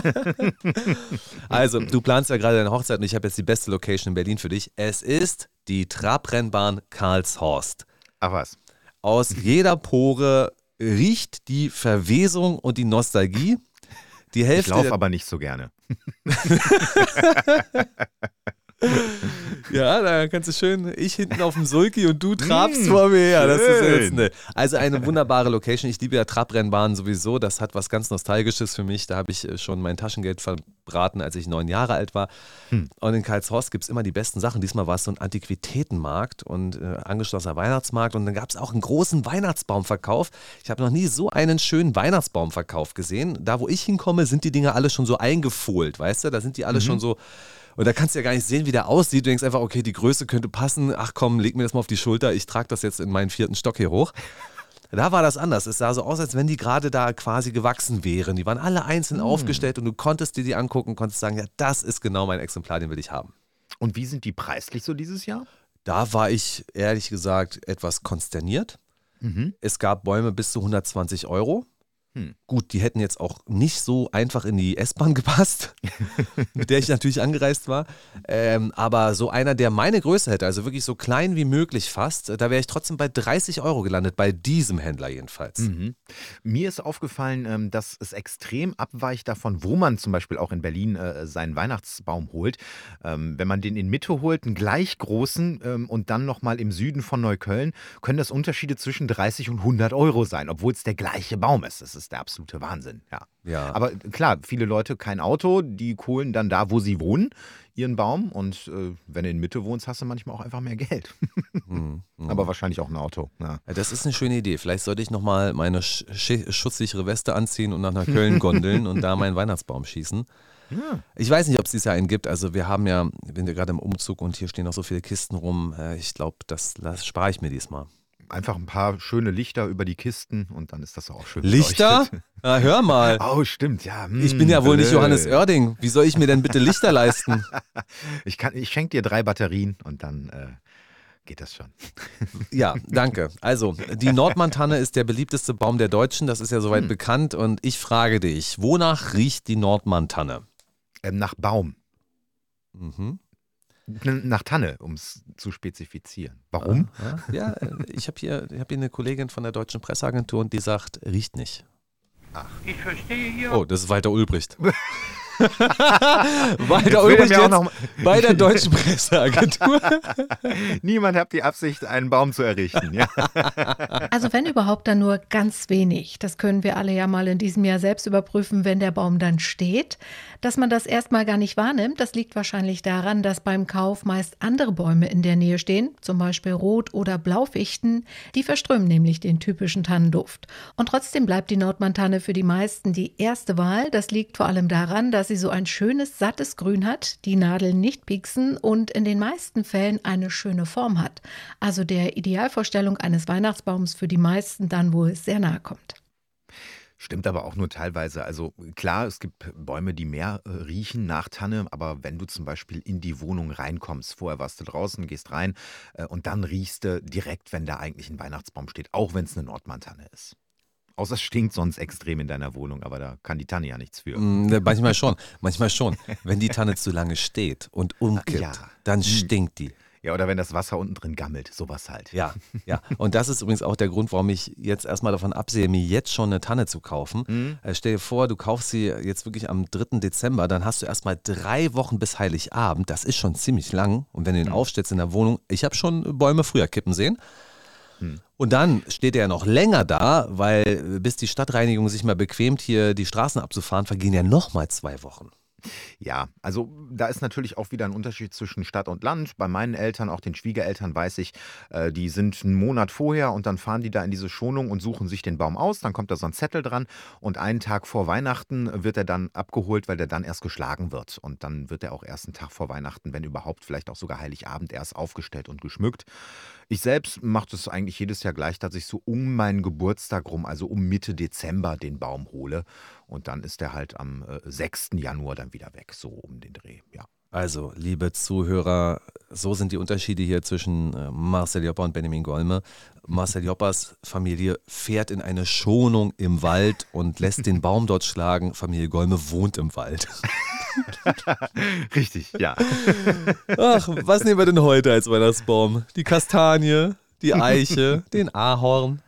Also, 1.49 1.81
du 1.81 2.01
planst 2.01 2.31
ja 2.31 2.37
gerade 2.39 2.57
deine 2.59 2.71
Hochzeit 2.71 2.99
und 2.99 3.05
ich 3.05 3.15
habe 3.15 3.24
jetzt 3.29 3.39
die 3.39 3.43
beste 3.43 3.71
Location 3.71 4.11
in 4.11 4.15
Berlin 4.15 4.39
für 4.39 4.49
dich. 4.49 4.71
Es 4.77 5.03
ist 5.03 5.49
die 5.69 5.87
Trabrennbahn 5.87 6.81
Karlshorst. 6.91 7.87
Ach 8.21 8.33
was. 8.33 8.57
Aus 9.03 9.31
jeder 9.31 9.77
Pore 9.77 10.53
riecht 10.81 11.49
die 11.49 11.71
Verwesung 11.71 12.59
und 12.59 12.79
die 12.79 12.85
Nostalgie. 12.85 13.59
Die 14.35 14.43
Ich 14.43 14.47
Hälfte 14.47 14.71
laufe 14.71 14.83
der- 14.85 14.93
aber 14.93 15.09
nicht 15.09 15.27
so 15.27 15.39
gerne. 15.39 15.71
Ja, 19.71 20.03
da 20.03 20.29
kannst 20.29 20.49
du 20.49 20.53
schön, 20.53 20.93
ich 20.97 21.15
hinten 21.15 21.41
auf 21.41 21.55
dem 21.55 21.65
Sulki 21.65 22.07
und 22.07 22.23
du 22.23 22.35
trabst 22.35 22.83
Mm, 22.83 22.87
vor 22.87 23.09
mir 23.09 23.19
her. 23.19 23.47
Das 23.47 23.61
ist 23.61 23.83
jetzt 23.83 24.13
ne. 24.13 24.31
Also 24.55 24.77
eine 24.77 25.05
wunderbare 25.07 25.49
Location. 25.49 25.91
Ich 25.91 26.01
liebe 26.01 26.17
ja 26.17 26.25
Trabrennbahnen 26.25 26.97
sowieso. 26.97 27.39
Das 27.39 27.61
hat 27.61 27.75
was 27.75 27.89
ganz 27.89 28.11
Nostalgisches 28.11 28.75
für 28.75 28.85
mich. 28.85 29.07
Da 29.07 29.17
habe 29.17 29.33
ich 29.33 29.49
äh, 29.49 29.59
schon 29.59 29.81
mein 29.81 29.97
Taschengeld 29.97 30.41
verbraten, 30.41 31.21
als 31.23 31.35
ich 31.37 31.47
neun 31.47 31.69
Jahre 31.69 31.95
alt 31.95 32.15
war. 32.15 32.29
Hm. 32.71 32.89
Und 33.01 33.15
in 33.15 33.23
Karlshorst 33.23 33.71
gibt 33.71 33.85
es 33.85 33.91
immer 33.91 34.03
die 34.03 34.13
besten 34.13 34.41
Sachen. 34.41 34.61
Diesmal 34.61 34.87
war 34.87 34.97
es 34.97 35.05
so 35.05 35.11
ein 35.11 35.19
Antiquitätenmarkt 35.19 36.43
und 36.43 36.81
äh, 36.81 36.99
angeschlossener 37.05 37.57
Weihnachtsmarkt. 37.57 38.15
Und 38.15 38.27
dann 38.27 38.35
gab 38.35 38.51
es 38.51 38.57
auch 38.57 38.73
einen 38.73 38.81
großen 38.81 39.25
Weihnachtsbaumverkauf. 39.25 40.31
Ich 40.63 40.71
habe 40.71 40.83
noch 40.83 40.91
nie 40.91 41.07
so 41.07 41.31
einen 41.31 41.59
schönen 41.59 41.97
Weihnachtsbaumverkauf 41.97 42.95
gesehen. 42.95 43.39
Da, 43.41 43.61
wo 43.61 43.69
ich 43.69 43.83
hinkomme, 43.83 44.27
sind 44.27 44.45
die 44.45 44.53
Dinge 44.53 44.75
alle 44.75 44.91
schon 44.91 45.07
so 45.07 45.19
eingefohlt, 45.19 45.99
weißt 45.99 46.25
du? 46.25 46.31
Da 46.31 46.41
sind 46.41 46.57
die 46.59 46.65
alle 46.65 46.81
schon 46.81 47.01
so. 47.01 47.17
Und 47.77 47.87
da 47.87 47.93
kannst 47.93 48.15
du 48.15 48.21
ja 48.21 48.23
gar 48.23 48.33
nicht 48.33 48.47
sehen, 48.47 48.67
wie 48.67 48.73
der 48.73 48.89
aussieht. 48.89 49.27
Du 49.27 49.31
denkst 49.31 49.43
einfach, 49.43 49.61
okay, 49.61 49.83
die 49.83 49.93
Größe 49.93 50.27
könnte 50.27 50.49
passen. 50.49 50.95
Ach 50.95 51.13
komm, 51.15 51.41
leg 51.41 51.57
mir 51.57 51.63
das 51.65 51.75
mal 51.75 51.81
auf 51.81 51.87
die 51.87 51.97
Schulter. 51.97 52.33
Ich 52.33 52.47
trage 52.47 52.69
das 52.69 52.83
jetzt 52.83 53.01
in 53.01 53.11
meinen 53.11 53.31
vierten 53.31 53.55
Stock 53.55 53.77
hier 53.77 53.91
hoch. 53.91 54.13
Da 54.91 55.11
war 55.11 55.23
das 55.23 55.37
anders. 55.37 55.67
Es 55.67 55.79
sah 55.79 55.93
so 55.93 56.05
aus, 56.05 56.21
als 56.21 56.37
wenn 56.37 56.47
die 56.47 56.57
gerade 56.57 56.91
da 56.91 57.13
quasi 57.13 57.51
gewachsen 57.51 58.05
wären. 58.05 58.37
Die 58.37 58.47
waren 58.47 58.59
alle 58.59 58.85
einzeln 58.85 59.21
aufgestellt 59.21 59.79
und 59.79 59.87
du 59.87 59.93
konntest 59.93 60.37
dir 60.37 60.45
die 60.45 60.55
angucken, 60.55 60.95
konntest 60.95 61.19
sagen, 61.19 61.37
ja, 61.37 61.47
das 61.57 61.83
ist 61.83 62.01
genau 62.01 62.27
mein 62.27 62.39
Exemplar, 62.39 62.79
den 62.79 62.91
will 62.91 62.99
ich 62.99 63.11
haben. 63.11 63.33
Und 63.81 63.97
wie 63.97 64.07
sind 64.07 64.25
die 64.25 64.33
preislich 64.33 64.85
so 64.85 64.95
dieses 64.95 65.27
Jahr? 65.27 65.47
Da 65.83 66.13
war 66.13 66.31
ich 66.31 66.65
ehrlich 66.75 67.09
gesagt 67.09 67.67
etwas 67.67 68.05
konsterniert. 68.05 68.79
Es 69.61 69.79
gab 69.79 70.05
Bäume 70.05 70.33
bis 70.33 70.53
zu 70.53 70.61
120 70.61 71.27
Euro. 71.27 71.67
Hm. 72.17 72.37
Gut, 72.47 72.73
die 72.73 72.79
hätten 72.79 73.01
jetzt 73.01 73.19
auch 73.19 73.41
nicht 73.49 73.81
so 73.81 74.09
einfach 74.13 74.45
in 74.45 74.57
die 74.57 74.77
S-Bahn 74.77 75.15
gepasst, 75.15 75.75
mit 76.55 76.71
der 76.71 76.79
ich 76.79 76.89
natürlich 76.89 77.21
angereist 77.21 77.67
war. 77.67 77.87
Ähm, 78.29 78.71
aber 78.77 79.17
so 79.17 79.31
einer, 79.31 79.57
der 79.57 79.71
meine 79.71 80.01
Größe 80.01 80.31
hätte, 80.31 80.47
also 80.47 80.65
wirklich 80.65 80.85
so 80.85 80.95
klein 80.95 81.35
wie 81.35 81.45
möglich 81.45 81.91
fast, 81.91 82.29
da 82.29 82.51
wäre 82.51 82.61
ich 82.61 82.69
trotzdem 82.69 82.97
bei 82.97 83.09
30 83.09 83.63
Euro 83.63 83.83
gelandet, 83.83 84.15
bei 84.15 84.31
diesem 84.31 84.79
Händler 84.79 85.09
jedenfalls. 85.09 85.59
Mhm. 85.59 85.97
Mir 86.45 86.69
ist 86.69 86.79
aufgefallen, 86.79 87.47
ähm, 87.47 87.71
dass 87.73 87.97
es 87.99 88.13
extrem 88.13 88.75
abweicht 88.75 89.27
davon, 89.27 89.65
wo 89.65 89.75
man 89.75 89.99
zum 89.99 90.13
Beispiel 90.13 90.39
auch 90.39 90.53
in 90.53 90.63
Berlin 90.63 90.95
äh, 90.95 91.27
seinen 91.27 91.57
Weihnachtsbaum 91.57 92.31
holt. 92.33 92.59
Ähm, 93.03 93.39
Wenn 93.39 93.49
man 93.49 93.61
den 93.61 93.75
in 93.77 93.89
Mitte 93.89 94.21
holt, 94.21 94.45
einen 94.45 94.55
gleich 94.55 94.99
großen 94.99 95.61
ähm, 95.65 95.91
und 95.91 96.11
dann 96.11 96.27
nochmal 96.27 96.61
im 96.61 96.71
Süden 96.71 97.03
von 97.03 97.21
Neukölln, 97.21 97.73
können 98.03 98.19
das 98.19 98.31
Unterschiede 98.31 98.77
zwischen 98.77 99.09
30 99.09 99.51
und 99.51 99.59
100 99.59 99.93
Euro 99.93 100.25
sein, 100.25 100.49
obwohl 100.49 100.73
es 100.73 100.85
der 100.85 100.95
gleiche 100.95 101.37
Baum 101.37 101.65
ist. 101.65 101.83
Das 101.83 101.97
ist 101.97 102.04
der 102.13 102.21
absolute 102.21 102.61
Wahnsinn, 102.61 103.03
ja. 103.13 103.21
Ja. 103.45 103.75
Aber 103.75 103.91
klar, 103.91 104.39
viele 104.43 104.65
Leute 104.65 104.97
kein 104.97 105.21
Auto, 105.21 105.61
die 105.63 105.95
kohlen 105.97 106.33
dann 106.33 106.49
da, 106.49 106.71
wo 106.71 106.81
sie 106.81 106.99
wohnen, 107.01 107.31
ihren 107.75 107.95
Baum. 107.97 108.33
Und 108.33 108.69
äh, 108.69 108.95
wenn 109.07 109.25
du 109.25 109.31
in 109.31 109.39
Mitte 109.39 109.65
wohnst, 109.65 109.87
hast 109.87 110.01
du 110.01 110.07
manchmal 110.07 110.35
auch 110.37 110.41
einfach 110.41 110.61
mehr 110.61 110.77
Geld. 110.77 111.15
Hm, 111.69 112.03
hm. 112.19 112.31
Aber 112.31 112.47
wahrscheinlich 112.47 112.81
auch 112.81 112.89
ein 112.91 112.97
Auto. 112.97 113.31
Ja. 113.41 113.59
Ja, 113.67 113.73
Das 113.75 113.91
ist 113.93 114.05
eine 114.05 114.13
schöne 114.13 114.37
Idee. 114.37 114.59
Vielleicht 114.59 114.85
sollte 114.85 115.01
ich 115.03 115.11
nochmal 115.11 115.55
meine 115.55 115.81
sch 115.83 116.05
sch- 116.11 116.51
schutzsichere 116.53 117.07
Weste 117.07 117.35
anziehen 117.35 117.73
und 117.73 117.81
nach 117.81 117.93
Neukölln 117.93 118.39
gondeln 118.39 118.87
und 118.89 119.01
da 119.01 119.17
meinen 119.17 119.35
Weihnachtsbaum 119.37 119.85
schießen. 119.85 120.27
Ich 121.17 121.31
weiß 121.31 121.47
nicht, 121.49 121.59
ob 121.59 121.67
es 121.67 121.71
dieses 121.71 121.85
Jahr 121.85 121.95
einen 121.95 122.09
gibt. 122.09 122.27
Also 122.27 122.53
wir 122.53 122.67
haben 122.69 122.87
ja, 122.87 123.05
wir 123.05 123.35
sind 123.35 123.47
ja 123.47 123.55
gerade 123.55 123.71
im 123.71 123.79
Umzug 123.79 124.21
und 124.21 124.37
hier 124.37 124.49
stehen 124.49 124.65
noch 124.65 124.73
so 124.73 124.83
viele 124.83 125.01
Kisten 125.01 125.37
rum. 125.37 125.75
Äh, 125.79 125.97
Ich 125.97 126.13
glaube, 126.15 126.37
das, 126.49 126.75
das 126.75 127.07
spare 127.07 127.31
ich 127.31 127.41
mir 127.41 127.51
diesmal. 127.51 127.87
Einfach 128.29 128.57
ein 128.57 128.67
paar 128.67 128.99
schöne 129.01 129.31
Lichter 129.31 129.67
über 129.67 129.85
die 129.85 129.95
Kisten 129.95 130.49
und 130.55 130.73
dann 130.73 130.83
ist 130.83 130.97
das 130.97 131.11
auch 131.11 131.27
schön. 131.27 131.43
Lichter? 131.43 132.07
Na, 132.43 132.59
hör 132.59 132.83
mal. 132.83 133.19
Oh, 133.21 133.45
stimmt, 133.45 133.85
ja. 133.85 134.05
hm, 134.07 134.25
Ich 134.25 134.37
bin 134.37 134.49
ja 134.49 134.65
wohl 134.65 134.77
nicht 134.77 134.87
blöd. 134.89 134.95
Johannes 135.01 135.27
Oerding. 135.27 135.77
Wie 135.81 135.89
soll 135.89 136.05
ich 136.05 136.17
mir 136.19 136.27
denn 136.27 136.43
bitte 136.43 136.59
Lichter 136.59 136.93
leisten? 136.93 137.45
Ich, 138.25 138.39
kann- 138.39 138.55
ich 138.57 138.71
schenke 138.71 138.91
dir 138.91 139.03
drei 139.03 139.23
Batterien 139.23 139.77
und 139.85 140.03
dann 140.03 140.29
äh, 140.31 140.47
geht 141.27 141.41
das 141.41 141.55
schon. 141.55 141.67
Ja, 142.51 142.75
danke. 142.87 143.29
Also, 143.41 143.73
die 143.95 144.13
Nordmantanne 144.13 144.79
ist 144.79 144.97
der 144.97 145.05
beliebteste 145.05 145.55
Baum 145.55 145.79
der 145.79 145.89
Deutschen. 145.89 146.27
Das 146.27 146.41
ist 146.41 146.51
ja 146.51 146.61
soweit 146.61 146.83
Hm. 146.83 146.89
bekannt. 146.89 147.35
Und 147.35 147.61
ich 147.63 147.79
frage 147.79 148.21
dich, 148.21 148.57
wonach 148.61 149.15
riecht 149.15 149.49
die 149.49 149.57
Nordmantanne? 149.57 150.43
Ähm, 151.03 151.19
nach 151.19 151.35
Baum. 151.37 151.77
Mhm. 152.73 153.19
Nach 153.87 154.43
Tanne, 154.43 154.77
um 154.79 154.95
es 154.95 155.25
zu 155.37 155.53
spezifizieren. 155.53 156.41
Warum? 156.51 156.89
Ja, 157.31 157.33
ja 157.33 157.53
äh, 157.53 157.71
ich 157.93 158.07
habe 158.07 158.19
hier, 158.19 158.49
ich 158.51 158.59
hab 158.61 158.71
hier 158.71 158.79
eine 158.79 158.89
Kollegin 158.89 159.29
von 159.29 159.43
der 159.43 159.53
Deutschen 159.53 159.81
Presseagentur 159.81 160.41
und 160.41 160.53
die 160.53 160.61
sagt, 160.61 161.01
riecht 161.05 161.37
nicht. 161.37 161.67
Ich 162.65 162.77
verstehe 162.77 163.31
hier 163.31 163.53
Oh, 163.53 163.65
das 163.65 163.83
ist 163.85 163.89
Walter 163.89 164.11
Ulbricht. 164.11 164.57
Weiter 166.69 167.03
übrig 167.03 167.31
jetzt 167.31 167.51
noch 167.51 167.71
bei 168.03 168.21
der 168.21 168.35
Deutschen 168.35 168.73
Presseagentur. 168.73 169.81
Niemand 170.83 171.17
hat 171.17 171.33
die 171.33 171.43
Absicht, 171.43 171.85
einen 171.85 172.11
Baum 172.11 172.33
zu 172.33 172.43
errichten. 172.43 172.93
Ja. 172.93 173.07
Also 174.11 174.33
wenn 174.33 174.47
überhaupt, 174.47 174.87
dann 174.89 174.99
nur 174.99 175.19
ganz 175.31 175.69
wenig. 175.69 176.19
Das 176.19 176.39
können 176.39 176.63
wir 176.63 176.77
alle 176.77 176.93
ja 176.93 177.07
mal 177.07 177.27
in 177.29 177.39
diesem 177.39 177.65
Jahr 177.65 177.79
selbst 177.79 178.07
überprüfen, 178.07 178.65
wenn 178.65 178.81
der 178.81 178.91
Baum 178.91 179.19
dann 179.19 179.39
steht. 179.39 179.99
Dass 180.41 180.57
man 180.57 180.71
das 180.71 180.87
erstmal 180.87 181.25
gar 181.25 181.39
nicht 181.39 181.57
wahrnimmt, 181.57 182.01
das 182.01 182.15
liegt 182.15 182.37
wahrscheinlich 182.37 182.83
daran, 182.83 183.23
dass 183.23 183.41
beim 183.41 183.67
Kauf 183.67 184.05
meist 184.05 184.37
andere 184.41 184.73
Bäume 184.73 185.09
in 185.09 185.23
der 185.23 185.37
Nähe 185.37 185.59
stehen, 185.59 185.95
zum 186.01 186.19
Beispiel 186.19 186.53
Rot- 186.53 186.93
oder 186.93 187.19
Blaufichten. 187.19 188.05
Die 188.35 188.43
verströmen 188.43 188.87
nämlich 188.87 189.21
den 189.21 189.41
typischen 189.41 189.85
Tannenduft. 189.85 190.47
Und 190.77 190.91
trotzdem 190.91 191.27
bleibt 191.27 191.51
die 191.51 191.57
Nordmantanne 191.57 192.21
für 192.21 192.33
die 192.33 192.43
meisten 192.43 192.93
die 192.93 193.15
erste 193.19 193.57
Wahl. 193.57 193.91
Das 193.91 194.11
liegt 194.11 194.37
vor 194.37 194.47
allem 194.47 194.69
daran, 194.69 195.11
dass 195.11 195.24
sie 195.29 195.37
so 195.37 195.51
ein 195.51 195.67
schönes, 195.67 196.19
sattes 196.19 196.57
Grün 196.57 196.87
hat, 196.87 197.25
die 197.25 197.37
Nadeln 197.37 197.81
nicht 197.81 198.07
pieksen 198.07 198.57
und 198.57 198.91
in 198.91 199.05
den 199.05 199.19
meisten 199.19 199.65
Fällen 199.65 200.01
eine 200.05 200.31
schöne 200.31 200.67
Form 200.67 201.01
hat. 201.01 201.23
Also 201.61 201.85
der 201.85 202.17
Idealvorstellung 202.17 202.97
eines 202.97 203.29
Weihnachtsbaums 203.29 203.95
für 203.95 204.09
die 204.09 204.19
meisten 204.19 204.69
dann 204.69 204.93
wohl 204.93 205.15
sehr 205.15 205.39
nahe 205.39 205.61
kommt. 205.61 205.95
Stimmt 206.97 207.27
aber 207.27 207.45
auch 207.45 207.57
nur 207.57 207.69
teilweise. 207.69 208.25
Also 208.25 208.55
klar, 208.77 209.07
es 209.07 209.19
gibt 209.21 209.53
Bäume, 209.57 209.93
die 209.95 210.05
mehr 210.05 210.41
äh, 210.45 210.51
riechen 210.51 211.07
nach 211.07 211.29
Tanne, 211.29 211.67
aber 211.71 212.03
wenn 212.03 212.19
du 212.19 212.25
zum 212.25 212.45
Beispiel 212.45 212.81
in 212.85 213.01
die 213.01 213.21
Wohnung 213.21 213.51
reinkommst, 213.51 214.15
vorher 214.15 214.39
warst 214.39 214.61
du 214.61 214.65
draußen, 214.65 215.07
gehst 215.07 215.31
rein 215.31 215.55
äh, 215.95 216.07
und 216.07 216.27
dann 216.27 216.45
riechst 216.45 216.85
du 216.85 217.03
direkt, 217.03 217.53
wenn 217.53 217.67
da 217.67 217.77
eigentlich 217.77 218.09
ein 218.11 218.19
Weihnachtsbaum 218.19 218.69
steht, 218.69 218.89
auch 218.93 219.13
wenn 219.13 219.25
es 219.25 219.37
eine 219.37 219.47
Nordmantanne 219.47 220.07
ist. 220.13 220.37
Außer 220.97 221.15
es 221.15 221.23
stinkt 221.23 221.55
sonst 221.55 221.79
extrem 221.79 222.21
in 222.21 222.29
deiner 222.29 222.55
Wohnung, 222.55 222.83
aber 222.83 222.99
da 222.99 223.17
kann 223.23 223.39
die 223.39 223.47
Tanne 223.47 223.67
ja 223.69 223.79
nichts 223.79 224.01
für. 224.01 224.19
Mm, 224.19 224.47
ne, 224.47 224.61
manchmal 224.61 224.95
schon, 224.95 225.17
manchmal 225.41 225.71
schon. 225.71 225.97
Wenn 226.23 226.39
die 226.39 226.49
Tanne 226.49 226.77
zu 226.77 226.93
lange 226.93 227.17
steht 227.17 227.69
und 227.73 228.01
umkippt, 228.01 228.41
ja. 228.41 228.53
dann 228.85 229.01
hm. 229.01 229.03
stinkt 229.03 229.59
die. 229.59 229.73
Ja, 230.05 230.13
oder 230.13 230.29
wenn 230.29 230.37
das 230.37 230.53
Wasser 230.53 230.77
unten 230.77 230.93
drin 230.93 231.17
gammelt, 231.17 231.53
sowas 231.53 231.89
halt. 231.89 232.13
Ja, 232.13 232.35
ja. 232.67 232.83
Und 232.99 233.15
das 233.15 233.31
ist 233.31 233.41
übrigens 233.41 233.63
auch 233.63 233.75
der 233.75 233.89
Grund, 233.89 234.13
warum 234.13 234.29
ich 234.29 234.55
jetzt 234.59 234.85
erstmal 234.85 235.13
davon 235.13 235.33
absehe, 235.33 235.67
mir 235.67 235.81
jetzt 235.81 236.13
schon 236.13 236.29
eine 236.29 236.43
Tanne 236.43 236.67
zu 236.67 236.81
kaufen. 236.81 237.25
Mhm. 237.27 237.59
Äh, 237.63 237.75
stell 237.75 237.93
dir 237.93 237.99
vor, 237.99 238.29
du 238.29 238.37
kaufst 238.37 238.69
sie 238.69 238.89
jetzt 238.89 239.25
wirklich 239.25 239.49
am 239.49 239.65
3. 239.65 240.01
Dezember, 240.01 240.47
dann 240.47 240.67
hast 240.67 240.83
du 240.83 240.87
erstmal 240.87 241.19
drei 241.21 241.73
Wochen 241.73 241.99
bis 241.99 242.19
Heiligabend. 242.19 242.91
Das 242.91 243.05
ist 243.05 243.17
schon 243.17 243.35
ziemlich 243.35 243.73
lang. 243.73 244.05
Und 244.13 244.27
wenn 244.27 244.35
du 244.35 244.43
ihn 244.43 244.49
mhm. 244.49 244.53
aufstellst 244.53 244.93
in 244.93 244.99
der 244.99 245.15
Wohnung, 245.15 245.41
ich 245.49 245.65
habe 245.65 245.75
schon 245.75 246.19
Bäume 246.19 246.45
früher 246.45 246.69
kippen 246.69 246.93
sehen. 246.93 247.17
Und 248.37 248.53
dann 248.53 248.83
steht 248.89 249.17
er 249.17 249.23
ja 249.23 249.29
noch 249.29 249.47
länger 249.47 249.85
da, 249.85 250.27
weil 250.31 251.01
bis 251.01 251.17
die 251.17 251.29
Stadtreinigung 251.29 251.89
sich 251.89 252.05
mal 252.05 252.17
bequemt, 252.17 252.61
hier 252.61 252.95
die 252.95 253.07
Straßen 253.07 253.41
abzufahren, 253.41 253.87
vergehen 253.87 254.13
ja 254.13 254.23
nochmal 254.23 254.69
zwei 254.69 255.03
Wochen. 255.03 255.31
Ja, 255.99 256.29
also 256.43 256.71
da 256.91 257.07
ist 257.07 257.23
natürlich 257.23 257.57
auch 257.57 257.71
wieder 257.71 257.85
ein 257.85 257.93
Unterschied 257.93 258.35
zwischen 258.35 258.65
Stadt 258.65 258.89
und 258.89 259.03
Land. 259.03 259.37
Bei 259.37 259.49
meinen 259.49 259.75
Eltern, 259.75 260.09
auch 260.09 260.21
den 260.21 260.35
Schwiegereltern, 260.35 260.95
weiß 260.95 261.19
ich, 261.19 261.33
äh, 261.71 261.93
die 261.93 262.09
sind 262.09 262.45
einen 262.45 262.55
Monat 262.55 262.91
vorher 262.91 263.33
und 263.33 263.47
dann 263.47 263.59
fahren 263.59 263.81
die 263.81 263.91
da 263.91 264.05
in 264.05 264.11
diese 264.11 264.29
Schonung 264.29 264.71
und 264.71 264.81
suchen 264.81 265.09
sich 265.09 265.23
den 265.23 265.39
Baum 265.39 265.57
aus. 265.57 265.81
Dann 265.81 265.93
kommt 265.93 266.11
da 266.11 266.17
so 266.17 266.27
ein 266.27 266.33
Zettel 266.33 266.63
dran 266.63 266.87
und 267.21 267.39
einen 267.39 267.61
Tag 267.61 267.87
vor 267.87 268.07
Weihnachten 268.07 268.85
wird 268.85 268.97
er 268.97 269.05
dann 269.05 269.31
abgeholt, 269.33 269.89
weil 269.89 269.97
der 269.97 270.07
dann 270.07 270.25
erst 270.25 270.43
geschlagen 270.43 270.93
wird. 270.93 271.19
Und 271.19 271.43
dann 271.45 271.71
wird 271.71 271.83
er 271.83 271.93
auch 271.93 272.03
erst 272.03 272.27
einen 272.27 272.35
Tag 272.35 272.53
vor 272.53 272.69
Weihnachten, 272.69 273.13
wenn 273.13 273.25
überhaupt, 273.25 273.65
vielleicht 273.65 273.91
auch 273.91 273.97
sogar 273.97 274.21
Heiligabend 274.21 274.73
erst 274.73 274.97
aufgestellt 274.97 275.49
und 275.49 275.61
geschmückt. 275.61 276.05
Ich 276.69 276.81
selbst 276.81 277.23
mache 277.23 277.47
das 277.51 277.69
eigentlich 277.69 277.99
jedes 277.99 278.23
Jahr 278.23 278.35
gleich, 278.35 278.59
dass 278.59 278.75
ich 278.75 278.87
so 278.87 279.03
um 279.05 279.35
meinen 279.35 279.63
Geburtstag 279.63 280.31
rum, 280.31 280.47
also 280.47 280.67
um 280.67 280.89
Mitte 280.89 281.15
Dezember, 281.15 281.77
den 281.77 281.99
Baum 281.99 282.27
hole. 282.33 282.65
Und 283.07 283.29
dann 283.29 283.43
ist 283.43 283.61
der 283.61 283.73
halt 283.73 283.99
am 284.01 284.25
6. 284.45 284.91
Äh, 284.95 284.99
Januar 284.99 285.35
dann 285.35 285.53
wieder 285.53 285.73
weg, 285.75 285.93
so 285.95 286.09
um 286.09 286.41
den 286.41 286.53
Dreh, 286.53 286.81
ja. 286.93 287.05
Also, 287.35 287.73
liebe 287.75 288.13
Zuhörer, 288.13 289.01
so 289.29 289.55
sind 289.55 289.73
die 289.73 289.77
Unterschiede 289.77 290.23
hier 290.23 290.43
zwischen 290.43 290.95
äh, 290.95 291.11
Marcel 291.11 291.65
Jopper 291.65 291.83
und 291.83 291.93
Benjamin 291.93 292.23
Golme. 292.23 292.63
Marcel 293.09 293.43
Joppers 293.43 293.97
Familie 294.05 294.61
fährt 294.69 295.11
in 295.11 295.21
eine 295.21 295.45
Schonung 295.45 296.13
im 296.17 296.43
Wald 296.43 296.87
und 296.93 297.19
lässt 297.19 297.45
den 297.45 297.61
Baum 297.61 297.89
dort 297.89 298.05
schlagen. 298.05 298.55
Familie 298.55 298.89
Golme 298.89 299.19
wohnt 299.33 299.59
im 299.59 299.75
Wald. 299.75 300.07
Richtig, 301.97 302.33
ja. 302.39 302.55
Ach, 303.59 303.89
was 303.89 304.23
nehmen 304.23 304.39
wir 304.39 304.47
denn 304.47 304.63
heute 304.63 304.93
als 304.93 305.11
Weihnachtsbaum? 305.11 305.87
Die 305.97 306.05
Kastanie, 306.05 306.93
die 307.21 307.35
Eiche, 307.35 308.05
den 308.13 308.33
Ahorn, 308.33 309.03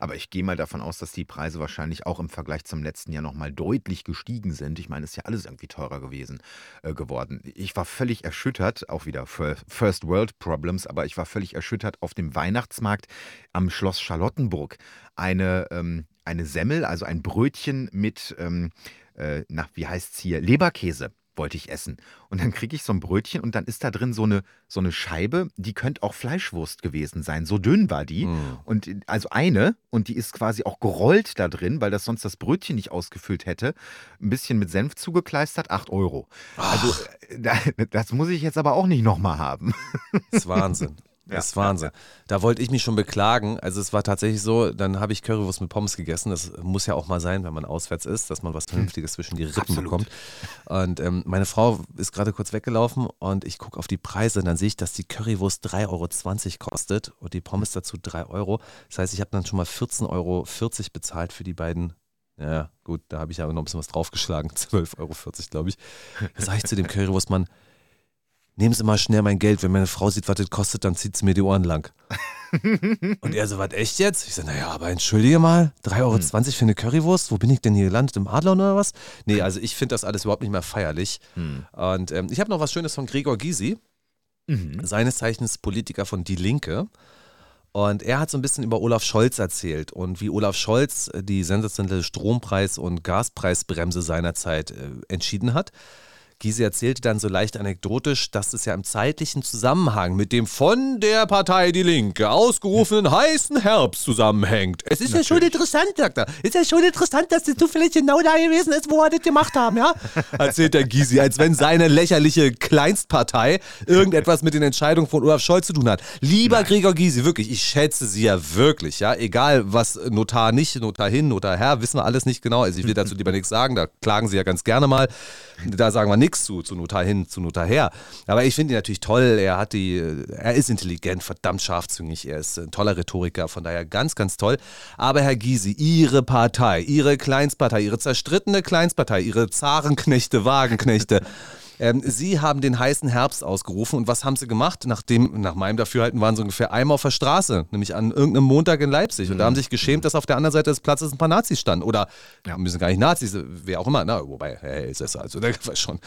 aber 0.00 0.14
ich 0.14 0.30
gehe 0.30 0.44
mal 0.44 0.56
davon 0.56 0.80
aus, 0.80 0.98
dass 0.98 1.12
die 1.12 1.24
Preise 1.24 1.60
wahrscheinlich 1.60 2.06
auch 2.06 2.20
im 2.20 2.28
Vergleich 2.28 2.64
zum 2.64 2.82
letzten 2.82 3.12
Jahr 3.12 3.22
nochmal 3.22 3.52
deutlich 3.52 4.04
gestiegen 4.04 4.52
sind. 4.52 4.78
Ich 4.78 4.88
meine, 4.88 5.04
es 5.04 5.10
ist 5.10 5.16
ja 5.16 5.24
alles 5.24 5.44
irgendwie 5.44 5.68
teurer 5.68 6.00
gewesen 6.00 6.40
äh, 6.82 6.94
geworden. 6.94 7.40
Ich 7.54 7.76
war 7.76 7.84
völlig 7.84 8.24
erschüttert, 8.24 8.88
auch 8.88 9.06
wieder 9.06 9.26
First 9.26 10.06
World 10.06 10.38
Problems, 10.38 10.86
aber 10.86 11.06
ich 11.06 11.16
war 11.16 11.26
völlig 11.26 11.54
erschüttert 11.54 12.02
auf 12.02 12.14
dem 12.14 12.34
Weihnachtsmarkt 12.34 13.06
am 13.52 13.70
Schloss 13.70 14.00
Charlottenburg. 14.00 14.76
Eine, 15.14 15.68
ähm, 15.70 16.06
eine 16.24 16.46
Semmel, 16.46 16.84
also 16.84 17.04
ein 17.04 17.22
Brötchen 17.22 17.88
mit, 17.92 18.34
ähm, 18.38 18.70
äh, 19.14 19.44
na, 19.48 19.68
wie 19.74 19.86
heißt 19.86 20.14
es 20.14 20.18
hier, 20.20 20.40
Leberkäse 20.40 21.12
wollte 21.36 21.56
ich 21.56 21.70
essen. 21.70 21.96
Und 22.28 22.40
dann 22.40 22.52
kriege 22.52 22.76
ich 22.76 22.82
so 22.82 22.92
ein 22.92 23.00
Brötchen 23.00 23.40
und 23.40 23.54
dann 23.54 23.64
ist 23.64 23.84
da 23.84 23.90
drin 23.90 24.12
so 24.12 24.24
eine, 24.24 24.42
so 24.68 24.80
eine 24.80 24.92
Scheibe, 24.92 25.48
die 25.56 25.74
könnte 25.74 26.02
auch 26.02 26.14
Fleischwurst 26.14 26.82
gewesen 26.82 27.22
sein. 27.22 27.46
So 27.46 27.58
dünn 27.58 27.90
war 27.90 28.04
die. 28.04 28.26
Mm. 28.26 28.58
Und 28.64 28.90
also 29.06 29.28
eine, 29.30 29.76
und 29.90 30.08
die 30.08 30.16
ist 30.16 30.32
quasi 30.32 30.64
auch 30.64 30.80
gerollt 30.80 31.38
da 31.38 31.48
drin, 31.48 31.80
weil 31.80 31.90
das 31.90 32.04
sonst 32.04 32.24
das 32.24 32.36
Brötchen 32.36 32.76
nicht 32.76 32.90
ausgefüllt 32.90 33.46
hätte. 33.46 33.74
Ein 34.20 34.30
bisschen 34.30 34.58
mit 34.58 34.70
Senf 34.70 34.94
zugekleistert, 34.94 35.70
8 35.70 35.90
Euro. 35.90 36.28
Ach. 36.56 36.72
Also 36.72 36.94
das 37.90 38.12
muss 38.12 38.28
ich 38.28 38.42
jetzt 38.42 38.58
aber 38.58 38.74
auch 38.74 38.86
nicht 38.86 39.02
nochmal 39.02 39.38
haben. 39.38 39.74
Das 40.30 40.42
ist 40.42 40.48
Wahnsinn. 40.48 40.96
Das 41.26 41.46
ist 41.46 41.56
Wahnsinn. 41.56 41.90
Da 42.28 42.42
wollte 42.42 42.62
ich 42.62 42.70
mich 42.70 42.82
schon 42.82 42.94
beklagen. 42.94 43.58
Also 43.58 43.80
es 43.80 43.92
war 43.92 44.02
tatsächlich 44.02 44.40
so, 44.40 44.70
dann 44.72 45.00
habe 45.00 45.12
ich 45.12 45.22
Currywurst 45.22 45.60
mit 45.60 45.70
Pommes 45.70 45.96
gegessen. 45.96 46.30
Das 46.30 46.52
muss 46.62 46.86
ja 46.86 46.94
auch 46.94 47.08
mal 47.08 47.20
sein, 47.20 47.42
wenn 47.44 47.52
man 47.52 47.64
auswärts 47.64 48.06
ist, 48.06 48.30
dass 48.30 48.42
man 48.42 48.54
was 48.54 48.64
hm. 48.64 48.70
Vernünftiges 48.70 49.14
zwischen 49.14 49.36
die 49.36 49.44
Rippen 49.44 49.60
Absolut. 49.60 49.84
bekommt. 49.84 50.08
Und 50.66 51.00
ähm, 51.00 51.22
meine 51.26 51.46
Frau 51.46 51.80
ist 51.96 52.12
gerade 52.12 52.32
kurz 52.32 52.52
weggelaufen 52.52 53.08
und 53.18 53.44
ich 53.44 53.58
gucke 53.58 53.78
auf 53.78 53.88
die 53.88 53.96
Preise 53.96 54.38
und 54.38 54.44
dann 54.44 54.56
sehe 54.56 54.68
ich, 54.68 54.76
dass 54.76 54.92
die 54.92 55.04
Currywurst 55.04 55.66
3,20 55.66 55.88
Euro 55.88 56.70
kostet 56.70 57.12
und 57.18 57.34
die 57.34 57.40
Pommes 57.40 57.72
dazu 57.72 57.96
3 58.00 58.26
Euro. 58.26 58.60
Das 58.88 58.98
heißt, 58.98 59.14
ich 59.14 59.20
habe 59.20 59.30
dann 59.30 59.44
schon 59.44 59.56
mal 59.56 59.66
14,40 59.66 60.08
Euro 60.08 60.46
bezahlt 60.92 61.32
für 61.32 61.44
die 61.44 61.54
beiden 61.54 61.94
ja, 62.38 62.70
gut, 62.84 63.00
da 63.08 63.18
habe 63.18 63.32
ich 63.32 63.40
aber 63.40 63.52
noch 63.52 63.62
ein 63.62 63.64
bisschen 63.64 63.78
was 63.78 63.88
draufgeschlagen. 63.88 64.50
12,40 64.54 64.98
Euro, 64.98 65.14
glaube 65.50 65.70
ich. 65.70 65.78
Da 66.36 66.42
sage 66.42 66.58
ich 66.58 66.64
zu 66.64 66.76
dem 66.76 66.86
Currywurstmann, 66.88 67.48
nehmen 68.56 68.74
Sie 68.74 68.84
mal 68.84 68.98
schnell 68.98 69.22
mein 69.22 69.38
Geld, 69.38 69.62
wenn 69.62 69.70
meine 69.70 69.86
Frau 69.86 70.10
sieht, 70.10 70.28
was 70.28 70.36
das 70.36 70.50
kostet, 70.50 70.84
dann 70.84 70.96
zieht 70.96 71.16
sie 71.16 71.24
mir 71.24 71.34
die 71.34 71.42
Ohren 71.42 71.64
lang. 71.64 71.90
und 73.20 73.34
er 73.34 73.46
so, 73.46 73.58
was 73.58 73.72
echt 73.72 73.98
jetzt? 73.98 74.26
Ich 74.26 74.34
so, 74.34 74.42
naja, 74.42 74.68
aber 74.68 74.88
entschuldige 74.90 75.38
mal, 75.38 75.72
3,20 75.84 76.00
Euro 76.00 76.18
hm. 76.18 76.44
für 76.44 76.64
eine 76.64 76.74
Currywurst, 76.74 77.30
wo 77.30 77.36
bin 77.36 77.50
ich 77.50 77.60
denn 77.60 77.74
hier 77.74 77.86
gelandet, 77.86 78.16
im 78.16 78.28
Adler 78.28 78.52
oder 78.52 78.76
was? 78.76 78.92
Nee, 79.26 79.42
also 79.42 79.60
ich 79.60 79.76
finde 79.76 79.94
das 79.94 80.04
alles 80.04 80.24
überhaupt 80.24 80.42
nicht 80.42 80.52
mehr 80.52 80.62
feierlich. 80.62 81.20
Hm. 81.34 81.66
Und 81.72 82.12
ähm, 82.12 82.28
ich 82.30 82.40
habe 82.40 82.50
noch 82.50 82.60
was 82.60 82.72
Schönes 82.72 82.94
von 82.94 83.06
Gregor 83.06 83.36
Gysi, 83.36 83.78
mhm. 84.46 84.84
seines 84.84 85.18
Zeichens 85.18 85.58
Politiker 85.58 86.06
von 86.06 86.24
Die 86.24 86.36
Linke. 86.36 86.88
Und 87.72 88.02
er 88.02 88.20
hat 88.20 88.30
so 88.30 88.38
ein 88.38 88.42
bisschen 88.42 88.64
über 88.64 88.80
Olaf 88.80 89.02
Scholz 89.02 89.38
erzählt 89.38 89.92
und 89.92 90.22
wie 90.22 90.30
Olaf 90.30 90.56
Scholz 90.56 91.10
die 91.14 91.44
sensationelle 91.44 92.02
Strompreis- 92.02 92.78
und 92.78 93.04
Gaspreisbremse 93.04 94.00
seinerzeit 94.00 94.70
äh, 94.70 94.92
entschieden 95.08 95.52
hat. 95.52 95.72
Gysi 96.38 96.62
erzählte 96.62 97.00
dann 97.00 97.18
so 97.18 97.28
leicht 97.28 97.56
anekdotisch, 97.56 98.30
dass 98.30 98.52
es 98.52 98.66
ja 98.66 98.74
im 98.74 98.84
zeitlichen 98.84 99.42
Zusammenhang 99.42 100.16
mit 100.16 100.32
dem 100.32 100.46
von 100.46 101.00
der 101.00 101.24
Partei 101.24 101.72
Die 101.72 101.82
Linke 101.82 102.28
ausgerufenen 102.28 103.10
heißen 103.10 103.62
Herbst 103.62 104.02
zusammenhängt. 104.02 104.82
Es 104.84 105.00
ist 105.00 105.14
Natürlich. 105.14 105.28
ja 105.28 105.34
schon 105.34 105.42
interessant, 105.42 105.86
sagt 105.96 106.18
er. 106.18 106.26
Es 106.42 106.50
ist 106.50 106.54
ja 106.54 106.64
schon 106.64 106.84
interessant, 106.84 107.32
dass 107.32 107.44
das 107.44 107.56
zufällig 107.56 107.92
genau 107.92 108.20
da 108.22 108.34
gewesen 108.34 108.74
ist, 108.74 108.90
wo 108.90 108.96
wir 108.96 109.08
das 109.08 109.20
gemacht 109.20 109.54
haben, 109.54 109.78
ja? 109.78 109.94
Erzählt 110.38 110.74
der 110.74 110.84
Gysi, 110.84 111.20
als 111.20 111.38
wenn 111.38 111.54
seine 111.54 111.88
lächerliche 111.88 112.52
Kleinstpartei 112.52 113.60
irgendetwas 113.86 114.42
mit 114.42 114.52
den 114.52 114.62
Entscheidungen 114.62 115.08
von 115.08 115.22
Olaf 115.22 115.40
Scholz 115.40 115.68
zu 115.68 115.72
tun 115.72 115.88
hat. 115.88 116.02
Lieber 116.20 116.56
Nein. 116.56 116.66
Gregor 116.66 116.92
Gysi, 116.92 117.24
wirklich, 117.24 117.50
ich 117.50 117.62
schätze 117.62 118.06
Sie 118.06 118.24
ja 118.24 118.38
wirklich, 118.54 119.00
ja? 119.00 119.14
Egal, 119.14 119.72
was 119.72 119.98
Notar 120.10 120.52
nicht, 120.52 120.78
Notar 120.82 121.08
hin, 121.08 121.28
Notar 121.28 121.56
her, 121.56 121.80
wissen 121.80 121.96
wir 121.98 122.04
alles 122.04 122.26
nicht 122.26 122.42
genau. 122.42 122.62
Also 122.62 122.78
ich 122.78 122.86
will 122.86 122.92
dazu 122.94 123.14
lieber 123.16 123.32
nichts 123.32 123.48
sagen, 123.48 123.74
da 123.74 123.86
klagen 124.02 124.28
Sie 124.28 124.36
ja 124.36 124.42
ganz 124.42 124.64
gerne 124.64 124.86
mal. 124.86 125.08
Da 125.64 125.90
sagen 125.90 126.10
wir 126.10 126.18
nichts 126.18 126.25
zu, 126.34 126.62
zu 126.62 126.74
Notar 126.74 127.04
hin, 127.04 127.28
zu 127.28 127.40
Notar 127.40 127.66
her. 127.66 127.90
Aber 128.26 128.44
ich 128.44 128.54
finde 128.54 128.74
ihn 128.74 128.78
natürlich 128.78 129.00
toll. 129.00 129.38
Er 129.38 129.58
hat 129.58 129.72
die, 129.72 130.02
er 130.30 130.54
ist 130.54 130.70
intelligent, 130.70 131.22
verdammt 131.22 131.62
scharfzüngig. 131.62 132.26
Er 132.26 132.38
ist 132.38 132.58
ein 132.58 132.70
toller 132.70 132.96
Rhetoriker, 132.96 133.48
von 133.48 133.62
daher 133.62 133.84
ganz, 133.84 134.14
ganz 134.14 134.36
toll. 134.36 134.56
Aber 134.96 135.20
Herr 135.20 135.36
Gysi, 135.36 135.72
Ihre 135.72 136.22
Partei, 136.22 136.80
Ihre 136.80 137.16
Kleinstpartei, 137.16 137.82
Ihre 137.82 137.98
zerstrittene 137.98 138.62
Kleinstpartei, 138.62 139.20
Ihre 139.20 139.48
Zarenknechte, 139.48 140.44
Wagenknechte, 140.44 141.20
Ähm, 141.78 142.02
sie 142.04 142.40
haben 142.40 142.60
den 142.60 142.78
heißen 142.78 143.08
Herbst 143.08 143.44
ausgerufen 143.44 143.98
und 143.98 144.08
was 144.08 144.24
haben 144.24 144.36
sie 144.36 144.46
gemacht? 144.46 144.84
Nachdem, 144.86 145.40
nach 145.40 145.54
meinem 145.54 145.76
Dafürhalten 145.76 146.20
waren 146.20 146.36
sie 146.36 146.42
ungefähr 146.42 146.72
einmal 146.72 146.94
auf 146.94 147.02
der 147.02 147.10
Straße, 147.10 147.66
nämlich 147.70 147.94
an 147.94 148.10
irgendeinem 148.10 148.44
Montag 148.44 148.80
in 148.80 148.90
Leipzig. 148.90 149.30
Und 149.30 149.38
da 149.38 149.44
haben 149.44 149.54
sich 149.54 149.68
geschämt, 149.68 150.04
dass 150.04 150.14
auf 150.14 150.26
der 150.26 150.36
anderen 150.36 150.52
Seite 150.52 150.70
des 150.70 150.80
Platzes 150.80 151.12
ein 151.12 151.18
paar 151.18 151.28
Nazis 151.28 151.60
standen. 151.60 151.84
Oder 151.84 152.08
ja. 152.46 152.56
müssen 152.56 152.78
gar 152.78 152.88
nicht 152.88 152.98
Nazis, 152.98 153.36
wer 153.36 153.80
auch 153.80 153.86
immer. 153.86 154.04
Na, 154.04 154.26
wobei, 154.26 154.56
Herr 154.60 154.74
Elsässer, 154.86 155.22
also 155.22 155.40
da 155.40 155.48
war 155.64 155.76
schon, 155.76 156.00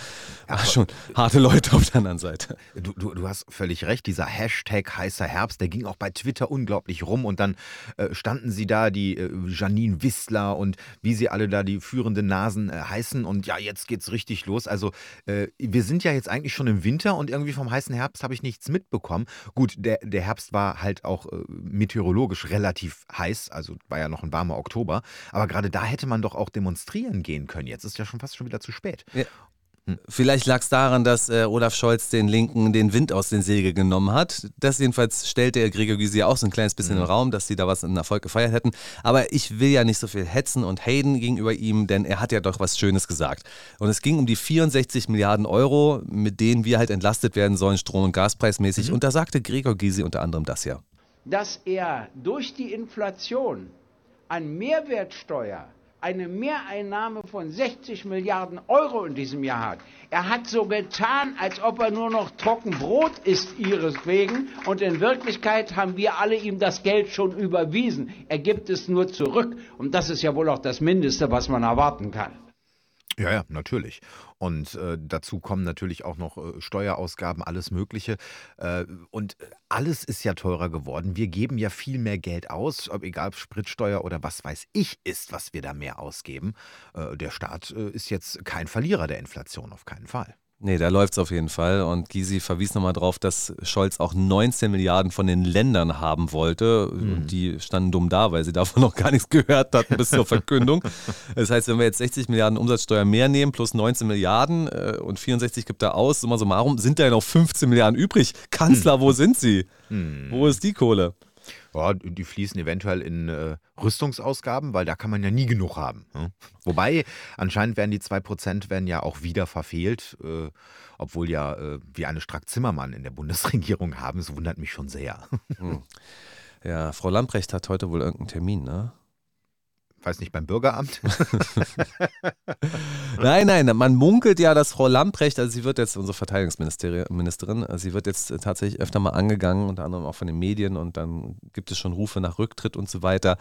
war 0.48 0.66
schon 0.66 0.88
harte 1.16 1.39
Leute 1.39 1.76
auf 1.76 1.86
der 1.86 1.98
anderen 1.98 2.20
Seite. 2.20 2.58
Du, 2.76 2.93
du, 2.93 3.14
du 3.14 3.28
hast 3.28 3.46
völlig 3.50 3.86
recht, 3.86 4.06
dieser 4.06 4.26
Hashtag 4.26 4.98
heißer 4.98 5.26
Herbst, 5.26 5.62
der 5.62 5.68
ging 5.68 5.86
auch 5.86 5.96
bei 5.96 6.10
Twitter 6.10 6.50
unglaublich 6.50 7.04
rum 7.04 7.26
und 7.26 7.39
dann 7.39 7.56
äh, 7.98 8.14
standen 8.14 8.52
sie 8.52 8.66
da, 8.66 8.89
die 8.89 9.18
äh, 9.18 9.30
Janine 9.48 10.02
Wissler 10.02 10.58
und 10.58 10.78
wie 11.02 11.14
sie 11.14 11.30
alle 11.30 11.48
da 11.48 11.64
die 11.64 11.80
führenden 11.80 12.28
Nasen 12.28 12.70
äh, 12.70 12.74
heißen 12.74 13.26
und 13.26 13.46
ja, 13.46 13.58
jetzt 13.58 13.88
geht's 13.88 14.12
richtig 14.12 14.46
los. 14.46 14.68
Also 14.68 14.91
äh, 15.26 15.48
wir 15.60 15.84
sind 15.84 16.03
ja 16.03 16.12
jetzt 16.14 16.30
eigentlich 16.30 16.53
schon 16.53 16.68
im 16.68 16.84
Winter 16.84 17.16
und 17.16 17.30
irgendwie 17.30 17.53
vom 17.53 17.70
heißen 17.70 17.93
Herbst 17.93 18.24
habe 18.24 18.34
ich 18.34 18.41
nichts 18.41 18.70
mitbekommen. 18.70 19.26
Gut, 19.55 19.76
der, 19.78 19.99
der 20.01 20.22
Herbst 20.22 20.53
war 20.53 20.82
halt 20.82 21.03
auch 21.03 21.26
äh, 21.26 21.43
meteorologisch 21.47 22.49
relativ 22.49 23.05
heiß, 23.12 23.49
also 23.49 23.76
war 23.89 23.99
ja 23.99 24.10
noch 24.10 24.24
ein 24.24 24.32
warmer 24.32 24.57
Oktober, 24.57 25.01
aber 25.32 25.47
gerade 25.47 25.70
da 25.70 25.84
hätte 25.84 26.07
man 26.07 26.22
doch 26.22 26.36
auch 26.36 26.49
demonstrieren 26.49 27.24
gehen 27.24 27.47
können. 27.47 27.68
Jetzt 27.68 27.84
ist 27.84 27.97
ja 27.97 28.05
schon 28.05 28.20
fast 28.20 28.38
schon 28.38 28.47
wieder 28.47 28.60
zu 28.60 28.72
spät. 28.72 29.05
Ja. 29.14 29.26
Vielleicht 30.08 30.46
lag 30.46 30.62
es 30.62 30.70
daran, 30.70 31.04
dass 31.04 31.30
äh, 31.30 31.46
Olaf 31.46 31.74
Scholz 31.74 32.10
den 32.10 32.28
Linken 32.28 32.74
den 32.74 32.94
Wind 32.94 33.12
aus 33.12 33.30
den 33.30 33.42
Segeln 33.42 33.76
genommen 33.76 34.12
hat. 34.12 34.48
Das 34.58 34.80
jedenfalls 34.80 35.30
stellte 35.30 35.70
Gregor 35.72 35.98
Gysi 35.98 36.24
auch 36.24 36.38
so 36.38 36.48
ein 36.48 36.52
kleines 36.52 36.76
bisschen 36.76 36.96
mhm. 36.96 37.02
im 37.02 37.08
Raum, 37.08 37.32
dass 37.32 37.48
sie 37.48 37.56
da 37.56 37.68
was 37.68 37.84
in 37.84 37.96
Erfolg 37.96 38.24
gefeiert 38.24 38.52
hätten. 38.52 38.72
Aber 39.04 39.34
ich 39.34 39.60
will 39.60 39.70
ja 39.70 39.84
nicht 39.84 39.98
so 39.98 40.08
viel 40.08 40.26
hetzen 40.26 40.64
und 40.64 40.86
haten 40.86 41.20
gegenüber 41.20 41.54
ihm, 41.54 41.88
denn 41.88 42.06
er 42.06 42.20
hat 42.20 42.32
ja 42.32 42.40
doch 42.40 42.60
was 42.60 42.78
Schönes 42.78 43.08
gesagt. 43.08 43.44
Und 43.80 43.90
es 43.90 44.02
ging 44.02 44.20
um 44.20 44.26
die 44.26 44.36
64 44.36 45.10
Milliarden 45.10 45.46
Euro, 45.46 46.02
mit 46.06 46.40
denen 46.40 46.66
wir 46.66 46.78
halt 46.78 46.90
entlastet 46.90 47.36
werden 47.36 47.58
sollen, 47.58 47.78
Strom- 47.78 48.06
und 48.06 48.12
Gaspreismäßig. 48.12 48.90
Mhm. 48.90 48.96
Und 48.96 49.04
da 49.04 49.12
sagte 49.12 49.42
Gregor 49.42 49.76
Gysi 49.76 50.04
unter 50.04 50.22
anderem 50.22 50.46
das 50.46 50.66
ja. 50.66 50.80
Dass 51.26 51.60
er 51.66 52.08
durch 52.16 52.54
die 52.54 52.74
Inflation 52.74 53.70
an 54.28 54.58
Mehrwertsteuer 54.58 55.68
eine 56.02 56.28
Mehreinnahme 56.28 57.24
von 57.24 57.50
60 57.50 58.06
Milliarden 58.06 58.60
Euro 58.68 59.06
in 59.06 59.16
diesem 59.16 59.43
Jahr 59.43 59.72
hat. 59.72 59.80
Er 60.10 60.30
hat 60.30 60.47
so 60.47 60.66
getan, 60.66 61.36
als 61.39 61.62
ob 61.62 61.80
er 61.80 61.91
nur 61.91 62.10
noch 62.10 62.32
trocken 62.32 62.72
Brot 62.72 63.20
isst 63.26 63.60
ihreswegen 63.60 64.50
und 64.66 64.82
in 64.82 65.00
Wirklichkeit 65.02 65.76
haben 65.76 65.97
wir 65.97 66.18
alle 66.18 66.36
ihm 66.36 66.58
das 66.58 66.84
Geld 66.84 67.10
schon 67.10 67.38
überwiesen. 67.38 68.14
Er 68.30 68.39
gibt 68.39 68.70
es 68.70 68.88
nur 68.88 69.08
zurück 69.08 69.58
und 69.78 69.93
das 69.93 70.10
ist 70.10 70.22
ja 70.22 70.36
wohl 70.36 70.50
auch 70.50 70.60
das 70.60 70.80
Mindeste, 70.82 71.32
was 71.32 71.50
man 71.50 71.64
erwarten 71.64 72.12
kann. 72.12 72.49
Ja, 73.20 73.32
ja, 73.34 73.43
natürlich. 73.49 73.99
Und 74.38 74.76
äh, 74.76 74.97
dazu 74.97 75.41
kommen 75.41 75.63
natürlich 75.63 76.05
auch 76.05 76.15
noch 76.15 76.38
äh, 76.38 76.61
Steuerausgaben, 76.61 77.43
alles 77.43 77.70
Mögliche. 77.70 78.15
Äh, 78.57 78.86
und 79.11 79.36
alles 79.67 80.05
ist 80.05 80.24
ja 80.24 80.34
teurer 80.34 80.70
geworden. 80.70 81.17
Wir 81.17 81.28
geben 81.28 81.57
ja 81.57 81.70
viel 81.70 81.99
mehr 81.99 82.17
Geld 82.17 82.49
aus, 82.49 82.89
ob 82.89 83.03
egal 83.03 83.28
ob 83.28 83.36
Spritsteuer 83.36 84.05
oder 84.05 84.24
was 84.24 84.43
weiß 84.45 84.67
ich 84.72 84.99
ist, 85.03 85.34
was 85.34 85.53
wir 85.53 85.61
da 85.61 85.74
mehr 85.74 85.99
ausgeben. 85.99 86.53
Äh, 86.93 87.17
der 87.17 87.32
Staat 87.32 87.72
äh, 87.72 87.89
ist 87.89 88.09
jetzt 88.09 88.45
kein 88.45 88.67
Verlierer 88.67 89.07
der 89.07 89.20
Inflation, 89.20 89.74
auf 89.74 89.84
keinen 89.84 90.07
Fall. 90.07 90.36
Nee, 90.62 90.78
da 90.78 90.89
läuft 90.89 91.14
es 91.14 91.20
auf 91.20 91.32
jeden 91.32 91.47
Fall. 91.47 91.84
Und 91.84 92.10
Gysi 92.10 92.41
verwies 92.41 92.74
nochmal 92.74 92.91
darauf, 92.91 93.18
dass 93.18 93.53
Scholz 93.64 94.01
auch 94.01 94.14
19 94.14 94.70
Milliarden 94.70 95.10
von 95.10 95.26
den 95.26 95.45
Ländern 95.45 96.01
haben 96.01 96.34
wollte. 96.34 96.91
Mhm. 96.91 97.14
Und 97.14 97.32
die 97.32 97.62
standen 97.62 97.93
dumm 97.93 98.10
da, 98.10 98.34
weil 98.34 98.43
sie 98.43 98.51
davon 98.51 98.82
noch 98.84 98.93
gar 98.93 99.12
nichts 99.12 99.30
gehört 99.30 99.74
hatten 99.74 99.95
bis 99.95 100.10
zur 100.10 100.26
Verkündung. 100.26 100.84
Das 101.36 101.49
heißt, 101.49 101.68
wenn 101.68 101.78
wir 101.78 101.86
jetzt 101.86 101.99
60 101.99 102.28
Milliarden 102.28 102.57
Umsatzsteuer 102.57 103.05
mehr 103.05 103.30
nehmen, 103.30 103.51
plus 103.51 103.74
19 103.74 104.07
Milliarden 104.07 104.68
äh, 104.68 104.97
und 104.99 105.20
64 105.20 105.66
gibt 105.66 105.82
er 105.82 105.95
aus, 105.95 106.22
summa 106.22 106.38
summarum, 106.38 106.78
sind 106.78 106.99
da 106.99 107.03
ja 107.03 107.10
noch 107.12 107.24
15 107.24 107.70
Milliarden 107.70 107.97
übrig. 107.97 108.34
Kanzler, 108.49 108.97
mhm. 108.97 109.01
wo 109.01 109.12
sind 109.14 109.38
sie? 109.38 109.66
Mhm. 109.89 110.28
Wo 110.30 110.47
ist 110.47 110.64
die 110.64 110.74
Kohle? 110.74 111.14
Ja, 111.74 111.93
die 111.93 112.24
fließen 112.24 112.59
eventuell 112.59 113.01
in 113.01 113.30
äh, 113.30 113.57
Rüstungsausgaben, 113.82 114.74
weil 114.74 114.86
da 114.86 114.95
kann 114.95 115.11
man 115.11 115.24
ja 115.24 115.32
nie 115.32 115.45
genug 115.45 115.78
haben. 115.78 116.05
Ne? 116.13 116.32
Wobei, 116.63 117.05
anscheinend 117.38 117.78
werden 117.78 117.91
die 117.91 117.99
2% 117.99 118.70
werden 118.70 118.88
ja 118.88 119.03
auch 119.03 119.22
wieder 119.22 119.45
verfehlt, 119.45 120.17
äh, 120.24 120.49
obwohl 120.97 121.30
ja 121.30 121.53
äh, 121.53 121.80
wir 121.93 122.09
eine 122.09 122.22
Strack-Zimmermann 122.22 122.93
in 122.93 123.03
der 123.03 123.11
Bundesregierung 123.11 123.95
haben. 123.99 124.20
Das 124.20 124.36
wundert 124.36 124.57
mich 124.57 124.72
schon 124.72 124.89
sehr. 124.89 125.28
Hm. 125.57 125.84
Ja, 126.63 126.91
Frau 126.91 127.09
Lamprecht 127.09 127.53
hat 127.53 127.70
heute 127.70 127.89
wohl 127.89 128.01
irgendeinen 128.01 128.28
Termin, 128.28 128.63
ne? 128.63 128.91
Weiß 130.04 130.20
nicht, 130.20 130.32
beim 130.32 130.45
Bürgeramt? 130.45 131.02
nein, 133.18 133.47
nein, 133.47 133.66
man 133.76 133.95
munkelt 133.95 134.39
ja, 134.39 134.54
dass 134.54 134.72
Frau 134.72 134.88
Lamprecht, 134.88 135.39
also 135.39 135.52
sie 135.52 135.64
wird 135.64 135.78
jetzt, 135.78 135.97
unsere 135.97 136.14
Verteidigungsministerin, 136.14 137.64
also 137.64 137.84
sie 137.84 137.93
wird 137.93 138.08
jetzt 138.08 138.34
tatsächlich 138.41 138.82
öfter 138.82 139.00
mal 139.00 139.12
angegangen, 139.12 139.70
unter 139.70 139.86
anderem 139.86 140.06
auch 140.06 140.16
von 140.16 140.28
den 140.28 140.38
Medien 140.38 140.78
und 140.78 140.97
dann 140.97 141.36
gibt 141.54 141.72
es 141.72 141.78
schon 141.78 141.93
Rufe 141.93 142.22
nach 142.22 142.39
Rücktritt 142.39 142.78
und 142.78 142.89
so 142.89 143.04
weiter. 143.04 143.38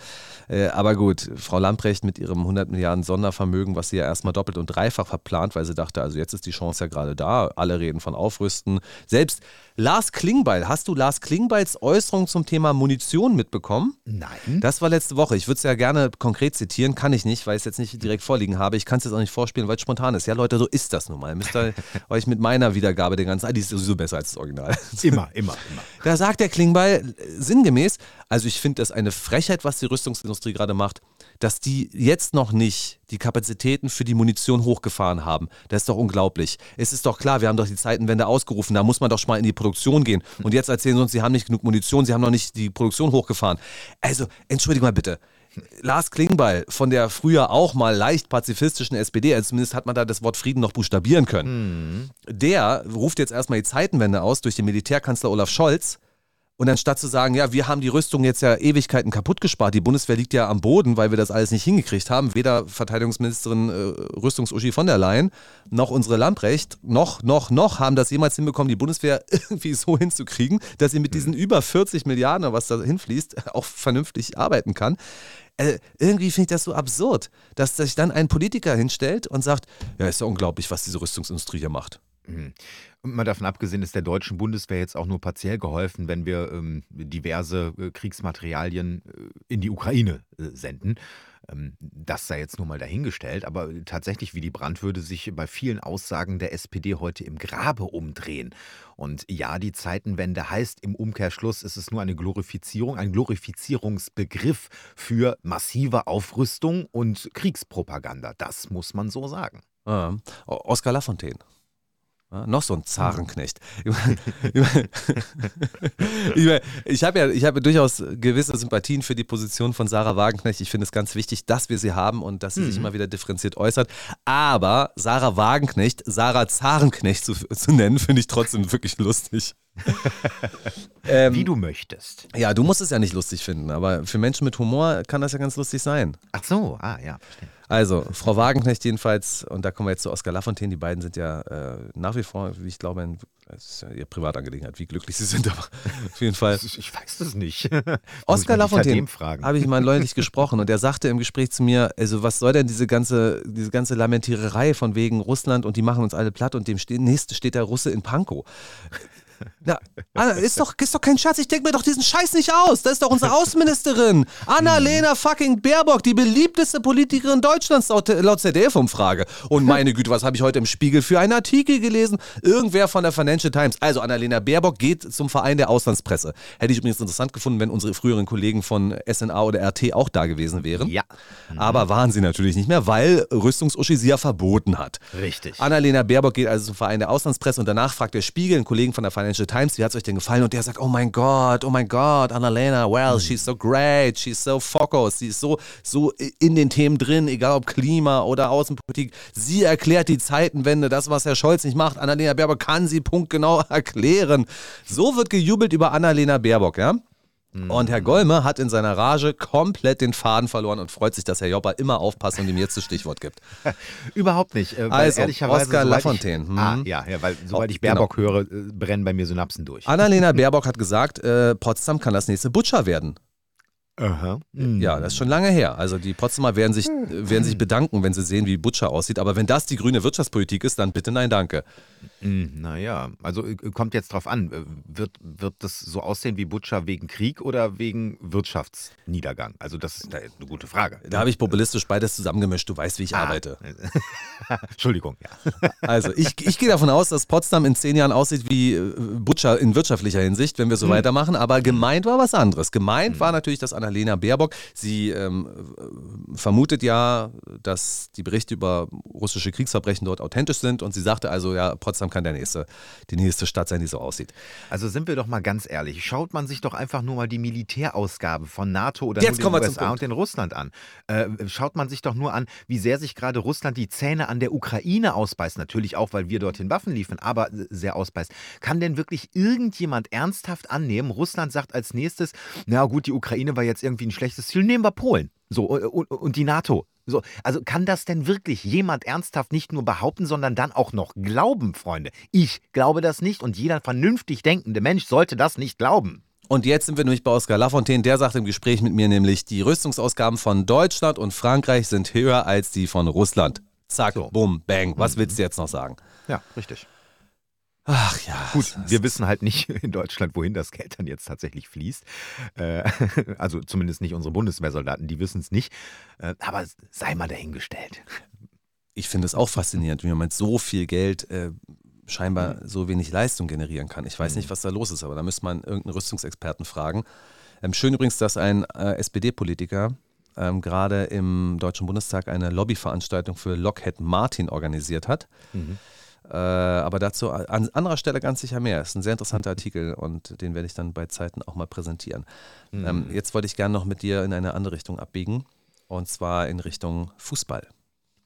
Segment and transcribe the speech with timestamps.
[0.49, 4.59] Äh, aber gut, Frau Lamprecht mit ihrem 100 Milliarden Sondervermögen, was sie ja erstmal doppelt
[4.59, 7.81] und dreifach verplant, weil sie dachte, also jetzt ist die Chance ja gerade da, alle
[7.81, 8.81] reden von Aufrüsten.
[9.07, 9.43] Selbst
[9.77, 13.95] Lars Klingbeil, hast du Lars Klingbeils Äußerung zum Thema Munition mitbekommen?
[14.05, 14.61] Nein.
[14.61, 15.37] Das war letzte Woche.
[15.37, 18.03] Ich würde es ja gerne konkret zitieren, kann ich nicht, weil ich es jetzt nicht
[18.03, 18.77] direkt vorliegen habe.
[18.77, 20.27] Ich kann es jetzt auch nicht vorspielen, weil es spontan ist.
[20.27, 21.35] Ja, Leute, so ist das nun mal.
[21.35, 21.75] Müsst ihr
[22.09, 24.77] euch mit meiner Wiedergabe den ganzen, ah, die ist sowieso besser als das Original.
[25.03, 25.83] Immer, immer, immer.
[26.05, 30.75] Da sagt der Klingbeil sinngemäß, also ich finde das eine Frechheit, was die Rüstungsindustrie gerade
[30.75, 31.01] macht
[31.39, 35.49] dass die jetzt noch nicht die Kapazitäten für die Munition hochgefahren haben.
[35.69, 36.59] Das ist doch unglaublich.
[36.77, 39.29] Es ist doch klar, wir haben doch die Zeitenwende ausgerufen, da muss man doch schon
[39.29, 40.23] mal in die Produktion gehen.
[40.43, 42.71] Und jetzt erzählen sie uns, sie haben nicht genug Munition, sie haben noch nicht die
[42.71, 43.59] Produktion hochgefahren.
[44.01, 45.19] Also, entschuldige mal bitte.
[45.81, 50.05] Lars Klingbeil von der früher auch mal leicht pazifistischen SPD, also zumindest hat man da
[50.05, 52.11] das Wort Frieden noch buchstabieren können.
[52.11, 52.11] Mhm.
[52.29, 55.99] Der ruft jetzt erstmal die Zeitenwende aus durch den Militärkanzler Olaf Scholz
[56.59, 59.81] und anstatt zu sagen, ja, wir haben die Rüstung jetzt ja Ewigkeiten kaputt gespart, die
[59.81, 63.73] Bundeswehr liegt ja am Boden, weil wir das alles nicht hingekriegt haben, weder Verteidigungsministerin äh,
[64.19, 65.31] Rüstungsuschi von der Leyen,
[65.71, 70.59] noch unsere Lamprecht, noch, noch, noch haben das jemals hinbekommen, die Bundeswehr irgendwie so hinzukriegen,
[70.79, 71.39] dass sie mit diesen mhm.
[71.39, 74.97] über 40 Milliarden, was da hinfließt, auch vernünftig arbeiten kann.
[75.59, 79.67] Äh, irgendwie finde ich das so absurd, dass sich dann ein Politiker hinstellt und sagt,
[79.99, 82.01] ja, ist ja unglaublich, was diese Rüstungsindustrie hier macht.
[82.29, 82.53] Mhm.
[83.03, 86.51] Und mal davon abgesehen ist der deutschen Bundeswehr jetzt auch nur partiell geholfen, wenn wir
[86.53, 90.97] ähm, diverse äh, Kriegsmaterialien äh, in die Ukraine äh, senden.
[91.51, 95.47] Ähm, das sei jetzt nur mal dahingestellt, aber tatsächlich wie die Brand würde sich bei
[95.47, 98.55] vielen Aussagen der SPD heute im Grabe umdrehen.
[98.97, 105.39] Und ja, die Zeitenwende heißt im Umkehrschluss, ist es nur eine Glorifizierung, ein Glorifizierungsbegriff für
[105.43, 108.35] massive Aufrüstung und Kriegspropaganda.
[108.37, 109.61] Das muss man so sagen.
[109.85, 110.17] Ah,
[110.47, 111.39] Oskar Lafontaine.
[112.31, 113.59] Ja, noch so ein Zarenknecht.
[116.85, 120.61] ich habe ja, ich habe durchaus gewisse Sympathien für die Position von Sarah Wagenknecht.
[120.61, 122.67] Ich finde es ganz wichtig, dass wir sie haben und dass sie mhm.
[122.67, 123.89] sich immer wieder differenziert äußert.
[124.27, 129.55] Aber Sarah Wagenknecht, Sarah Zarenknecht zu, zu nennen, finde ich trotzdem wirklich lustig.
[131.05, 132.29] ähm, Wie du möchtest.
[132.37, 135.33] Ja, du musst es ja nicht lustig finden, aber für Menschen mit Humor kann das
[135.33, 136.15] ja ganz lustig sein.
[136.33, 137.49] Ach so, ah ja, verstehe.
[137.69, 141.17] Also, Frau Wagenknecht jedenfalls, und da kommen wir jetzt zu Oskar Lafontaine, die beiden sind
[141.17, 144.87] ja äh, nach wie vor, wie ich glaube, ein, das ist ja ihre Privatangelegenheit, wie
[144.87, 145.67] glücklich sie sind, aber
[146.11, 146.59] auf jeden Fall.
[146.63, 147.69] Ich weiß das nicht.
[148.27, 149.07] Oskar Lafontaine
[149.43, 152.55] habe ich mal neulich gesprochen und er sagte im Gespräch zu mir, also was soll
[152.55, 156.55] denn diese ganze, diese ganze Lamentiererei von wegen Russland und die machen uns alle platt
[156.55, 158.45] und dem ste nächsten steht der Russe in Pankow.
[159.65, 159.79] Na,
[160.15, 162.83] Anna, ist doch, ist doch kein Schatz, ich denke mir doch diesen Scheiß nicht aus.
[162.83, 164.25] Das ist doch unsere Außenministerin.
[164.47, 169.27] Annalena fucking Baerbock, die beliebteste Politikerin Deutschlands laut, laut ZDF-Umfrage.
[169.49, 172.19] Und meine Güte, was habe ich heute im Spiegel für einen Artikel gelesen?
[172.43, 173.77] Irgendwer von der Financial Times.
[173.81, 176.33] Also Annalena Baerbock geht zum Verein der Auslandspresse.
[176.59, 180.27] Hätte ich übrigens interessant gefunden, wenn unsere früheren Kollegen von SNA oder RT auch da
[180.27, 180.89] gewesen wären.
[180.89, 181.03] Ja.
[181.57, 184.99] Aber waren sie natürlich nicht mehr, weil Rüstungsuschi sie ja verboten hat.
[185.19, 185.61] Richtig.
[185.61, 188.93] Annalena Baerbock geht also zum Verein der Auslandspresse und danach fragt der Spiegel einen Kollegen
[188.93, 190.43] von der Financial Times, wie hat es euch denn gefallen?
[190.43, 194.43] Und der sagt, oh mein Gott, oh mein Gott, Annalena, well, she's so great, she's
[194.43, 199.13] so focused, sie ist so, so in den Themen drin, egal ob Klima oder Außenpolitik.
[199.33, 201.99] Sie erklärt die Zeitenwende, das, was Herr Scholz nicht macht.
[201.99, 204.47] Annalena Baerbock kann sie punktgenau erklären.
[204.87, 206.95] So wird gejubelt über Annalena Baerbock, ja?
[207.55, 211.41] Und Herr Golme hat in seiner Rage komplett den Faden verloren und freut sich, dass
[211.41, 213.41] Herr Joppa immer aufpasst und ihm jetzt das Stichwort gibt.
[214.15, 214.79] Überhaupt nicht.
[214.79, 216.59] Äh, weil Also, sobald Lafontaine, Ich, hm.
[216.59, 217.95] ah, ja, ja, weil sobald ich Genau.
[217.95, 219.89] Baerbock höre, äh, brennen bei mir Synapsen durch.
[219.89, 223.15] Annalena Baerbock hat gesagt, äh, Potsdam kann das nächste Butcher werden.
[223.99, 224.39] Aha.
[224.53, 225.77] Ja, das ist schon lange her.
[225.77, 229.19] Also die Potsdamer werden sich, werden sich bedanken, wenn sie sehen, wie Butcher aussieht.
[229.19, 231.65] Aber wenn das die grüne Wirtschaftspolitik ist, dann bitte nein, danke.
[232.21, 234.51] Hm, Naja, also äh, kommt jetzt drauf an.
[234.53, 239.55] Äh, Wird, wird das so aussehen wie Butcher wegen Krieg oder wegen Wirtschaftsniedergang?
[239.59, 241.01] Also das ist eine gute Frage.
[241.09, 242.69] Da habe ich populistisch beides zusammengemischt.
[242.69, 243.23] Du weißt, wie ich Ah.
[243.25, 243.57] arbeite.
[244.71, 245.71] Entschuldigung, ja.
[245.81, 249.59] Also ich, ich gehe davon aus, dass Potsdam in zehn Jahren aussieht wie äh, Butcher
[249.59, 251.37] in wirtschaftlicher Hinsicht, wenn wir so weitermachen.
[251.37, 252.71] Aber gemeint war was anderes.
[252.73, 255.49] Gemeint war natürlich, dass Annalena Baerbock, sie ähm,
[255.79, 257.31] äh, vermutet ja,
[257.63, 260.83] dass die Berichte über russische Kriegsverbrechen dort authentisch sind.
[260.83, 262.67] Und sie sagte also, ja, Potsdam kann der nächste,
[263.11, 264.33] die nächste Stadt sein, die so aussieht.
[264.71, 266.05] Also sind wir doch mal ganz ehrlich.
[266.05, 269.69] Schaut man sich doch einfach nur mal die Militärausgabe von NATO oder Jetzt nur den
[269.69, 270.71] USA und den Russland an.
[271.07, 274.41] Äh, schaut man sich doch nur an, wie sehr sich gerade Russland die Zähne an
[274.41, 275.59] der Ukraine ausbeißt.
[275.59, 278.33] Natürlich auch, weil wir dorthin Waffen liefern, aber sehr ausbeißt.
[278.61, 282.33] Kann denn wirklich irgendjemand ernsthaft annehmen, Russland sagt als nächstes,
[282.67, 285.31] na gut, die Ukraine war jetzt irgendwie ein schlechtes Ziel, nehmen wir Polen.
[285.51, 286.87] So, und, und die NATO.
[287.11, 291.15] So, also kann das denn wirklich jemand ernsthaft nicht nur behaupten, sondern dann auch noch
[291.17, 292.11] glauben, Freunde?
[292.33, 296.23] Ich glaube das nicht und jeder vernünftig denkende Mensch sollte das nicht glauben.
[296.49, 298.03] Und jetzt sind wir nämlich bei Oskar Lafontaine.
[298.03, 302.47] Der sagt im Gespräch mit mir nämlich, die Rüstungsausgaben von Deutschland und Frankreich sind höher
[302.47, 303.63] als die von Russland.
[303.89, 304.29] Zack, So.
[304.31, 304.95] bumm, bang.
[304.97, 305.97] Was willst du jetzt noch sagen?
[306.27, 306.87] Ja, richtig.
[307.91, 308.51] Ach ja.
[308.53, 312.05] Gut, wir wissen halt nicht in Deutschland, wohin das Geld dann jetzt tatsächlich fließt.
[312.57, 312.85] Äh,
[313.39, 315.73] also zumindest nicht unsere Bundeswehrsoldaten, die wissen es nicht.
[316.19, 318.03] Äh, aber sei mal dahingestellt.
[318.95, 321.51] Ich finde es auch faszinierend, wie man mit so viel Geld äh,
[322.07, 324.05] scheinbar so wenig Leistung generieren kann.
[324.05, 327.05] Ich weiß nicht, was da los ist, aber da müsste man irgendeinen Rüstungsexperten fragen.
[327.63, 329.97] Ähm, schön übrigens, dass ein äh, SPD-Politiker
[330.37, 335.27] ähm, gerade im Deutschen Bundestag eine Lobbyveranstaltung für Lockheed Martin organisiert hat.
[336.25, 338.83] Äh, aber dazu an anderer Stelle ganz sicher mehr.
[338.83, 342.27] Ist ein sehr interessanter Artikel und den werde ich dann bei Zeiten auch mal präsentieren.
[342.73, 345.45] Ähm, jetzt wollte ich gerne noch mit dir in eine andere Richtung abbiegen
[345.87, 347.67] und zwar in Richtung Fußball.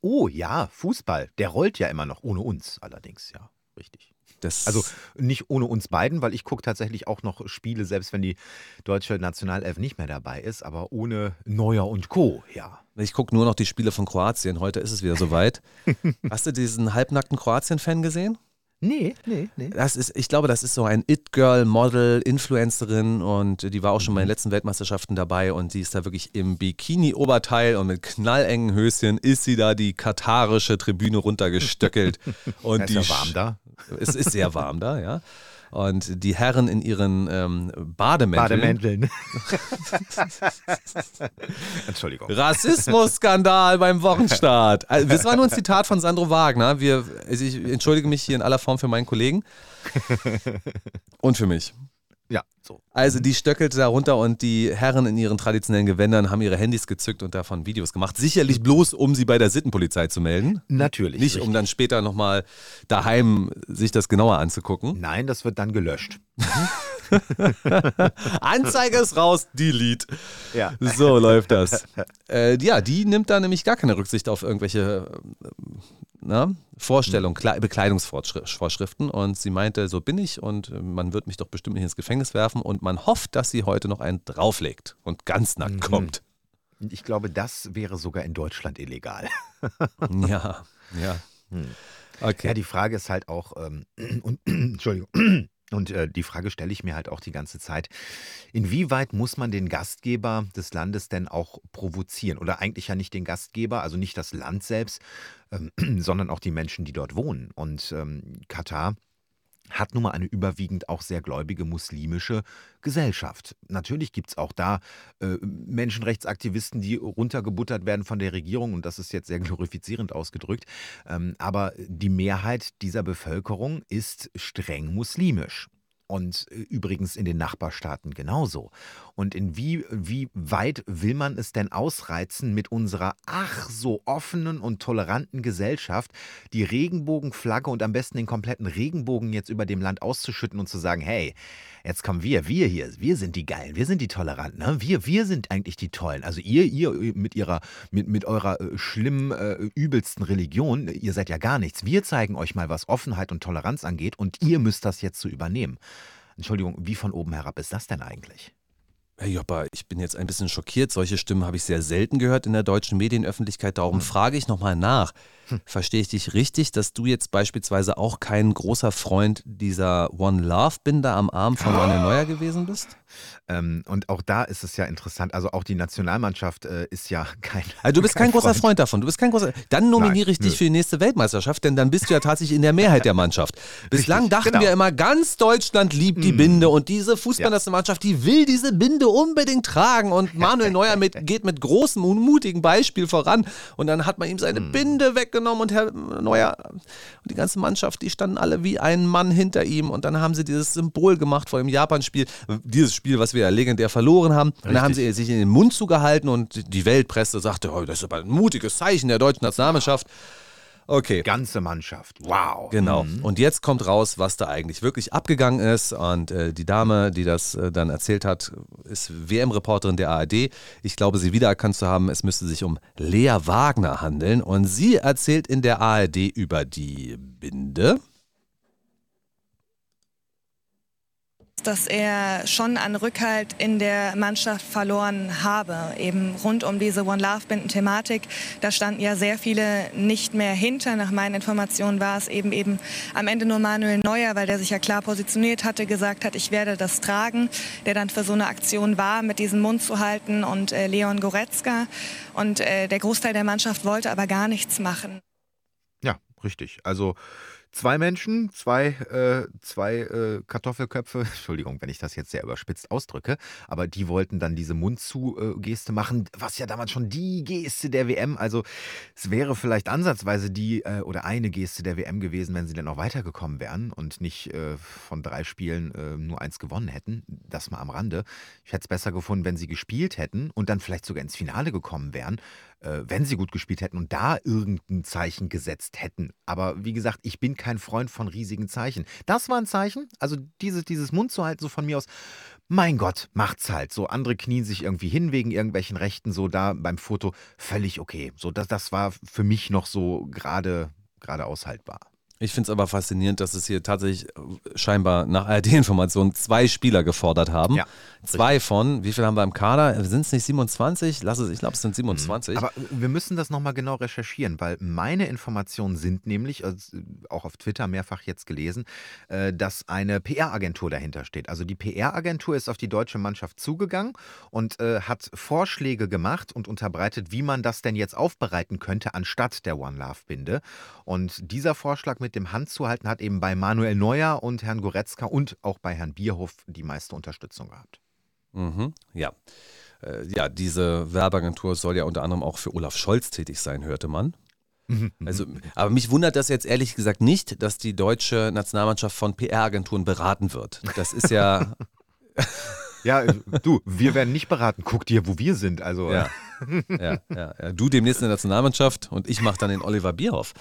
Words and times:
Oh 0.01 0.27
ja, 0.27 0.67
Fußball, 0.73 1.31
der 1.39 1.49
rollt 1.49 1.79
ja 1.79 1.87
immer 1.87 2.07
noch, 2.07 2.23
ohne 2.25 2.41
uns 2.41 2.79
allerdings, 2.81 3.31
ja, 3.33 3.51
richtig. 3.77 4.13
Das 4.41 4.67
Also 4.67 4.85
nicht 5.17 5.51
ohne 5.51 5.67
uns 5.67 5.89
beiden, 5.89 6.21
weil 6.23 6.35
ich 6.35 6.45
gucke 6.45 6.63
tatsächlich 6.63 7.07
auch 7.07 7.23
noch 7.23 7.47
Spiele, 7.49 7.85
selbst 7.85 8.13
wenn 8.13 8.23
die 8.23 8.37
deutsche 8.85 9.15
Nationalelf 9.15 9.79
nicht 9.79 9.99
mehr 9.99 10.07
dabei 10.07 10.41
ist, 10.41 10.65
aber 10.65 10.93
ohne 10.93 11.37
Neuer 11.45 11.89
und 11.89 12.09
Co., 12.09 12.43
ja. 12.53 12.81
Ich 12.97 13.15
gucke 13.15 13.35
nur 13.35 13.47
noch 13.47 13.55
die 13.55 13.65
Spiele 13.65 13.91
von 13.91 14.05
Kroatien. 14.05 14.61
Heute 14.61 14.81
ist 14.81 14.93
es 14.93 15.03
wieder 15.03 15.17
soweit. 15.17 15.63
Hast 16.31 16.47
du 16.47 16.53
diesen 16.53 16.93
halbnackten 16.93 17.39
Kroatien-Fan 17.39 18.03
gesehen? 18.03 18.37
Nee, 18.85 19.15
nee, 19.27 19.49
nee. 19.57 19.71
Das 19.71 19.95
ist, 19.95 20.11
ich 20.17 20.27
glaube, 20.27 20.49
das 20.49 20.65
ist 20.65 20.75
so 20.75 20.85
ein 20.85 21.05
It-Girl, 21.07 21.65
Model, 21.65 22.21
Influencerin 22.25 23.23
und 23.23 23.73
die 23.73 23.81
war 23.85 23.93
auch 23.93 24.01
schon 24.01 24.17
bei 24.17 24.23
den 24.23 24.29
letzten 24.29 24.51
Weltmeisterschaften 24.51 25.15
dabei 25.15 25.53
und 25.53 25.73
die 25.73 25.81
ist 25.81 25.95
da 25.95 26.05
wirklich 26.05 26.35
im 26.35 26.59
Bikini-Oberteil 26.59 27.77
und 27.77 27.87
mit 27.87 28.03
knallengen 28.03 28.75
Höschen 28.75 29.19
ist 29.19 29.45
sie 29.45 29.55
da 29.55 29.77
die 29.77 29.93
katarische 29.93 30.79
Tribüne 30.79 31.19
runtergestöckelt. 31.19 32.19
Und 32.63 32.81
Ja, 32.81 32.85
ist 32.85 32.91
die 32.91 32.95
ja 32.95 33.09
warm 33.09 33.33
da. 33.33 33.59
Es 34.01 34.17
ist 34.17 34.33
sehr 34.33 34.53
warm 34.55 34.81
da, 34.81 34.99
ja. 34.99 35.21
Und 35.73 36.23
die 36.23 36.37
Herren 36.37 36.69
in 36.69 36.83
ihren 36.83 37.29
ähm, 37.31 37.73
Bademänteln. 37.97 38.61
Bademänteln. 38.61 39.11
Entschuldigung. 41.87 42.31
Rassismusskandal 42.31 43.79
beim 43.79 44.03
Wochenstart. 44.03 44.85
Also, 44.93 45.09
das 45.09 45.25
war 45.25 45.35
nur 45.37 45.47
ein 45.47 45.51
Zitat 45.51 45.87
von 45.87 45.99
Sandro 46.01 46.29
Wagner. 46.29 46.79
Wir, 46.79 47.05
also 47.27 47.43
ich 47.43 47.57
entschuldige 47.57 48.07
mich 48.07 48.23
hier 48.23 48.37
in 48.37 48.43
aller 48.43 48.59
Form 48.59 48.79
für 48.79 48.89
meinen 48.89 49.07
Kollegen 49.07 49.45
und 51.23 51.39
für 51.39 51.47
mich. 51.47 51.73
Ja, 52.33 52.45
so. 52.63 52.81
Also 52.93 53.21
die 53.21 53.35
stöckelte 53.35 53.77
da 53.77 53.89
runter 53.89 54.17
und 54.17 54.41
die 54.41 54.75
Herren 54.75 55.05
in 55.05 55.19
ihren 55.19 55.37
traditionellen 55.37 55.85
Gewändern 55.85 56.31
haben 56.31 56.41
ihre 56.41 56.57
Handys 56.57 56.87
gezückt 56.87 57.23
und 57.23 57.35
davon 57.35 57.67
Videos 57.67 57.93
gemacht. 57.93 58.17
Sicherlich 58.17 58.63
bloß, 58.63 58.95
um 58.95 59.15
sie 59.15 59.27
bei 59.27 59.37
der 59.37 59.51
Sittenpolizei 59.51 60.07
zu 60.07 60.23
melden. 60.23 60.63
Natürlich. 60.67 61.21
Nicht, 61.21 61.41
um 61.41 61.53
dann 61.53 61.67
später 61.67 62.01
nochmal 62.01 62.45
daheim 62.89 63.51
sich 63.67 63.91
das 63.91 64.09
genauer 64.09 64.39
anzugucken. 64.39 64.99
Nein, 64.99 65.27
das 65.27 65.45
wird 65.45 65.59
dann 65.59 65.75
gelöscht. 65.75 66.21
Anzeige 68.41 68.97
ist 68.97 69.15
raus, 69.15 69.49
delete. 69.53 70.07
Ja. 70.55 70.73
So 70.81 71.19
läuft 71.19 71.51
das. 71.51 71.85
Äh, 72.31 72.57
ja, 72.65 72.81
die 72.81 73.05
nimmt 73.05 73.29
da 73.29 73.41
nämlich 73.41 73.63
gar 73.63 73.77
keine 73.77 73.95
Rücksicht 73.99 74.31
auf 74.31 74.43
irgendwelche 74.43 75.21
äh, 76.23 76.27
na, 76.27 76.55
Vorstellungen, 76.77 77.35
Kle 77.35 77.61
Bekleidungsvorschriften. 77.61 79.11
Und 79.11 79.37
sie 79.37 79.51
meinte, 79.51 79.89
so 79.89 80.01
bin 80.01 80.19
ich 80.19 80.43
und 80.43 80.71
man 80.83 81.13
wird 81.13 81.27
mich 81.27 81.37
doch 81.37 81.49
bestimmt 81.49 81.75
nicht 81.75 81.85
ins 81.85 81.97
Gefängnis 81.97 82.35
werfen. 82.35 82.63
Und 82.63 82.83
man 82.83 83.07
hofft, 83.07 83.37
dass 83.37 83.51
sie 83.51 83.65
heute 83.65 83.89
noch 83.89 84.01
einen 84.01 84.25
drauflegt 84.25 84.97
und 85.03 85.27
ganz 85.27 85.57
nackt 85.57 85.81
kommt. 85.81 86.23
Ich 86.91 87.05
glaube, 87.05 87.31
das 87.31 87.71
wäre 87.75 87.97
sogar 87.97 88.25
in 88.25 88.35
Deutschland 88.35 88.79
illegal. 88.79 89.29
ja, 90.27 90.65
ja. 91.01 91.17
Hm. 91.51 91.67
Okay. 92.21 92.49
Ja, 92.49 92.55
die 92.55 92.65
Frage 92.65 92.97
ist 92.97 93.09
halt 93.09 93.29
auch, 93.29 93.53
ähm, 93.57 93.87
und, 94.23 94.41
Entschuldigung, 94.47 95.09
und 95.75 95.91
äh, 95.91 96.09
die 96.09 96.23
Frage 96.23 96.51
stelle 96.51 96.73
ich 96.73 96.85
mir 96.85 96.95
halt 96.95 97.09
auch 97.09 97.21
die 97.21 97.33
ganze 97.33 97.59
Zeit, 97.59 97.89
inwieweit 98.53 99.13
muss 99.13 99.37
man 99.37 99.51
den 99.51 99.69
Gastgeber 99.69 100.47
des 100.57 100.73
Landes 100.73 101.09
denn 101.09 101.29
auch 101.29 101.59
provozieren? 101.73 102.39
Oder 102.39 102.61
eigentlich 102.61 102.89
ja 102.89 102.95
nicht 102.95 103.15
den 103.15 103.25
Gastgeber, 103.25 103.83
also 103.83 103.97
nicht 103.97 104.17
das 104.17 104.33
Land 104.33 104.63
selbst, 104.63 105.01
ähm, 105.51 105.71
sondern 106.03 106.31
auch 106.31 106.41
die 106.41 106.51
Menschen, 106.51 106.85
die 106.85 106.93
dort 106.93 107.17
wohnen. 107.17 107.51
Und 107.55 107.93
ähm, 107.93 108.41
Katar 108.49 108.97
hat 109.73 109.95
nun 109.95 110.05
mal 110.05 110.11
eine 110.11 110.27
überwiegend 110.27 110.89
auch 110.89 111.03
sehr 111.03 111.21
gläubige 111.21 111.65
muslimische 111.65 112.43
Gesellschaft. 112.81 113.57
Natürlich 113.69 114.13
gibt 114.13 114.31
es 114.31 114.39
auch 114.39 114.53
da 114.53 114.81
äh, 115.21 115.37
Menschenrechtsaktivisten, 115.41 116.81
die 116.81 116.97
runtergebuttert 116.97 117.87
werden 117.87 118.05
von 118.05 118.19
der 118.19 118.33
Regierung, 118.33 118.75
und 118.75 118.87
das 118.87 118.99
ist 118.99 119.13
jetzt 119.13 119.29
sehr 119.29 119.41
glorifizierend 119.41 120.13
ausgedrückt. 120.13 120.65
Ähm, 121.07 121.35
aber 121.39 121.73
die 121.77 122.09
Mehrheit 122.09 122.81
dieser 122.83 123.03
Bevölkerung 123.03 123.83
ist 123.89 124.31
streng 124.37 124.95
muslimisch. 124.95 125.69
Und 126.07 126.47
äh, 126.51 126.57
übrigens 126.57 127.17
in 127.17 127.25
den 127.25 127.37
Nachbarstaaten 127.37 128.13
genauso. 128.13 128.71
Und 129.15 129.35
in 129.35 129.57
wie, 129.57 129.85
wie 129.91 130.29
weit 130.35 130.83
will 130.87 131.15
man 131.15 131.39
es 131.39 131.53
denn 131.53 131.71
ausreizen, 131.71 132.55
mit 132.55 132.71
unserer 132.73 133.15
ach 133.27 133.69
so 133.69 134.03
offenen 134.05 134.59
und 134.59 134.81
toleranten 134.81 135.43
Gesellschaft 135.43 136.11
die 136.53 136.65
Regenbogenflagge 136.65 137.71
und 137.71 137.83
am 137.83 137.93
besten 137.93 138.17
den 138.19 138.27
kompletten 138.27 138.67
Regenbogen 138.67 139.33
jetzt 139.33 139.49
über 139.49 139.67
dem 139.67 139.81
Land 139.81 140.03
auszuschütten 140.03 140.59
und 140.59 140.69
zu 140.69 140.79
sagen, 140.79 141.03
hey, 141.03 141.35
jetzt 141.85 142.03
kommen 142.03 142.23
wir, 142.23 142.49
wir 142.49 142.67
hier, 142.67 142.91
wir 142.99 143.17
sind 143.17 143.37
die 143.37 143.47
Geilen, 143.47 143.77
wir 143.77 143.87
sind 143.87 144.01
die 144.01 144.09
Toleranten, 144.09 144.59
ne? 144.59 144.77
wir, 144.81 145.07
wir 145.07 145.27
sind 145.27 145.51
eigentlich 145.51 145.77
die 145.77 145.89
Tollen. 145.89 146.25
Also 146.25 146.41
ihr, 146.41 146.65
ihr 146.65 146.93
mit 147.15 147.35
ihrer, 147.35 147.61
mit, 147.91 148.09
mit 148.09 148.25
eurer 148.25 148.61
äh, 148.61 148.79
schlimmen, 148.79 149.33
äh, 149.33 149.55
übelsten 149.75 150.25
Religion, 150.25 150.89
ihr 150.89 151.13
seid 151.13 151.29
ja 151.29 151.39
gar 151.39 151.59
nichts. 151.59 151.85
Wir 151.85 152.03
zeigen 152.03 152.37
euch 152.37 152.55
mal, 152.55 152.69
was 152.69 152.89
Offenheit 152.89 153.33
und 153.33 153.43
Toleranz 153.43 153.85
angeht 153.85 154.19
und 154.19 154.39
ihr 154.41 154.59
müsst 154.59 154.85
das 154.85 155.03
jetzt 155.03 155.21
so 155.21 155.29
übernehmen. 155.29 155.79
Entschuldigung, 156.43 156.75
wie 156.81 156.97
von 156.97 157.13
oben 157.13 157.35
herab 157.35 157.57
ist 157.61 157.73
das 157.73 157.87
denn 157.87 158.03
eigentlich? 158.03 158.53
Herr 159.17 159.29
Joppa, 159.29 159.67
ich 159.73 159.87
bin 159.87 160.01
jetzt 160.01 160.17
ein 160.17 160.27
bisschen 160.27 160.49
schockiert. 160.49 160.91
Solche 160.91 161.17
Stimmen 161.17 161.45
habe 161.45 161.57
ich 161.57 161.63
sehr 161.63 161.83
selten 161.83 162.19
gehört 162.19 162.47
in 162.47 162.53
der 162.53 162.65
deutschen 162.65 162.99
Medienöffentlichkeit. 162.99 163.79
Darum 163.79 163.95
hm. 163.95 164.01
frage 164.01 164.37
ich 164.37 164.49
nochmal 164.49 164.75
nach. 164.75 165.13
Hm. 165.49 165.61
Verstehe 165.65 166.01
ich 166.01 166.09
dich 166.09 166.35
richtig, 166.35 166.73
dass 166.73 166.93
du 166.93 167.07
jetzt 167.07 167.31
beispielsweise 167.31 167.99
auch 167.99 168.21
kein 168.21 168.53
großer 168.53 168.93
Freund 168.93 169.43
dieser 169.45 170.13
One 170.19 170.43
Love 170.43 170.77
Binder 170.85 171.15
am 171.15 171.31
Arm 171.31 171.57
von 171.57 171.73
Manuel 171.73 172.01
Neuer 172.01 172.25
gewesen 172.25 172.67
bist? 172.67 172.97
Ähm, 173.49 173.83
und 173.87 174.09
auch 174.09 174.23
da 174.23 174.45
ist 174.45 174.65
es 174.65 174.77
ja 174.77 174.85
interessant. 174.85 175.35
Also 175.35 175.51
auch 175.51 175.65
die 175.65 175.75
Nationalmannschaft 175.75 176.65
äh, 176.65 176.87
ist 176.91 177.11
ja 177.11 177.27
kein. 177.41 177.65
Also 177.83 177.95
du 177.95 178.03
bist 178.03 178.15
kein, 178.15 178.31
kein 178.31 178.33
großer 178.33 178.55
Freund 178.55 178.79
davon. 178.79 179.01
Du 179.01 179.07
bist 179.07 179.19
kein 179.19 179.31
großer. 179.31 179.53
Dann 179.69 179.91
nominiere 179.91 180.31
ich 180.31 180.39
Nein, 180.39 180.45
dich 180.45 180.53
nö. 180.53 180.59
für 180.59 180.65
die 180.65 180.71
nächste 180.71 181.01
Weltmeisterschaft, 181.01 181.65
denn 181.65 181.77
dann 181.77 181.91
bist 181.91 182.09
du 182.09 182.15
ja 182.15 182.21
tatsächlich 182.21 182.57
in 182.57 182.63
der 182.63 182.73
Mehrheit 182.73 183.05
der 183.05 183.15
Mannschaft. 183.15 183.57
Bislang 183.91 184.25
Richtig, 184.25 184.39
dachten 184.39 184.53
genau. 184.53 184.61
wir 184.61 184.73
immer, 184.73 184.93
ganz 184.93 185.37
Deutschland 185.37 185.93
liebt 185.93 186.23
die 186.25 186.33
mm. 186.33 186.37
Binde 186.37 186.69
und 186.69 186.89
diese 186.89 187.17
Fußballnationalmannschaft, 187.17 188.03
die 188.03 188.25
will 188.25 188.47
diese 188.47 188.73
Binde 188.73 189.09
unbedingt 189.09 189.67
tragen 189.67 190.13
und 190.13 190.35
Manuel 190.35 190.71
Neuer 190.73 190.97
mit, 190.97 191.27
geht 191.27 191.45
mit 191.45 191.61
großem 191.61 192.05
und 192.05 192.19
mutigen 192.19 192.63
Beispiel 192.63 193.07
voran 193.07 193.47
und 193.77 193.87
dann 193.87 194.07
hat 194.07 194.19
man 194.19 194.29
ihm 194.29 194.39
seine 194.39 194.61
mm. 194.61 194.73
Binde 194.73 195.15
weggenommen 195.33 195.63
und 195.63 195.73
Herr 195.73 195.91
Neuer 195.93 196.57
und 196.73 196.83
die 197.25 197.35
ganze 197.35 197.59
Mannschaft, 197.59 198.03
die 198.03 198.11
standen 198.11 198.39
alle 198.39 198.63
wie 198.63 198.79
ein 198.79 199.07
Mann 199.07 199.31
hinter 199.31 199.65
ihm 199.65 199.91
und 199.91 200.05
dann 200.05 200.21
haben 200.21 200.35
sie 200.35 200.45
dieses 200.45 200.75
Symbol 200.75 201.17
gemacht 201.17 201.49
vor 201.49 201.59
dem 201.59 201.69
Japan-Spiel. 201.69 202.27
Dieses 202.65 202.95
Spiel, 202.95 203.19
was 203.19 203.35
wir 203.35 203.43
ja 203.43 203.49
legendär 203.49 203.89
verloren 203.89 204.35
haben. 204.35 204.51
Richtig. 204.51 204.67
Und 204.67 204.75
dann 204.75 204.83
haben 204.83 204.95
sie 204.95 205.13
sich 205.13 205.29
in 205.31 205.39
den 205.39 205.49
Mund 205.49 205.73
zugehalten 205.73 206.29
und 206.29 206.73
die 206.73 206.85
Weltpresse 206.85 207.41
sagte, 207.41 207.73
oh, 207.73 207.85
das 207.85 207.99
ist 207.99 208.05
aber 208.05 208.19
ein 208.19 208.29
mutiges 208.29 208.77
Zeichen 208.77 209.09
der 209.09 209.19
deutschen 209.19 209.45
Nationalmannschaft. 209.45 210.07
Okay. 210.93 211.23
Ganze 211.23 211.63
Mannschaft. 211.63 212.19
Wow. 212.21 212.69
Genau. 212.69 213.05
Mhm. 213.05 213.25
Und 213.25 213.39
jetzt 213.39 213.63
kommt 213.63 213.87
raus, 213.87 214.19
was 214.19 214.37
da 214.37 214.49
eigentlich 214.49 214.83
wirklich 214.83 215.15
abgegangen 215.15 215.61
ist. 215.61 215.95
Und 215.95 216.31
äh, 216.31 216.53
die 216.53 216.67
Dame, 216.67 217.11
die 217.11 217.25
das 217.25 217.55
äh, 217.55 217.73
dann 217.73 217.89
erzählt 217.89 218.27
hat, 218.27 218.53
ist 218.85 219.11
WM-Reporterin 219.31 219.97
der 219.97 220.11
ARD. 220.11 220.51
Ich 220.83 220.97
glaube, 220.97 221.17
sie 221.17 221.33
wiedererkannt 221.33 221.77
zu 221.77 221.87
haben, 221.87 222.11
es 222.11 222.25
müsste 222.25 222.47
sich 222.47 222.63
um 222.63 222.79
Lea 222.99 223.39
Wagner 223.45 224.03
handeln. 224.03 224.43
Und 224.43 224.67
sie 224.67 224.97
erzählt 224.97 225.47
in 225.47 225.63
der 225.63 225.81
ARD 225.81 226.29
über 226.29 226.67
die 226.67 227.17
Binde. 227.19 227.99
Dass 231.67 231.87
er 231.87 232.47
schon 232.47 232.77
an 232.77 232.97
Rückhalt 232.97 233.55
in 233.59 233.79
der 233.79 234.17
Mannschaft 234.17 234.65
verloren 234.65 235.43
habe, 235.43 235.95
eben 235.99 236.35
rund 236.45 236.65
um 236.65 236.79
diese 236.79 237.05
One 237.05 237.23
Love 237.23 237.47
Binden 237.49 237.69
Thematik. 237.69 238.23
Da 238.61 238.71
standen 238.71 239.01
ja 239.01 239.17
sehr 239.17 239.39
viele 239.39 239.91
nicht 239.95 240.35
mehr 240.35 240.55
hinter. 240.55 240.97
Nach 240.97 241.11
meinen 241.11 241.37
Informationen 241.37 242.01
war 242.01 242.19
es 242.19 242.29
eben 242.29 242.53
eben 242.53 242.79
am 243.15 243.27
Ende 243.27 243.47
nur 243.47 243.59
Manuel 243.59 243.99
Neuer, 243.99 244.35
weil 244.35 244.47
der 244.47 244.59
sich 244.59 244.71
ja 244.71 244.79
klar 244.79 245.03
positioniert 245.03 245.65
hatte, 245.65 245.87
gesagt 245.87 246.25
hat, 246.25 246.35
ich 246.35 246.51
werde 246.51 246.77
das 246.77 247.01
tragen, 247.01 247.49
der 247.87 247.95
dann 247.95 248.11
für 248.11 248.25
so 248.25 248.33
eine 248.33 248.47
Aktion 248.47 248.99
war, 248.99 249.23
mit 249.23 249.39
diesem 249.39 249.61
Mund 249.61 249.83
zu 249.83 249.99
halten 249.99 250.45
und 250.45 250.73
äh, 250.73 250.87
Leon 250.87 251.21
Goretzka. 251.21 251.87
Und 252.35 252.61
äh, 252.61 252.89
der 252.89 252.99
Großteil 252.99 253.33
der 253.33 253.45
Mannschaft 253.45 253.85
wollte 253.85 254.11
aber 254.11 254.27
gar 254.27 254.49
nichts 254.49 254.79
machen. 254.79 255.21
Ja, 256.03 256.17
richtig. 256.43 256.79
Also 256.85 257.15
zwei 257.73 257.99
Menschen, 257.99 258.51
zwei, 258.53 258.89
äh, 258.89 259.49
zwei 259.61 259.97
äh, 259.97 260.43
Kartoffelköpfe, 260.47 261.21
Entschuldigung, 261.21 261.81
wenn 261.81 261.89
ich 261.89 261.99
das 261.99 262.15
jetzt 262.15 262.31
sehr 262.31 262.45
überspitzt 262.45 262.91
ausdrücke, 262.91 263.37
aber 263.67 263.89
die 263.89 264.09
wollten 264.09 264.39
dann 264.39 264.55
diese 264.55 264.75
Mund-zu-Geste 264.75 265.93
machen, 265.93 266.29
was 266.39 266.59
ja 266.59 266.67
damals 266.67 266.91
schon 266.91 267.09
die 267.09 267.45
Geste 267.45 267.91
der 267.91 268.09
WM, 268.09 268.37
also 268.37 268.63
es 269.17 269.31
wäre 269.31 269.57
vielleicht 269.57 269.89
ansatzweise 269.89 270.51
die 270.51 270.83
äh, 270.83 271.01
oder 271.01 271.25
eine 271.25 271.51
Geste 271.51 271.83
der 271.83 271.97
WM 271.97 272.21
gewesen, 272.21 272.55
wenn 272.55 272.67
sie 272.67 272.75
dann 272.75 272.89
auch 272.89 272.99
weitergekommen 272.99 273.59
wären 273.59 273.93
und 273.93 274.21
nicht 274.21 274.53
äh, 274.53 274.77
von 274.77 275.23
drei 275.23 275.43
Spielen 275.45 275.95
äh, 275.95 276.17
nur 276.17 276.41
eins 276.41 276.59
gewonnen 276.59 276.89
hätten, 276.89 277.23
das 277.27 277.71
mal 277.71 277.79
am 277.79 277.91
Rande. 277.91 278.25
Ich 278.65 278.73
hätte 278.73 278.85
es 278.85 278.89
besser 278.89 279.13
gefunden, 279.13 279.45
wenn 279.45 279.57
sie 279.57 279.67
gespielt 279.67 280.19
hätten 280.19 280.51
und 280.51 280.69
dann 280.69 280.81
vielleicht 280.81 281.07
sogar 281.07 281.23
ins 281.23 281.37
Finale 281.37 281.73
gekommen 281.73 282.13
wären 282.13 282.41
wenn 282.83 283.25
sie 283.25 283.37
gut 283.37 283.53
gespielt 283.53 283.81
hätten 283.81 283.97
und 283.97 284.13
da 284.13 284.39
irgendein 284.45 285.05
Zeichen 285.05 285.49
gesetzt 285.49 286.01
hätten. 286.03 286.33
Aber 286.47 286.85
wie 286.85 286.93
gesagt, 286.93 287.21
ich 287.23 287.41
bin 287.41 287.57
kein 287.57 287.79
Freund 287.79 288.11
von 288.11 288.29
riesigen 288.29 288.69
Zeichen. 288.69 289.05
Das 289.27 289.49
war 289.49 289.59
ein 289.59 289.67
Zeichen, 289.67 290.09
also 290.19 290.37
dieses, 290.61 290.85
dieses 290.85 291.13
Mund 291.13 291.31
zu 291.31 291.45
halten, 291.45 291.63
so 291.63 291.69
von 291.69 291.87
mir 291.87 291.99
aus, 291.99 292.07
mein 292.69 292.99
Gott, 292.99 293.29
macht's 293.35 293.71
halt. 293.71 293.93
So, 293.93 294.07
andere 294.07 294.37
knien 294.37 294.65
sich 294.65 294.83
irgendwie 294.83 295.09
hin 295.09 295.33
wegen 295.33 295.51
irgendwelchen 295.51 295.97
Rechten, 295.97 296.33
so 296.33 296.49
da 296.49 296.73
beim 296.73 296.99
Foto, 296.99 297.35
völlig 297.57 298.01
okay. 298.01 298.33
So, 298.37 298.51
das, 298.51 298.67
das 298.67 298.93
war 298.93 299.13
für 299.13 299.45
mich 299.45 299.71
noch 299.71 299.87
so 299.87 300.27
gerade 300.31 300.91
aushaltbar. 301.21 302.12
Ich 302.43 302.53
finde 302.53 302.67
es 302.67 302.71
aber 302.71 302.89
faszinierend, 302.89 303.39
dass 303.39 303.55
es 303.55 303.69
hier 303.69 303.85
tatsächlich 303.85 304.29
äh, 304.31 304.41
scheinbar 304.75 305.27
nach 305.27 305.47
ARD-Informationen 305.47 306.35
zwei 306.35 306.67
Spieler 306.67 307.05
gefordert 307.05 307.51
haben. 307.53 307.77
Ja, 307.77 307.87
zwei 308.27 308.55
richtig. 308.55 308.67
von, 308.67 309.05
wie 309.05 309.13
viel 309.13 309.25
haben 309.25 309.37
wir 309.37 309.45
im 309.45 309.53
Kader? 309.53 310.03
Sind 310.05 310.23
es 310.23 310.33
nicht 310.33 310.45
27? 310.45 311.23
Lass 311.23 311.39
es, 311.39 311.51
ich 311.51 311.61
glaube, 311.61 311.75
es 311.75 311.83
sind 311.83 311.95
27. 311.95 312.57
Aber 312.57 312.73
wir 312.91 313.09
müssen 313.09 313.37
das 313.37 313.49
nochmal 313.49 313.75
genau 313.75 313.95
recherchieren, 313.95 314.59
weil 314.61 314.77
meine 314.81 315.29
Informationen 315.29 315.97
sind 315.97 316.27
nämlich, 316.27 316.65
also 316.65 316.99
auch 317.31 317.45
auf 317.45 317.57
Twitter 317.57 317.87
mehrfach 317.87 318.23
jetzt 318.23 318.47
gelesen, 318.47 318.87
äh, 319.29 319.53
dass 319.53 319.89
eine 319.89 320.21
PR-Agentur 320.21 320.91
dahinter 320.91 321.25
steht. 321.25 321.49
Also 321.49 321.63
die 321.63 321.77
PR-Agentur 321.77 322.57
ist 322.57 322.69
auf 322.69 322.77
die 322.77 322.89
deutsche 322.89 323.19
Mannschaft 323.19 323.61
zugegangen 323.61 324.15
und 324.51 324.79
hat 324.79 325.31
Vorschläge 325.35 326.09
gemacht 326.09 326.53
und 326.53 326.67
unterbreitet, 326.67 327.31
wie 327.31 327.43
man 327.43 327.63
das 327.63 327.83
denn 327.83 327.95
jetzt 327.95 328.17
aufbereiten 328.17 328.79
könnte, 328.79 329.15
anstatt 329.15 329.65
der 329.67 329.79
One 329.79 329.99
Love-Binde. 329.99 330.61
Und 331.05 331.53
dieser 331.53 331.75
Vorschlag 331.75 332.19
mit 332.21 332.32
dem 332.35 332.53
Handzuhalten 332.53 333.09
hat 333.09 333.21
eben 333.21 333.41
bei 333.41 333.55
Manuel 333.55 333.95
Neuer 333.95 334.43
und 334.43 334.63
Herrn 334.63 334.81
Goretzka 334.81 335.27
und 335.27 335.57
auch 335.63 335.79
bei 335.79 335.95
Herrn 335.95 336.15
Bierhoff 336.15 336.55
die 336.67 336.83
meiste 336.83 337.15
Unterstützung 337.15 337.69
gehabt. 337.69 338.01
Mhm, 338.53 338.95
ja. 339.15 339.33
Äh, 340.03 340.27
ja, 340.29 340.49
diese 340.49 341.13
Werbeagentur 341.13 341.77
soll 341.77 341.97
ja 341.97 342.05
unter 342.05 342.23
anderem 342.23 342.43
auch 342.43 342.59
für 342.59 342.75
Olaf 342.75 342.97
Scholz 342.97 343.31
tätig 343.31 343.61
sein, 343.61 343.85
hörte 343.85 344.09
man. 344.09 344.37
Mhm, 344.89 345.13
also, 345.25 345.47
aber 345.75 345.91
mich 345.91 346.11
wundert 346.11 346.37
das 346.37 346.49
jetzt 346.49 346.67
ehrlich 346.67 346.95
gesagt 346.95 347.21
nicht, 347.21 347.63
dass 347.63 347.79
die 347.79 347.95
deutsche 347.95 348.51
Nationalmannschaft 348.53 349.17
von 349.17 349.35
PR-Agenturen 349.35 350.05
beraten 350.05 350.53
wird. 350.53 350.83
Das 350.97 351.13
ist 351.13 351.31
ja. 351.31 351.75
Ja, 353.05 353.25
du, 353.63 353.81
wir 353.85 354.15
werden 354.15 354.33
nicht 354.33 354.49
beraten. 354.49 354.83
Guck 354.85 355.07
dir, 355.07 355.27
wo 355.27 355.39
wir 355.39 355.55
sind. 355.55 355.83
Also. 355.83 356.11
Ja, 356.11 356.29
ja, 356.89 357.19
ja, 357.35 357.55
ja. 357.61 357.73
Du 357.73 357.89
demnächst 357.89 358.21
in 358.21 358.29
der 358.29 358.35
Nationalmannschaft 358.35 359.11
und 359.11 359.29
ich 359.29 359.43
mache 359.43 359.59
dann 359.59 359.71
den 359.71 359.83
Oliver 359.83 360.13
Bierhoff. 360.13 360.53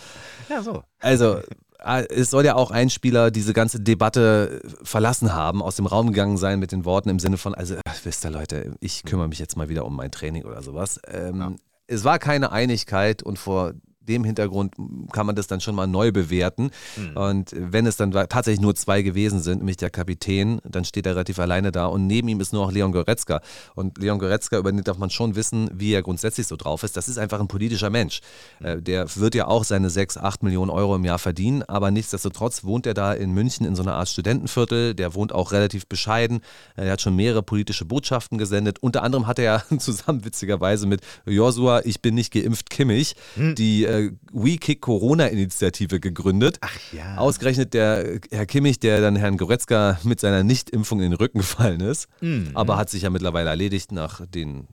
Ja, 0.50 0.64
so. 0.64 0.84
Also, 1.00 1.40
äh, 1.84 2.06
es 2.10 2.30
soll 2.30 2.46
ja 2.46 2.56
auch 2.56 2.72
ein 2.72 2.90
Spieler 2.90 3.32
diese 3.32 3.54
ganze 3.54 3.80
Debatte 3.80 4.62
verlassen 4.84 5.34
haben, 5.34 5.62
aus 5.62 5.76
dem 5.76 5.86
Raum 5.86 6.08
gegangen 6.08 6.38
sein 6.38 6.60
mit 6.60 6.72
den 6.72 6.86
Worten 6.86 7.10
im 7.10 7.20
Sinne 7.20 7.38
von, 7.38 7.54
also 7.54 7.76
wisst 8.04 8.26
ihr 8.26 8.32
Leute, 8.32 8.76
ich 8.80 9.04
kümmere 9.04 9.28
mich 9.28 9.40
jetzt 9.40 9.58
mal 9.58 9.70
wieder 9.70 9.86
um 9.86 9.96
mein 9.96 10.12
Training 10.12 10.44
oder 10.44 10.62
sowas. 10.62 11.00
Ähm, 11.08 11.40
ja. 11.40 11.52
Es 11.88 12.04
war 12.04 12.20
keine 12.20 12.52
Einigkeit 12.52 13.22
und 13.24 13.38
vor 13.38 13.74
dem 14.08 14.24
Hintergrund 14.24 14.76
kann 15.12 15.26
man 15.26 15.36
das 15.36 15.48
dann 15.48 15.62
schon 15.62 15.76
mal 15.76 15.88
neu 15.88 16.12
bewerten. 16.12 16.72
Mhm. 16.98 17.18
Und 17.18 17.56
wenn 17.56 17.86
es 17.86 17.98
dann 17.98 18.12
tatsächlich 18.12 18.62
nur 18.62 18.76
zwei 18.76 19.02
gewesen 19.02 19.42
sind, 19.42 19.60
nämlich 19.60 19.78
der 19.78 19.90
Kapitän, 19.90 20.60
dann 20.64 20.86
steht 20.86 21.06
er 21.06 21.14
relativ 21.14 21.40
alleine 21.40 21.72
da 21.72 21.86
und 21.86 22.08
neben 22.08 22.28
ihm 22.28 22.40
ist 22.40 22.54
nur 22.54 22.66
noch 22.66 22.72
Leon 22.72 22.92
Goretzka. 22.92 23.42
Und 23.76 23.98
Leon 23.98 24.20
Goretzka, 24.20 24.58
über 24.58 24.72
den 24.72 24.84
darf 24.84 24.98
man 24.98 25.10
schon 25.10 25.36
wissen, 25.36 25.70
wie 25.74 25.94
er 25.94 26.02
grundsätzlich 26.02 26.48
so 26.48 26.56
drauf 26.56 26.84
ist. 26.84 26.98
Das 26.98 27.08
ist 27.08 27.18
einfach 27.18 27.40
ein 27.40 27.48
politischer 27.48 27.90
Mensch. 27.90 28.22
Mhm. 28.60 28.84
Der 28.84 29.16
wird 29.16 29.36
ja 29.36 29.48
auch 29.48 29.64
seine 29.64 29.90
6, 29.90 30.18
8 30.18 30.44
Millionen 30.44 30.72
Euro 30.72 30.96
im 30.96 31.06
Jahr 31.06 31.20
verdienen, 31.20 31.64
aber 31.64 31.92
nichtsdestotrotz 31.92 32.64
wohnt 32.64 32.86
er 32.88 32.94
da 32.94 33.14
in 33.14 33.32
München 33.32 33.66
in 33.66 33.76
so 33.76 33.84
einer 33.84 33.96
Art 33.96 34.10
Studentenviertel. 34.10 34.96
Der 34.96 35.14
wohnt 35.14 35.32
auch 35.32 35.52
relativ 35.52 35.86
bescheiden. 35.88 36.42
Er 36.76 36.92
hat 36.92 37.02
schon 37.02 37.16
mehrere 37.16 37.44
politische 37.44 37.86
Botschaften 37.86 38.38
gesendet. 38.38 38.80
Unter 38.80 39.04
anderem 39.04 39.28
hat 39.28 39.38
er 39.40 39.46
ja 39.46 39.64
zusammen 39.78 40.26
witzigerweise 40.26 40.88
mit 40.88 41.02
Josua, 41.26 41.82
ich 41.84 42.02
bin 42.02 42.16
nicht 42.16 42.34
geimpft, 42.34 42.70
Kimmich, 42.70 43.16
mhm. 43.36 43.56
die 43.56 43.91
äh, 43.92 44.12
We 44.32 44.58
Kick 44.58 44.82
Corona-Initiative 44.82 46.00
gegründet. 46.00 46.58
Ach 46.62 46.78
ja. 46.92 47.18
Ausgerechnet 47.18 47.74
der 47.74 48.20
Herr 48.32 48.46
Kimmich, 48.46 48.80
der 48.80 49.02
dann 49.02 49.16
Herrn 49.16 49.38
Goretzka 49.38 50.00
mit 50.04 50.20
seiner 50.20 50.44
Nichtimpfung 50.44 51.00
in 51.00 51.12
den 51.12 51.14
Rücken 51.14 51.40
gefallen 51.40 51.82
ist, 51.82 52.08
mhm. 52.22 52.52
aber 52.54 52.78
hat 52.78 52.90
sich 52.90 53.04
ja 53.04 53.10
mittlerweile 53.10 53.50
erledigt 53.50 53.92
nach 53.92 54.26
den 54.26 54.68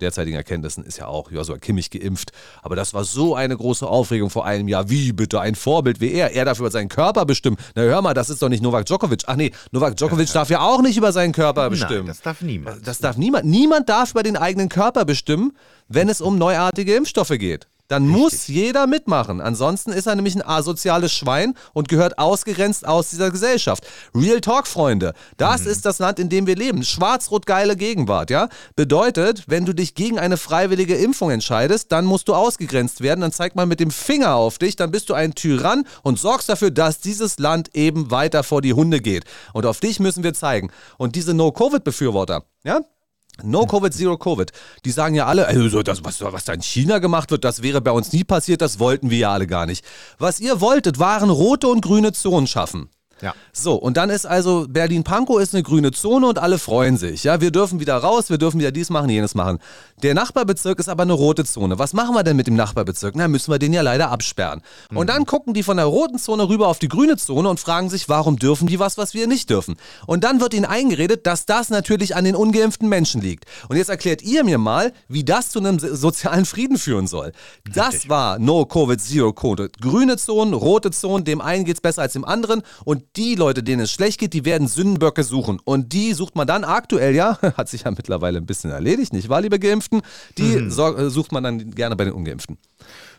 derzeitigen 0.00 0.36
Erkenntnissen 0.36 0.84
ist 0.84 0.98
ja 0.98 1.06
auch 1.06 1.30
Joshua 1.30 1.58
Kimmich 1.58 1.90
geimpft. 1.90 2.32
Aber 2.62 2.76
das 2.76 2.94
war 2.94 3.04
so 3.04 3.34
eine 3.34 3.56
große 3.56 3.86
Aufregung 3.86 4.30
vor 4.30 4.44
einem 4.44 4.68
Jahr. 4.68 4.88
Wie 4.90 5.12
bitte 5.12 5.40
ein 5.40 5.54
Vorbild 5.54 6.00
wie 6.00 6.12
er? 6.12 6.32
Er 6.32 6.44
darf 6.44 6.58
über 6.58 6.70
seinen 6.70 6.88
Körper 6.88 7.24
bestimmen. 7.24 7.56
Na 7.74 7.82
hör 7.82 8.02
mal, 8.02 8.14
das 8.14 8.30
ist 8.30 8.42
doch 8.42 8.48
nicht 8.48 8.62
Novak 8.62 8.86
Djokovic. 8.86 9.22
Ach 9.26 9.36
nee, 9.36 9.52
Novak 9.72 9.96
Djokovic 9.96 10.32
darf 10.32 10.50
ja 10.50 10.60
auch 10.60 10.82
nicht 10.82 10.96
über 10.96 11.12
seinen 11.12 11.32
Körper 11.32 11.70
bestimmen. 11.70 12.06
Nein, 12.06 12.06
das 12.06 12.22
darf 12.22 12.40
niemand. 12.42 12.86
Das 12.86 12.98
darf 12.98 13.16
niemand. 13.16 13.44
Niemand 13.44 13.88
darf 13.88 14.12
über 14.12 14.22
den 14.22 14.36
eigenen 14.36 14.68
Körper 14.68 15.04
bestimmen, 15.04 15.56
wenn 15.88 16.08
es 16.08 16.20
um 16.20 16.38
neuartige 16.38 16.94
Impfstoffe 16.94 17.36
geht. 17.38 17.66
Dann 17.88 18.04
Richtig. 18.04 18.22
muss 18.22 18.46
jeder 18.46 18.86
mitmachen. 18.86 19.40
Ansonsten 19.40 19.92
ist 19.92 20.06
er 20.06 20.14
nämlich 20.14 20.36
ein 20.36 20.46
asoziales 20.46 21.12
Schwein 21.12 21.54
und 21.72 21.88
gehört 21.88 22.18
ausgegrenzt 22.18 22.86
aus 22.86 23.10
dieser 23.10 23.30
Gesellschaft. 23.30 23.86
Real 24.14 24.40
Talk, 24.40 24.66
Freunde. 24.66 25.14
Das 25.38 25.64
mhm. 25.64 25.70
ist 25.70 25.86
das 25.86 25.98
Land, 25.98 26.18
in 26.18 26.28
dem 26.28 26.46
wir 26.46 26.54
leben. 26.54 26.84
Schwarz-rot-geile 26.84 27.76
Gegenwart, 27.76 28.30
ja? 28.30 28.48
Bedeutet, 28.76 29.44
wenn 29.46 29.64
du 29.64 29.72
dich 29.72 29.94
gegen 29.94 30.18
eine 30.18 30.36
freiwillige 30.36 30.96
Impfung 30.96 31.30
entscheidest, 31.30 31.90
dann 31.90 32.04
musst 32.04 32.28
du 32.28 32.34
ausgegrenzt 32.34 33.00
werden. 33.00 33.22
Dann 33.22 33.32
zeigt 33.32 33.56
man 33.56 33.68
mit 33.68 33.80
dem 33.80 33.90
Finger 33.90 34.34
auf 34.34 34.58
dich. 34.58 34.76
Dann 34.76 34.90
bist 34.90 35.08
du 35.08 35.14
ein 35.14 35.34
Tyrann 35.34 35.84
und 36.02 36.18
sorgst 36.18 36.50
dafür, 36.50 36.70
dass 36.70 37.00
dieses 37.00 37.38
Land 37.38 37.74
eben 37.74 38.10
weiter 38.10 38.42
vor 38.42 38.60
die 38.60 38.74
Hunde 38.74 39.00
geht. 39.00 39.24
Und 39.54 39.64
auf 39.64 39.80
dich 39.80 39.98
müssen 39.98 40.22
wir 40.22 40.34
zeigen. 40.34 40.70
Und 40.98 41.16
diese 41.16 41.32
No-Covid-Befürworter, 41.32 42.44
ja? 42.64 42.80
No 43.42 43.66
Covid, 43.66 43.92
Zero 43.92 44.16
Covid. 44.16 44.50
Die 44.84 44.90
sagen 44.90 45.14
ja 45.14 45.26
alle, 45.26 45.46
also 45.46 45.82
das, 45.82 46.04
was, 46.04 46.20
was 46.20 46.44
da 46.44 46.52
in 46.52 46.62
China 46.62 46.98
gemacht 46.98 47.30
wird, 47.30 47.44
das 47.44 47.62
wäre 47.62 47.80
bei 47.80 47.92
uns 47.92 48.12
nie 48.12 48.24
passiert, 48.24 48.60
das 48.60 48.78
wollten 48.78 49.10
wir 49.10 49.18
ja 49.18 49.32
alle 49.32 49.46
gar 49.46 49.66
nicht. 49.66 49.84
Was 50.18 50.40
ihr 50.40 50.60
wolltet, 50.60 50.98
waren 50.98 51.30
rote 51.30 51.68
und 51.68 51.80
grüne 51.80 52.12
Zonen 52.12 52.46
schaffen. 52.46 52.90
Ja. 53.20 53.34
So, 53.52 53.74
und 53.74 53.96
dann 53.96 54.10
ist 54.10 54.26
also 54.26 54.66
Berlin-Pankow 54.68 55.40
ist 55.40 55.54
eine 55.54 55.62
grüne 55.62 55.92
Zone 55.92 56.26
und 56.26 56.38
alle 56.38 56.58
freuen 56.58 56.96
sich. 56.96 57.24
Ja, 57.24 57.40
wir 57.40 57.50
dürfen 57.50 57.80
wieder 57.80 57.96
raus, 57.96 58.30
wir 58.30 58.38
dürfen 58.38 58.60
wieder 58.60 58.72
dies 58.72 58.90
machen, 58.90 59.10
jenes 59.10 59.34
machen. 59.34 59.58
Der 60.02 60.14
Nachbarbezirk 60.14 60.78
ist 60.78 60.88
aber 60.88 61.02
eine 61.02 61.12
rote 61.12 61.44
Zone. 61.44 61.78
Was 61.78 61.92
machen 61.92 62.14
wir 62.14 62.22
denn 62.22 62.36
mit 62.36 62.46
dem 62.46 62.54
Nachbarbezirk? 62.54 63.14
Na, 63.16 63.28
müssen 63.28 63.50
wir 63.50 63.58
den 63.58 63.72
ja 63.72 63.82
leider 63.82 64.10
absperren. 64.10 64.62
Mhm. 64.90 64.96
Und 64.96 65.08
dann 65.08 65.26
gucken 65.26 65.54
die 65.54 65.62
von 65.62 65.76
der 65.76 65.86
roten 65.86 66.18
Zone 66.18 66.48
rüber 66.48 66.68
auf 66.68 66.78
die 66.78 66.88
grüne 66.88 67.16
Zone 67.16 67.48
und 67.48 67.58
fragen 67.58 67.90
sich, 67.90 68.08
warum 68.08 68.38
dürfen 68.38 68.68
die 68.68 68.78
was, 68.78 68.98
was 68.98 69.14
wir 69.14 69.26
nicht 69.26 69.50
dürfen? 69.50 69.76
Und 70.06 70.24
dann 70.24 70.40
wird 70.40 70.54
ihnen 70.54 70.64
eingeredet, 70.64 71.26
dass 71.26 71.46
das 71.46 71.70
natürlich 71.70 72.14
an 72.14 72.24
den 72.24 72.36
ungeimpften 72.36 72.88
Menschen 72.88 73.20
liegt. 73.20 73.46
Und 73.68 73.76
jetzt 73.76 73.88
erklärt 73.88 74.22
ihr 74.22 74.44
mir 74.44 74.58
mal, 74.58 74.92
wie 75.08 75.24
das 75.24 75.50
zu 75.50 75.58
einem 75.58 75.78
sozialen 75.78 76.44
Frieden 76.44 76.78
führen 76.78 77.06
soll. 77.06 77.32
Das 77.72 77.94
Richtig. 77.94 78.10
war 78.10 78.38
No 78.38 78.66
Covid 78.66 79.00
Zero 79.00 79.32
Covid. 79.32 79.80
Grüne 79.80 80.16
Zonen, 80.16 80.54
rote 80.54 80.90
Zonen, 80.90 81.24
dem 81.24 81.40
einen 81.40 81.64
geht 81.64 81.76
es 81.76 81.80
besser 81.80 82.02
als 82.02 82.12
dem 82.12 82.24
anderen 82.24 82.62
und 82.84 83.02
die 83.16 83.34
Leute, 83.34 83.62
denen 83.62 83.82
es 83.82 83.92
schlecht 83.92 84.20
geht, 84.20 84.32
die 84.32 84.44
werden 84.44 84.68
Sündenböcke 84.68 85.24
suchen. 85.24 85.60
Und 85.64 85.92
die 85.92 86.12
sucht 86.14 86.36
man 86.36 86.46
dann 86.46 86.64
aktuell, 86.64 87.14
ja, 87.14 87.38
hat 87.56 87.68
sich 87.68 87.82
ja 87.82 87.90
mittlerweile 87.90 88.38
ein 88.38 88.46
bisschen 88.46 88.70
erledigt, 88.70 89.12
nicht 89.12 89.28
wahr, 89.28 89.40
liebe 89.40 89.58
Geimpften? 89.58 90.02
Die 90.36 90.56
mhm. 90.56 90.68
Äh, 90.68 91.10
sucht 91.10 91.32
man 91.32 91.42
dann 91.42 91.70
gerne 91.70 91.96
bei 91.96 92.04
den 92.04 92.12
Ungeimpften. 92.12 92.58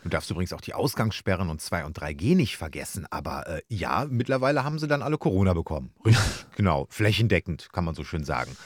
Du 0.02 0.08
darfst 0.08 0.30
übrigens 0.30 0.52
auch 0.52 0.60
die 0.60 0.74
Ausgangssperren 0.74 1.50
und 1.50 1.60
2 1.60 1.84
und 1.84 1.98
3G 1.98 2.34
nicht 2.34 2.56
vergessen. 2.56 3.06
Aber 3.10 3.46
äh, 3.46 3.62
ja, 3.68 4.06
mittlerweile 4.08 4.64
haben 4.64 4.78
sie 4.78 4.88
dann 4.88 5.02
alle 5.02 5.18
Corona 5.18 5.52
bekommen. 5.52 5.92
Richtig, 6.04 6.24
genau. 6.56 6.86
Flächendeckend, 6.90 7.68
kann 7.72 7.84
man 7.84 7.94
so 7.94 8.04
schön 8.04 8.24
sagen. 8.24 8.56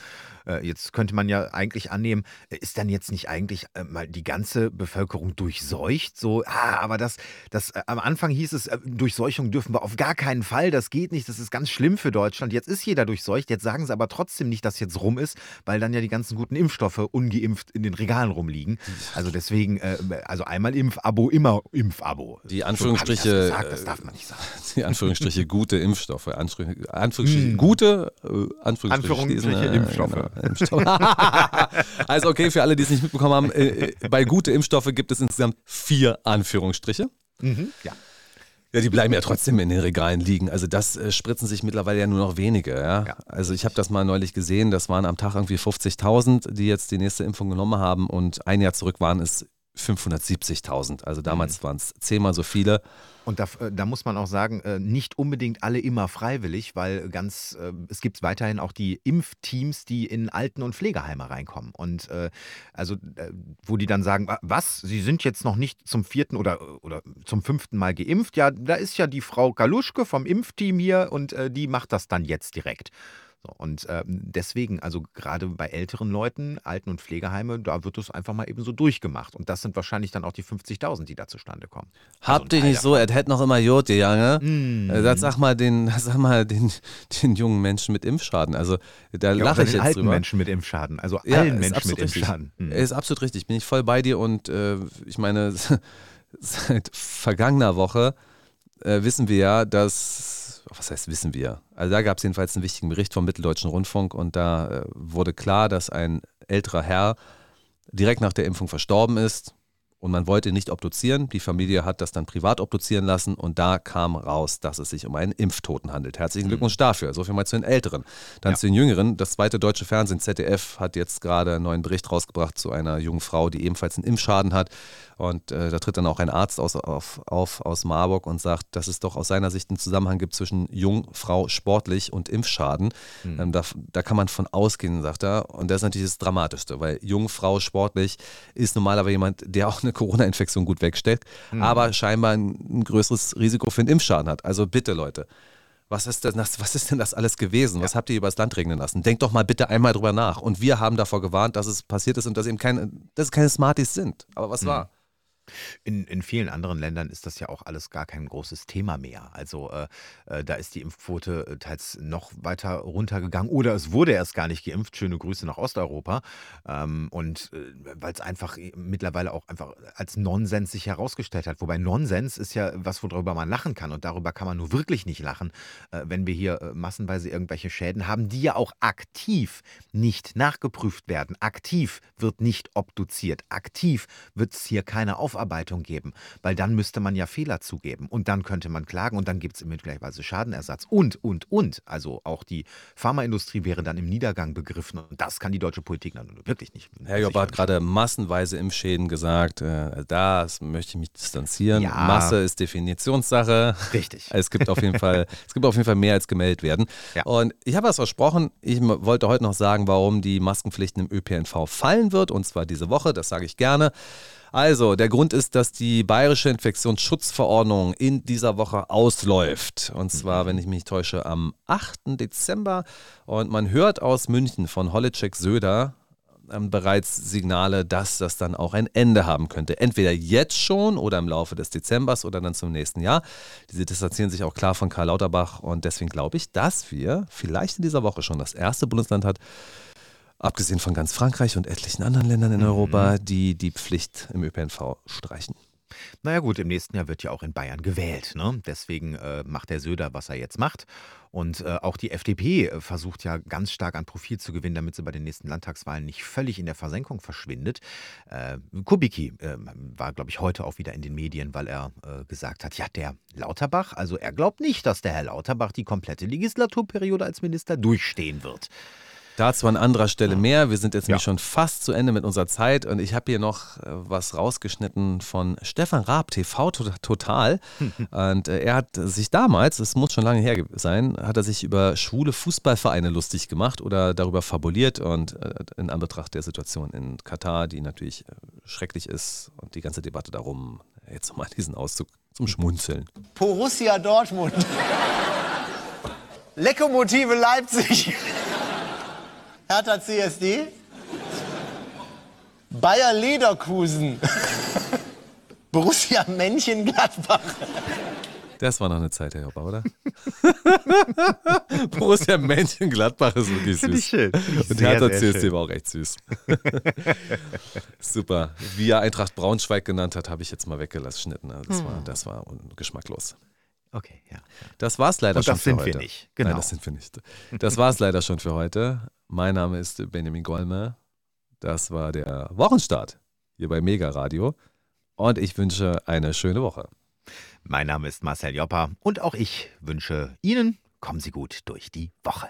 Äh, 0.47 0.65
jetzt 0.65 0.93
könnte 0.93 1.15
man 1.15 1.29
ja 1.29 1.53
eigentlich 1.53 1.91
annehmen, 1.91 2.23
äh, 2.49 2.57
ist 2.57 2.77
dann 2.77 2.89
jetzt 2.89 3.11
nicht 3.11 3.29
eigentlich 3.29 3.65
äh, 3.73 3.83
mal 3.83 4.07
die 4.07 4.23
ganze 4.23 4.71
Bevölkerung 4.71 5.35
durchseucht? 5.35 6.17
So, 6.17 6.43
ah, 6.45 6.79
aber 6.79 6.97
das, 6.97 7.17
das 7.49 7.71
am 7.87 7.99
Anfang 7.99 8.31
hieß 8.31 8.53
es, 8.53 8.69
Durchseuchung 8.85 9.51
dürfen 9.51 9.73
wir 9.73 9.83
auf 9.83 9.95
gar 9.95 10.15
keinen 10.15 10.43
Fall, 10.43 10.71
das 10.71 10.89
geht 10.89 11.11
nicht, 11.11 11.27
das 11.29 11.39
ist 11.39 11.51
ganz 11.51 11.69
schlimm 11.69 11.97
für 11.97 12.11
Deutschland. 12.11 12.53
Jetzt 12.53 12.67
ist 12.67 12.85
jeder 12.85 13.05
durchseucht, 13.05 13.49
jetzt 13.49 13.63
sagen 13.63 13.85
sie 13.85 13.93
aber 13.93 14.07
trotzdem 14.07 14.49
nicht, 14.49 14.65
dass 14.65 14.79
jetzt 14.79 14.99
rum 14.99 15.17
ist, 15.17 15.37
weil 15.65 15.79
dann 15.79 15.93
ja 15.93 16.01
die 16.01 16.07
ganzen 16.07 16.35
guten 16.35 16.55
Impfstoffe 16.55 16.97
ungeimpft 17.11 17.71
in 17.71 17.83
den 17.83 17.93
Regalen 17.93 18.31
rumliegen. 18.31 18.79
Also 19.13 19.31
deswegen, 19.31 19.81
also 20.25 20.43
einmal 20.43 20.75
Impfabo, 20.75 21.29
immer 21.29 21.61
Impfabo. 21.71 22.39
Die 22.43 22.63
Anführungsstriche, 22.63 23.47
so, 23.47 23.53
das, 23.53 23.69
das 23.69 23.83
darf 23.85 24.03
man 24.03 24.13
nicht 24.13 24.27
sagen. 24.27 24.41
Die 24.75 24.83
Anführungsstriche 24.83 25.45
gute 25.45 25.77
Impfstoffe, 25.77 26.27
Anführungsstriche 26.27 27.31
hm. 27.31 27.57
gute 27.57 28.13
Anführungsstriche, 28.61 28.91
Anführungsstriche 28.91 29.65
Impfstoffe. 29.65 30.11
Genau. 30.11 30.29
Impfstoff. 30.43 30.83
also 32.07 32.29
okay, 32.29 32.51
für 32.51 32.61
alle, 32.61 32.75
die 32.75 32.83
es 32.83 32.89
nicht 32.89 33.03
mitbekommen 33.03 33.33
haben, 33.33 33.51
äh, 33.51 33.67
äh, 33.67 34.09
bei 34.09 34.23
gute 34.23 34.51
Impfstoffe 34.51 34.89
gibt 34.93 35.11
es 35.11 35.21
insgesamt 35.21 35.57
vier 35.65 36.19
Anführungsstriche. 36.23 37.09
Mhm, 37.41 37.69
ja. 37.83 37.93
Ja, 38.73 38.81
die 38.81 38.89
bleiben 38.89 39.13
ja 39.13 39.21
trotzdem 39.21 39.57
in 39.59 39.69
den 39.69 39.79
Regalen 39.79 40.19
liegen. 40.19 40.49
Also 40.49 40.67
das 40.67 40.97
äh, 40.97 41.09
spritzen 41.09 41.47
sich 41.47 41.63
mittlerweile 41.63 42.01
ja 42.01 42.07
nur 42.07 42.19
noch 42.19 42.35
wenige. 42.35 42.71
Ja? 42.71 43.05
ja. 43.05 43.15
Also 43.25 43.53
ich 43.53 43.63
habe 43.63 43.73
das 43.73 43.89
mal 43.89 44.03
neulich 44.03 44.33
gesehen, 44.33 44.69
das 44.69 44.89
waren 44.89 45.05
am 45.05 45.15
Tag 45.15 45.35
irgendwie 45.35 45.55
50.000, 45.55 46.51
die 46.51 46.67
jetzt 46.67 46.91
die 46.91 46.97
nächste 46.97 47.23
Impfung 47.23 47.49
genommen 47.49 47.79
haben 47.79 48.07
und 48.07 48.45
ein 48.45 48.59
Jahr 48.59 48.73
zurück 48.73 48.99
waren 48.99 49.21
es 49.21 49.45
570.000. 49.77 51.03
Also 51.03 51.21
damals 51.21 51.59
mhm. 51.59 51.63
waren 51.63 51.75
es 51.77 51.93
zehnmal 51.99 52.33
so 52.33 52.43
viele. 52.43 52.81
Und 53.25 53.39
da, 53.39 53.45
äh, 53.59 53.71
da, 53.71 53.85
muss 53.85 54.05
man 54.05 54.17
auch 54.17 54.27
sagen, 54.27 54.61
äh, 54.61 54.79
nicht 54.79 55.17
unbedingt 55.17 55.63
alle 55.63 55.79
immer 55.79 56.07
freiwillig, 56.07 56.75
weil 56.75 57.09
ganz, 57.09 57.57
äh, 57.59 57.73
es 57.89 57.99
gibt 57.99 58.21
weiterhin 58.23 58.59
auch 58.59 58.71
die 58.71 59.01
Impfteams, 59.03 59.85
die 59.85 60.05
in 60.05 60.29
Alten- 60.29 60.61
und 60.61 60.75
Pflegeheime 60.75 61.29
reinkommen. 61.29 61.71
Und 61.75 62.07
also, 62.73 62.97
wo 63.65 63.77
die 63.77 63.85
dann 63.85 64.03
sagen, 64.03 64.27
was, 64.41 64.81
Sie 64.81 65.01
sind 65.01 65.23
jetzt 65.23 65.43
noch 65.43 65.55
nicht 65.55 65.87
zum 65.87 66.03
vierten 66.03 66.35
oder, 66.35 66.83
oder 66.83 67.01
zum 67.25 67.41
fünften 67.41 67.77
Mal 67.77 67.93
geimpft? 67.93 68.37
Ja, 68.37 68.51
da 68.51 68.75
ist 68.75 68.97
ja 68.97 69.07
die 69.07 69.21
Frau 69.21 69.53
Galuschke 69.53 70.05
vom 70.05 70.25
Impfteam 70.25 70.77
hier 70.77 71.09
und 71.11 71.35
die 71.49 71.67
macht 71.67 71.91
das 71.91 72.07
dann 72.07 72.25
jetzt 72.25 72.55
direkt. 72.55 72.91
Und 73.57 73.87
äh, 73.89 74.03
deswegen, 74.05 74.79
also 74.79 75.03
gerade 75.13 75.47
bei 75.47 75.67
älteren 75.67 76.09
Leuten, 76.09 76.59
Alten- 76.63 76.89
und 76.89 77.01
Pflegeheime, 77.01 77.59
da 77.59 77.83
wird 77.83 77.97
es 77.97 78.11
einfach 78.11 78.33
mal 78.33 78.49
eben 78.49 78.63
so 78.63 78.71
durchgemacht. 78.71 79.35
Und 79.35 79.49
das 79.49 79.61
sind 79.61 79.75
wahrscheinlich 79.75 80.11
dann 80.11 80.23
auch 80.23 80.31
die 80.31 80.43
50.000, 80.43 81.05
die 81.05 81.15
da 81.15 81.27
zustande 81.27 81.67
kommen. 81.67 81.87
Also 82.21 82.33
Habt 82.33 82.53
ihr 82.53 82.63
nicht 82.63 82.81
so, 82.81 82.95
er 82.95 83.07
hätte 83.07 83.29
noch 83.29 83.41
immer 83.41 83.57
Jod, 83.57 83.89
Jange. 83.89 84.39
Mm. 84.41 84.87
Das 84.87 85.19
sag 85.19 85.37
mal 85.37 85.55
den, 85.55 85.89
sag 85.97 86.17
mal 86.17 86.45
den, 86.45 86.71
den 87.21 87.35
jungen 87.35 87.61
Menschen 87.61 87.93
mit 87.93 88.05
Impfschaden. 88.05 88.55
Also 88.55 88.77
da 89.11 89.33
ja, 89.33 89.43
lache 89.43 89.63
ich 89.63 89.73
jetzt 89.73 89.81
alten 89.81 89.99
drüber. 90.01 90.11
Menschen 90.11 90.37
mit 90.37 90.47
Impfschaden, 90.47 90.99
also 90.99 91.19
ja, 91.23 91.39
allen 91.39 91.59
Menschen 91.59 91.89
mit 91.89 91.97
richtig. 91.99 92.17
Impfschaden. 92.17 92.51
Hm. 92.57 92.71
Ist 92.71 92.91
absolut 92.91 93.21
richtig, 93.21 93.47
bin 93.47 93.57
ich 93.57 93.65
voll 93.65 93.83
bei 93.83 94.01
dir 94.01 94.19
und 94.19 94.49
äh, 94.49 94.77
ich 95.05 95.17
meine, 95.17 95.53
seit 96.39 96.89
vergangener 96.93 97.75
Woche 97.75 98.15
äh, 98.81 99.03
wissen 99.03 99.27
wir 99.27 99.37
ja, 99.37 99.65
dass 99.65 100.44
was 100.69 100.91
heißt 100.91 101.07
wissen 101.07 101.33
wir? 101.33 101.61
Also 101.75 101.91
da 101.91 102.01
gab 102.01 102.17
es 102.17 102.23
jedenfalls 102.23 102.55
einen 102.55 102.63
wichtigen 102.63 102.89
Bericht 102.89 103.13
vom 103.13 103.25
Mitteldeutschen 103.25 103.69
Rundfunk 103.69 104.13
und 104.13 104.35
da 104.35 104.67
äh, 104.67 104.83
wurde 104.93 105.33
klar, 105.33 105.69
dass 105.69 105.89
ein 105.89 106.21
älterer 106.47 106.81
Herr 106.81 107.15
direkt 107.91 108.21
nach 108.21 108.33
der 108.33 108.45
Impfung 108.45 108.67
verstorben 108.67 109.17
ist 109.17 109.55
und 109.99 110.11
man 110.11 110.27
wollte 110.27 110.51
nicht 110.51 110.69
obduzieren. 110.69 111.29
Die 111.29 111.39
Familie 111.39 111.85
hat 111.85 112.01
das 112.01 112.11
dann 112.11 112.25
privat 112.25 112.61
obduzieren 112.61 113.05
lassen 113.05 113.33
und 113.33 113.57
da 113.57 113.79
kam 113.79 114.15
raus, 114.15 114.59
dass 114.59 114.77
es 114.79 114.89
sich 114.89 115.05
um 115.07 115.15
einen 115.15 115.31
Impftoten 115.31 115.91
handelt. 115.91 116.19
Herzlichen 116.19 116.47
Glückwunsch 116.47 116.77
dafür. 116.77 117.13
So 117.13 117.23
viel 117.23 117.33
mal 117.33 117.45
zu 117.45 117.55
den 117.55 117.63
Älteren. 117.63 118.03
Dann 118.41 118.53
ja. 118.53 118.57
zu 118.57 118.67
den 118.67 118.73
Jüngeren. 118.73 119.17
Das 119.17 119.31
zweite 119.31 119.57
deutsche 119.57 119.85
Fernsehen, 119.85 120.19
ZDF, 120.19 120.79
hat 120.79 120.95
jetzt 120.95 121.21
gerade 121.21 121.55
einen 121.55 121.63
neuen 121.63 121.81
Bericht 121.81 122.11
rausgebracht 122.11 122.57
zu 122.57 122.71
einer 122.71 122.97
jungen 122.97 123.21
Frau, 123.21 123.49
die 123.49 123.65
ebenfalls 123.65 123.97
einen 123.97 124.05
Impfschaden 124.05 124.53
hat. 124.53 124.69
Und 125.17 125.51
äh, 125.51 125.69
da 125.69 125.79
tritt 125.79 125.95
dann 125.97 126.07
auch 126.07 126.19
ein 126.19 126.29
Arzt 126.29 126.59
aus, 126.59 126.75
auf, 126.75 127.21
auf, 127.25 127.61
aus 127.61 127.85
Marburg 127.85 128.27
und 128.27 128.41
sagt, 128.41 128.67
dass 128.71 128.87
es 128.87 128.99
doch 128.99 129.15
aus 129.15 129.29
seiner 129.29 129.49
Sicht 129.49 129.69
einen 129.69 129.79
Zusammenhang 129.79 130.17
gibt 130.17 130.35
zwischen 130.35 130.67
Jung, 130.71 131.07
Frau, 131.13 131.47
sportlich 131.47 132.11
und 132.11 132.27
Impfschaden. 132.27 132.89
Mhm. 133.23 133.39
Ähm, 133.39 133.51
da, 133.53 133.61
da 133.93 134.03
kann 134.03 134.17
man 134.17 134.27
von 134.27 134.45
ausgehen, 134.47 135.01
sagt 135.01 135.23
er. 135.23 135.49
Und 135.49 135.71
das 135.71 135.77
ist 135.77 135.83
natürlich 135.83 136.07
das 136.07 136.17
Dramatischste, 136.17 136.79
weil 136.81 136.99
Jung, 137.01 137.29
Frau, 137.29 137.61
sportlich 137.61 138.17
ist 138.55 138.75
normalerweise 138.75 139.11
jemand, 139.11 139.43
der 139.45 139.69
auch 139.69 139.83
eine 139.85 139.93
Corona-Infektion 139.93 140.65
gut 140.65 140.81
wegsteckt, 140.81 141.23
mhm. 141.51 141.61
aber 141.61 141.93
scheinbar 141.93 142.33
ein, 142.33 142.83
größeres 142.83 143.35
Risiko 143.37 143.69
für 143.69 143.81
einen 143.81 143.89
Impfschaden 143.89 144.29
hat. 144.29 144.43
Also 144.45 144.67
bitte, 144.67 144.93
Leute. 144.93 145.27
Was 145.87 146.07
ist, 146.07 146.25
denn 146.25 146.33
das, 146.33 146.59
was 146.59 146.73
ist 146.73 146.89
denn 146.89 146.97
das 146.97 147.13
alles 147.13 147.37
gewesen? 147.37 147.81
Was 147.81 147.93
habt 147.93 148.09
ihr 148.09 148.17
übers 148.17 148.37
Land 148.37 148.57
regnen 148.57 148.79
lassen? 148.79 149.03
Denkt 149.03 149.21
doch 149.21 149.31
mal 149.31 149.45
bitte 149.45 149.69
einmal 149.69 149.93
drüber 149.93 150.13
nach. 150.13 150.41
Und 150.41 150.59
wir 150.59 150.79
haben 150.79 150.97
davor 150.97 151.21
gewarnt, 151.21 151.55
dass 151.55 151.67
es 151.67 151.83
passiert 151.83 152.17
ist 152.17 152.25
und 152.25 152.35
dass 152.37 152.47
eben 152.47 152.57
keine, 152.57 152.89
dass 153.13 153.25
es 153.25 153.31
keine 153.31 153.49
Smarties 153.49 153.93
sind. 153.93 154.25
Aber 154.33 154.49
was 154.49 154.63
mhm. 154.63 154.67
war? 154.67 154.89
In, 155.83 156.05
in 156.05 156.21
vielen 156.21 156.49
anderen 156.49 156.79
Ländern 156.79 157.09
ist 157.09 157.25
das 157.25 157.39
ja 157.39 157.49
auch 157.49 157.61
alles 157.65 157.89
gar 157.89 158.05
kein 158.05 158.25
großes 158.27 158.65
Thema 158.65 158.97
mehr. 158.97 159.29
Also 159.33 159.71
äh, 159.71 159.87
äh, 160.25 160.43
da 160.43 160.55
ist 160.55 160.75
die 160.75 160.81
Impfquote 160.81 161.47
äh, 161.47 161.57
teils 161.57 161.97
noch 162.01 162.31
weiter 162.35 162.75
runtergegangen 162.75 163.51
oder 163.51 163.73
es 163.73 163.91
wurde 163.91 164.11
erst 164.11 164.33
gar 164.33 164.47
nicht 164.47 164.65
geimpft. 164.65 164.97
Schöne 164.97 165.17
Grüße 165.17 165.45
nach 165.45 165.57
Osteuropa. 165.57 166.21
Ähm, 166.67 167.07
und 167.11 167.51
äh, 167.53 167.73
weil 167.95 168.13
es 168.13 168.21
einfach 168.21 168.57
mittlerweile 168.75 169.31
auch 169.33 169.47
einfach 169.47 169.73
als 169.95 170.17
Nonsens 170.17 170.71
sich 170.71 170.87
herausgestellt 170.87 171.47
hat. 171.47 171.61
Wobei 171.61 171.77
Nonsens 171.77 172.37
ist 172.37 172.53
ja 172.53 172.71
was, 172.75 173.03
worüber 173.03 173.33
man 173.33 173.49
lachen 173.49 173.73
kann. 173.73 173.91
Und 173.91 174.05
darüber 174.05 174.31
kann 174.31 174.47
man 174.47 174.57
nur 174.57 174.71
wirklich 174.71 175.05
nicht 175.05 175.19
lachen, 175.19 175.51
äh, 175.91 176.01
wenn 176.05 176.27
wir 176.27 176.33
hier 176.33 176.73
massenweise 176.73 177.29
irgendwelche 177.29 177.69
Schäden 177.69 178.07
haben, 178.07 178.29
die 178.29 178.41
ja 178.41 178.55
auch 178.55 178.71
aktiv 178.79 179.61
nicht 179.91 180.35
nachgeprüft 180.35 181.07
werden. 181.07 181.35
Aktiv 181.39 182.01
wird 182.17 182.41
nicht 182.41 182.71
obduziert. 182.73 183.43
Aktiv 183.49 184.07
wird 184.33 184.53
es 184.53 184.65
hier 184.65 184.83
keine 184.83 185.17
Aufarbeitung 185.17 185.34
Aufarbeitung 185.35 185.83
geben, 185.83 186.13
weil 186.41 186.55
dann 186.55 186.75
müsste 186.75 186.99
man 186.99 187.15
ja 187.15 187.25
Fehler 187.27 187.59
zugeben 187.59 188.07
und 188.07 188.27
dann 188.27 188.43
könnte 188.43 188.69
man 188.69 188.85
klagen 188.85 189.17
und 189.17 189.27
dann 189.27 189.39
gibt 189.39 189.57
es 189.57 189.65
möglicherweise 189.65 190.23
Schadenersatz 190.23 190.85
und, 190.89 191.23
und, 191.23 191.51
und. 191.51 191.81
Also 191.85 192.21
auch 192.23 192.43
die 192.43 192.63
Pharmaindustrie 192.95 193.65
wäre 193.65 193.83
dann 193.83 193.97
im 193.97 194.07
Niedergang 194.07 194.53
begriffen 194.53 194.99
und 194.99 195.19
das 195.19 195.39
kann 195.39 195.51
die 195.51 195.59
deutsche 195.59 195.81
Politik 195.81 196.13
dann 196.15 196.27
wirklich 196.45 196.73
nicht. 196.73 196.89
Herr 197.03 197.19
Jobber 197.19 197.41
hat 197.41 197.51
gerade 197.51 197.79
massenweise 197.79 198.57
Impfschäden 198.57 199.07
gesagt, 199.07 199.61
äh, 199.61 200.05
das 200.07 200.61
möchte 200.61 200.91
ich 200.91 200.95
mich 200.95 201.11
distanzieren. 201.11 201.83
Ja. 201.83 201.93
Masse 201.95 202.37
ist 202.37 202.59
Definitionssache. 202.59 203.75
Richtig. 203.93 204.29
Es 204.31 204.49
gibt 204.49 204.69
auf 204.69 204.81
jeden 204.81 204.97
Fall, 204.97 205.25
es 205.47 205.53
gibt 205.53 205.65
auf 205.65 205.75
jeden 205.75 205.85
Fall 205.85 205.95
mehr 205.95 206.13
als 206.13 206.27
gemeldet 206.27 206.63
werden. 206.63 206.85
Ja. 207.13 207.23
Und 207.23 207.53
ich 207.65 207.75
habe 207.75 207.87
was 207.87 207.97
versprochen, 207.97 208.51
ich 208.61 208.79
wollte 208.81 209.27
heute 209.27 209.43
noch 209.43 209.53
sagen, 209.53 209.87
warum 209.87 210.21
die 210.21 210.39
Maskenpflichten 210.39 211.07
im 211.07 211.15
ÖPNV 211.15 211.67
fallen 211.67 212.11
wird 212.11 212.31
und 212.31 212.45
zwar 212.45 212.65
diese 212.65 212.89
Woche, 212.89 213.13
das 213.13 213.29
sage 213.29 213.45
ich 213.45 213.57
gerne. 213.57 213.91
Also, 214.55 214.95
der 214.95 215.09
Grund 215.09 215.33
ist, 215.33 215.53
dass 215.53 215.73
die 215.73 216.05
bayerische 216.05 216.47
Infektionsschutzverordnung 216.47 217.93
in 217.95 218.23
dieser 218.23 218.55
Woche 218.55 218.89
ausläuft. 218.89 219.91
Und 219.93 220.13
zwar, 220.13 220.43
mhm. 220.43 220.47
wenn 220.47 220.57
ich 220.59 220.65
mich 220.65 220.75
nicht 220.75 220.87
täusche, 220.87 221.25
am 221.25 221.53
8. 221.67 221.99
Dezember. 222.05 222.85
Und 223.25 223.51
man 223.51 223.69
hört 223.69 224.01
aus 224.01 224.29
München 224.29 224.69
von 224.69 224.93
Holleczek 224.93 225.35
Söder, 225.35 225.93
ähm, 226.49 226.69
bereits 226.69 227.17
Signale, 227.17 227.83
dass 227.83 228.17
das 228.17 228.37
dann 228.37 228.55
auch 228.55 228.73
ein 228.73 228.87
Ende 228.93 229.25
haben 229.25 229.49
könnte. 229.49 229.77
Entweder 229.81 230.13
jetzt 230.13 230.57
schon 230.57 230.97
oder 230.97 231.17
im 231.17 231.27
Laufe 231.27 231.55
des 231.55 231.69
Dezembers 231.69 232.23
oder 232.23 232.39
dann 232.39 232.53
zum 232.53 232.71
nächsten 232.71 233.01
Jahr. 233.01 233.23
Diese 233.73 233.85
distanzieren 233.85 234.29
sich 234.29 234.41
auch 234.45 234.53
klar 234.53 234.73
von 234.73 234.87
Karl 234.87 235.07
Lauterbach 235.07 235.59
und 235.59 235.83
deswegen 235.83 236.09
glaube 236.09 236.37
ich, 236.37 236.53
dass 236.53 236.93
wir 236.93 237.25
vielleicht 237.29 237.79
in 237.79 237.81
dieser 237.81 238.03
Woche 238.03 238.21
schon 238.21 238.39
das 238.39 238.53
erste 238.53 238.87
Bundesland 238.87 239.25
hat, 239.25 239.37
abgesehen 240.39 240.79
von 240.79 240.93
ganz 240.93 241.13
Frankreich 241.13 241.57
und 241.57 241.67
etlichen 241.67 242.03
anderen 242.03 242.27
Ländern 242.27 242.51
in 242.51 242.59
mhm. 242.59 242.67
Europa, 242.67 243.17
die 243.17 243.55
die 243.55 243.71
Pflicht 243.71 244.29
im 244.33 244.43
ÖPNV 244.43 244.97
streichen. 245.05 245.55
Naja 246.23 246.39
gut, 246.39 246.59
im 246.59 246.67
nächsten 246.67 246.95
Jahr 246.95 247.07
wird 247.07 247.23
ja 247.23 247.31
auch 247.31 247.43
in 247.43 247.53
Bayern 247.53 247.81
gewählt. 247.81 248.33
Ne? 248.35 248.61
Deswegen 248.65 249.15
äh, 249.15 249.43
macht 249.45 249.69
der 249.69 249.79
Söder, 249.79 250.13
was 250.13 250.29
er 250.29 250.35
jetzt 250.35 250.59
macht. 250.59 250.85
Und 251.31 251.61
äh, 251.61 251.77
auch 251.81 251.97
die 251.97 252.11
FDP 252.11 252.67
äh, 252.67 252.81
versucht 252.81 253.23
ja 253.23 253.37
ganz 253.37 253.71
stark 253.71 253.95
an 253.95 254.05
Profil 254.05 254.39
zu 254.39 254.53
gewinnen, 254.53 254.75
damit 254.75 254.95
sie 254.95 255.03
bei 255.03 255.11
den 255.11 255.23
nächsten 255.23 255.47
Landtagswahlen 255.47 256.05
nicht 256.05 256.23
völlig 256.23 256.59
in 256.59 256.65
der 256.65 256.75
Versenkung 256.75 257.19
verschwindet. 257.19 257.79
Äh, 258.29 258.57
Kubicki 258.83 259.33
äh, 259.39 259.57
war, 259.97 260.13
glaube 260.13 260.29
ich, 260.29 260.39
heute 260.39 260.63
auch 260.63 260.77
wieder 260.77 260.93
in 260.93 261.01
den 261.01 261.13
Medien, 261.13 261.53
weil 261.53 261.67
er 261.67 261.91
gesagt 262.27 262.63
hat, 262.63 262.77
ja, 262.77 262.85
der 262.95 263.15
Lauterbach, 263.33 263.93
also 263.93 264.17
er 264.17 264.31
glaubt 264.31 264.59
nicht, 264.59 264.85
dass 264.85 265.01
der 265.01 265.13
Herr 265.13 265.23
Lauterbach 265.23 265.71
die 265.71 265.83
komplette 265.83 266.25
Legislaturperiode 266.25 267.25
als 267.25 267.41
Minister 267.41 267.77
durchstehen 267.77 268.43
wird. 268.43 268.69
Dazu 269.37 269.67
an 269.67 269.75
anderer 269.75 270.07
Stelle 270.07 270.37
mehr. 270.37 270.69
Wir 270.69 270.77
sind 270.77 270.93
jetzt 270.93 271.09
ja. 271.09 271.19
schon 271.19 271.39
fast 271.39 271.83
zu 271.83 271.91
Ende 271.91 272.13
mit 272.13 272.23
unserer 272.23 272.47
Zeit 272.47 272.85
und 272.85 272.99
ich 272.99 273.13
habe 273.13 273.31
hier 273.31 273.39
noch 273.39 273.77
äh, 273.77 273.81
was 273.85 274.35
rausgeschnitten 274.35 275.19
von 275.19 275.57
Stefan 275.61 276.03
Raab, 276.03 276.31
TV 276.31 276.71
Total. 276.71 277.59
und 278.11 278.47
äh, 278.47 278.59
er 278.59 278.75
hat 278.75 278.89
sich 278.93 279.31
damals, 279.31 279.79
es 279.79 279.95
muss 279.95 280.13
schon 280.13 280.23
lange 280.23 280.39
her 280.39 280.63
sein, 280.73 281.17
hat 281.17 281.35
er 281.35 281.43
sich 281.43 281.63
über 281.63 281.97
schwule 281.97 282.31
Fußballvereine 282.31 283.09
lustig 283.09 283.49
gemacht 283.49 283.81
oder 283.81 284.13
darüber 284.13 284.41
fabuliert 284.41 284.99
und 284.99 285.41
äh, 285.41 285.65
in 285.75 285.89
Anbetracht 285.89 286.33
der 286.33 286.41
Situation 286.41 286.91
in 286.91 287.17
Katar, 287.17 287.67
die 287.67 287.81
natürlich 287.81 288.23
schrecklich 288.63 289.09
ist 289.09 289.51
und 289.57 289.75
die 289.75 289.81
ganze 289.81 290.01
Debatte 290.01 290.31
darum, 290.31 290.81
jetzt 291.11 291.29
nochmal 291.29 291.47
diesen 291.55 291.75
Auszug 291.75 292.07
zum 292.33 292.47
Schmunzeln. 292.47 293.05
Borussia 293.33 293.99
Dortmund. 293.99 294.53
Lekomotive 296.55 297.35
Leipzig. 297.35 298.15
Hertha 299.67 299.99
CSD, 299.99 300.67
Bayer 302.69 303.13
Lederkusen, 303.13 304.19
Borussia 305.71 306.23
Mönchengladbach. 306.27 307.41
Das 308.59 308.79
war 308.79 308.89
noch 308.89 308.97
eine 308.97 309.09
Zeit, 309.09 309.33
Herr 309.33 309.41
Joppa, 309.41 309.61
oder? 309.63 309.83
Borussia 311.97 312.37
Mönchengladbach 312.37 313.35
ist 313.35 313.49
wirklich 313.49 313.81
süß. 313.81 313.95
Ich 313.95 314.05
schön. 314.05 314.31
Ich 314.59 314.69
Und 314.69 314.81
Hertha 314.81 315.11
CSD 315.11 315.51
war 315.51 315.61
auch 315.61 315.69
echt 315.69 315.89
süß. 315.89 316.15
Super. 317.99 318.51
Wie 318.77 318.91
er 318.91 318.99
Eintracht 318.99 319.35
Braunschweig 319.35 319.83
genannt 319.83 320.15
hat, 320.15 320.29
habe 320.29 320.43
ich 320.43 320.51
jetzt 320.51 320.67
mal 320.67 320.79
weggelassen. 320.79 321.33
Also 321.33 321.63
das, 321.67 321.79
hm. 321.79 321.85
war, 321.85 322.01
das 322.05 322.25
war 322.25 322.45
geschmacklos. 322.75 323.35
Okay, 323.91 324.21
ja. 324.29 324.39
Das 324.77 324.99
war 324.99 325.09
es 325.09 325.21
leider 325.21 325.37
Und 325.37 325.45
schon 325.45 325.57
für 325.57 325.71
heute. 325.71 325.77
Das 325.77 325.85
sind 325.85 325.93
wir 325.93 326.01
nicht. 326.01 326.29
Genau. 326.35 326.49
Nein, 326.49 326.57
das 326.57 326.69
sind 326.69 326.85
wir 326.85 326.93
nicht. 326.93 327.19
Das 327.59 327.77
war 327.77 327.89
es 327.89 327.99
leider 327.99 328.21
schon 328.21 328.39
für 328.39 328.53
heute. 328.53 329.01
Mein 329.27 329.55
Name 329.55 329.79
ist 329.79 330.11
Benjamin 330.11 330.43
Golme. 330.43 330.95
Das 331.59 331.89
war 331.89 332.11
der 332.11 332.49
Wochenstart 332.51 333.19
hier 333.57 333.67
bei 333.67 333.81
Mega 333.81 334.09
Radio. 334.09 334.55
Und 335.15 335.37
ich 335.37 335.57
wünsche 335.57 336.07
eine 336.07 336.33
schöne 336.33 336.61
Woche. 336.61 336.87
Mein 337.63 337.87
Name 337.87 338.07
ist 338.07 338.23
Marcel 338.23 338.55
Joppa 338.55 338.91
und 338.99 339.21
auch 339.21 339.33
ich 339.33 339.69
wünsche 339.79 340.37
Ihnen, 340.43 340.77
kommen 340.99 341.19
Sie 341.19 341.31
gut 341.31 341.61
durch 341.65 341.89
die 341.89 342.11
Woche. 342.23 342.49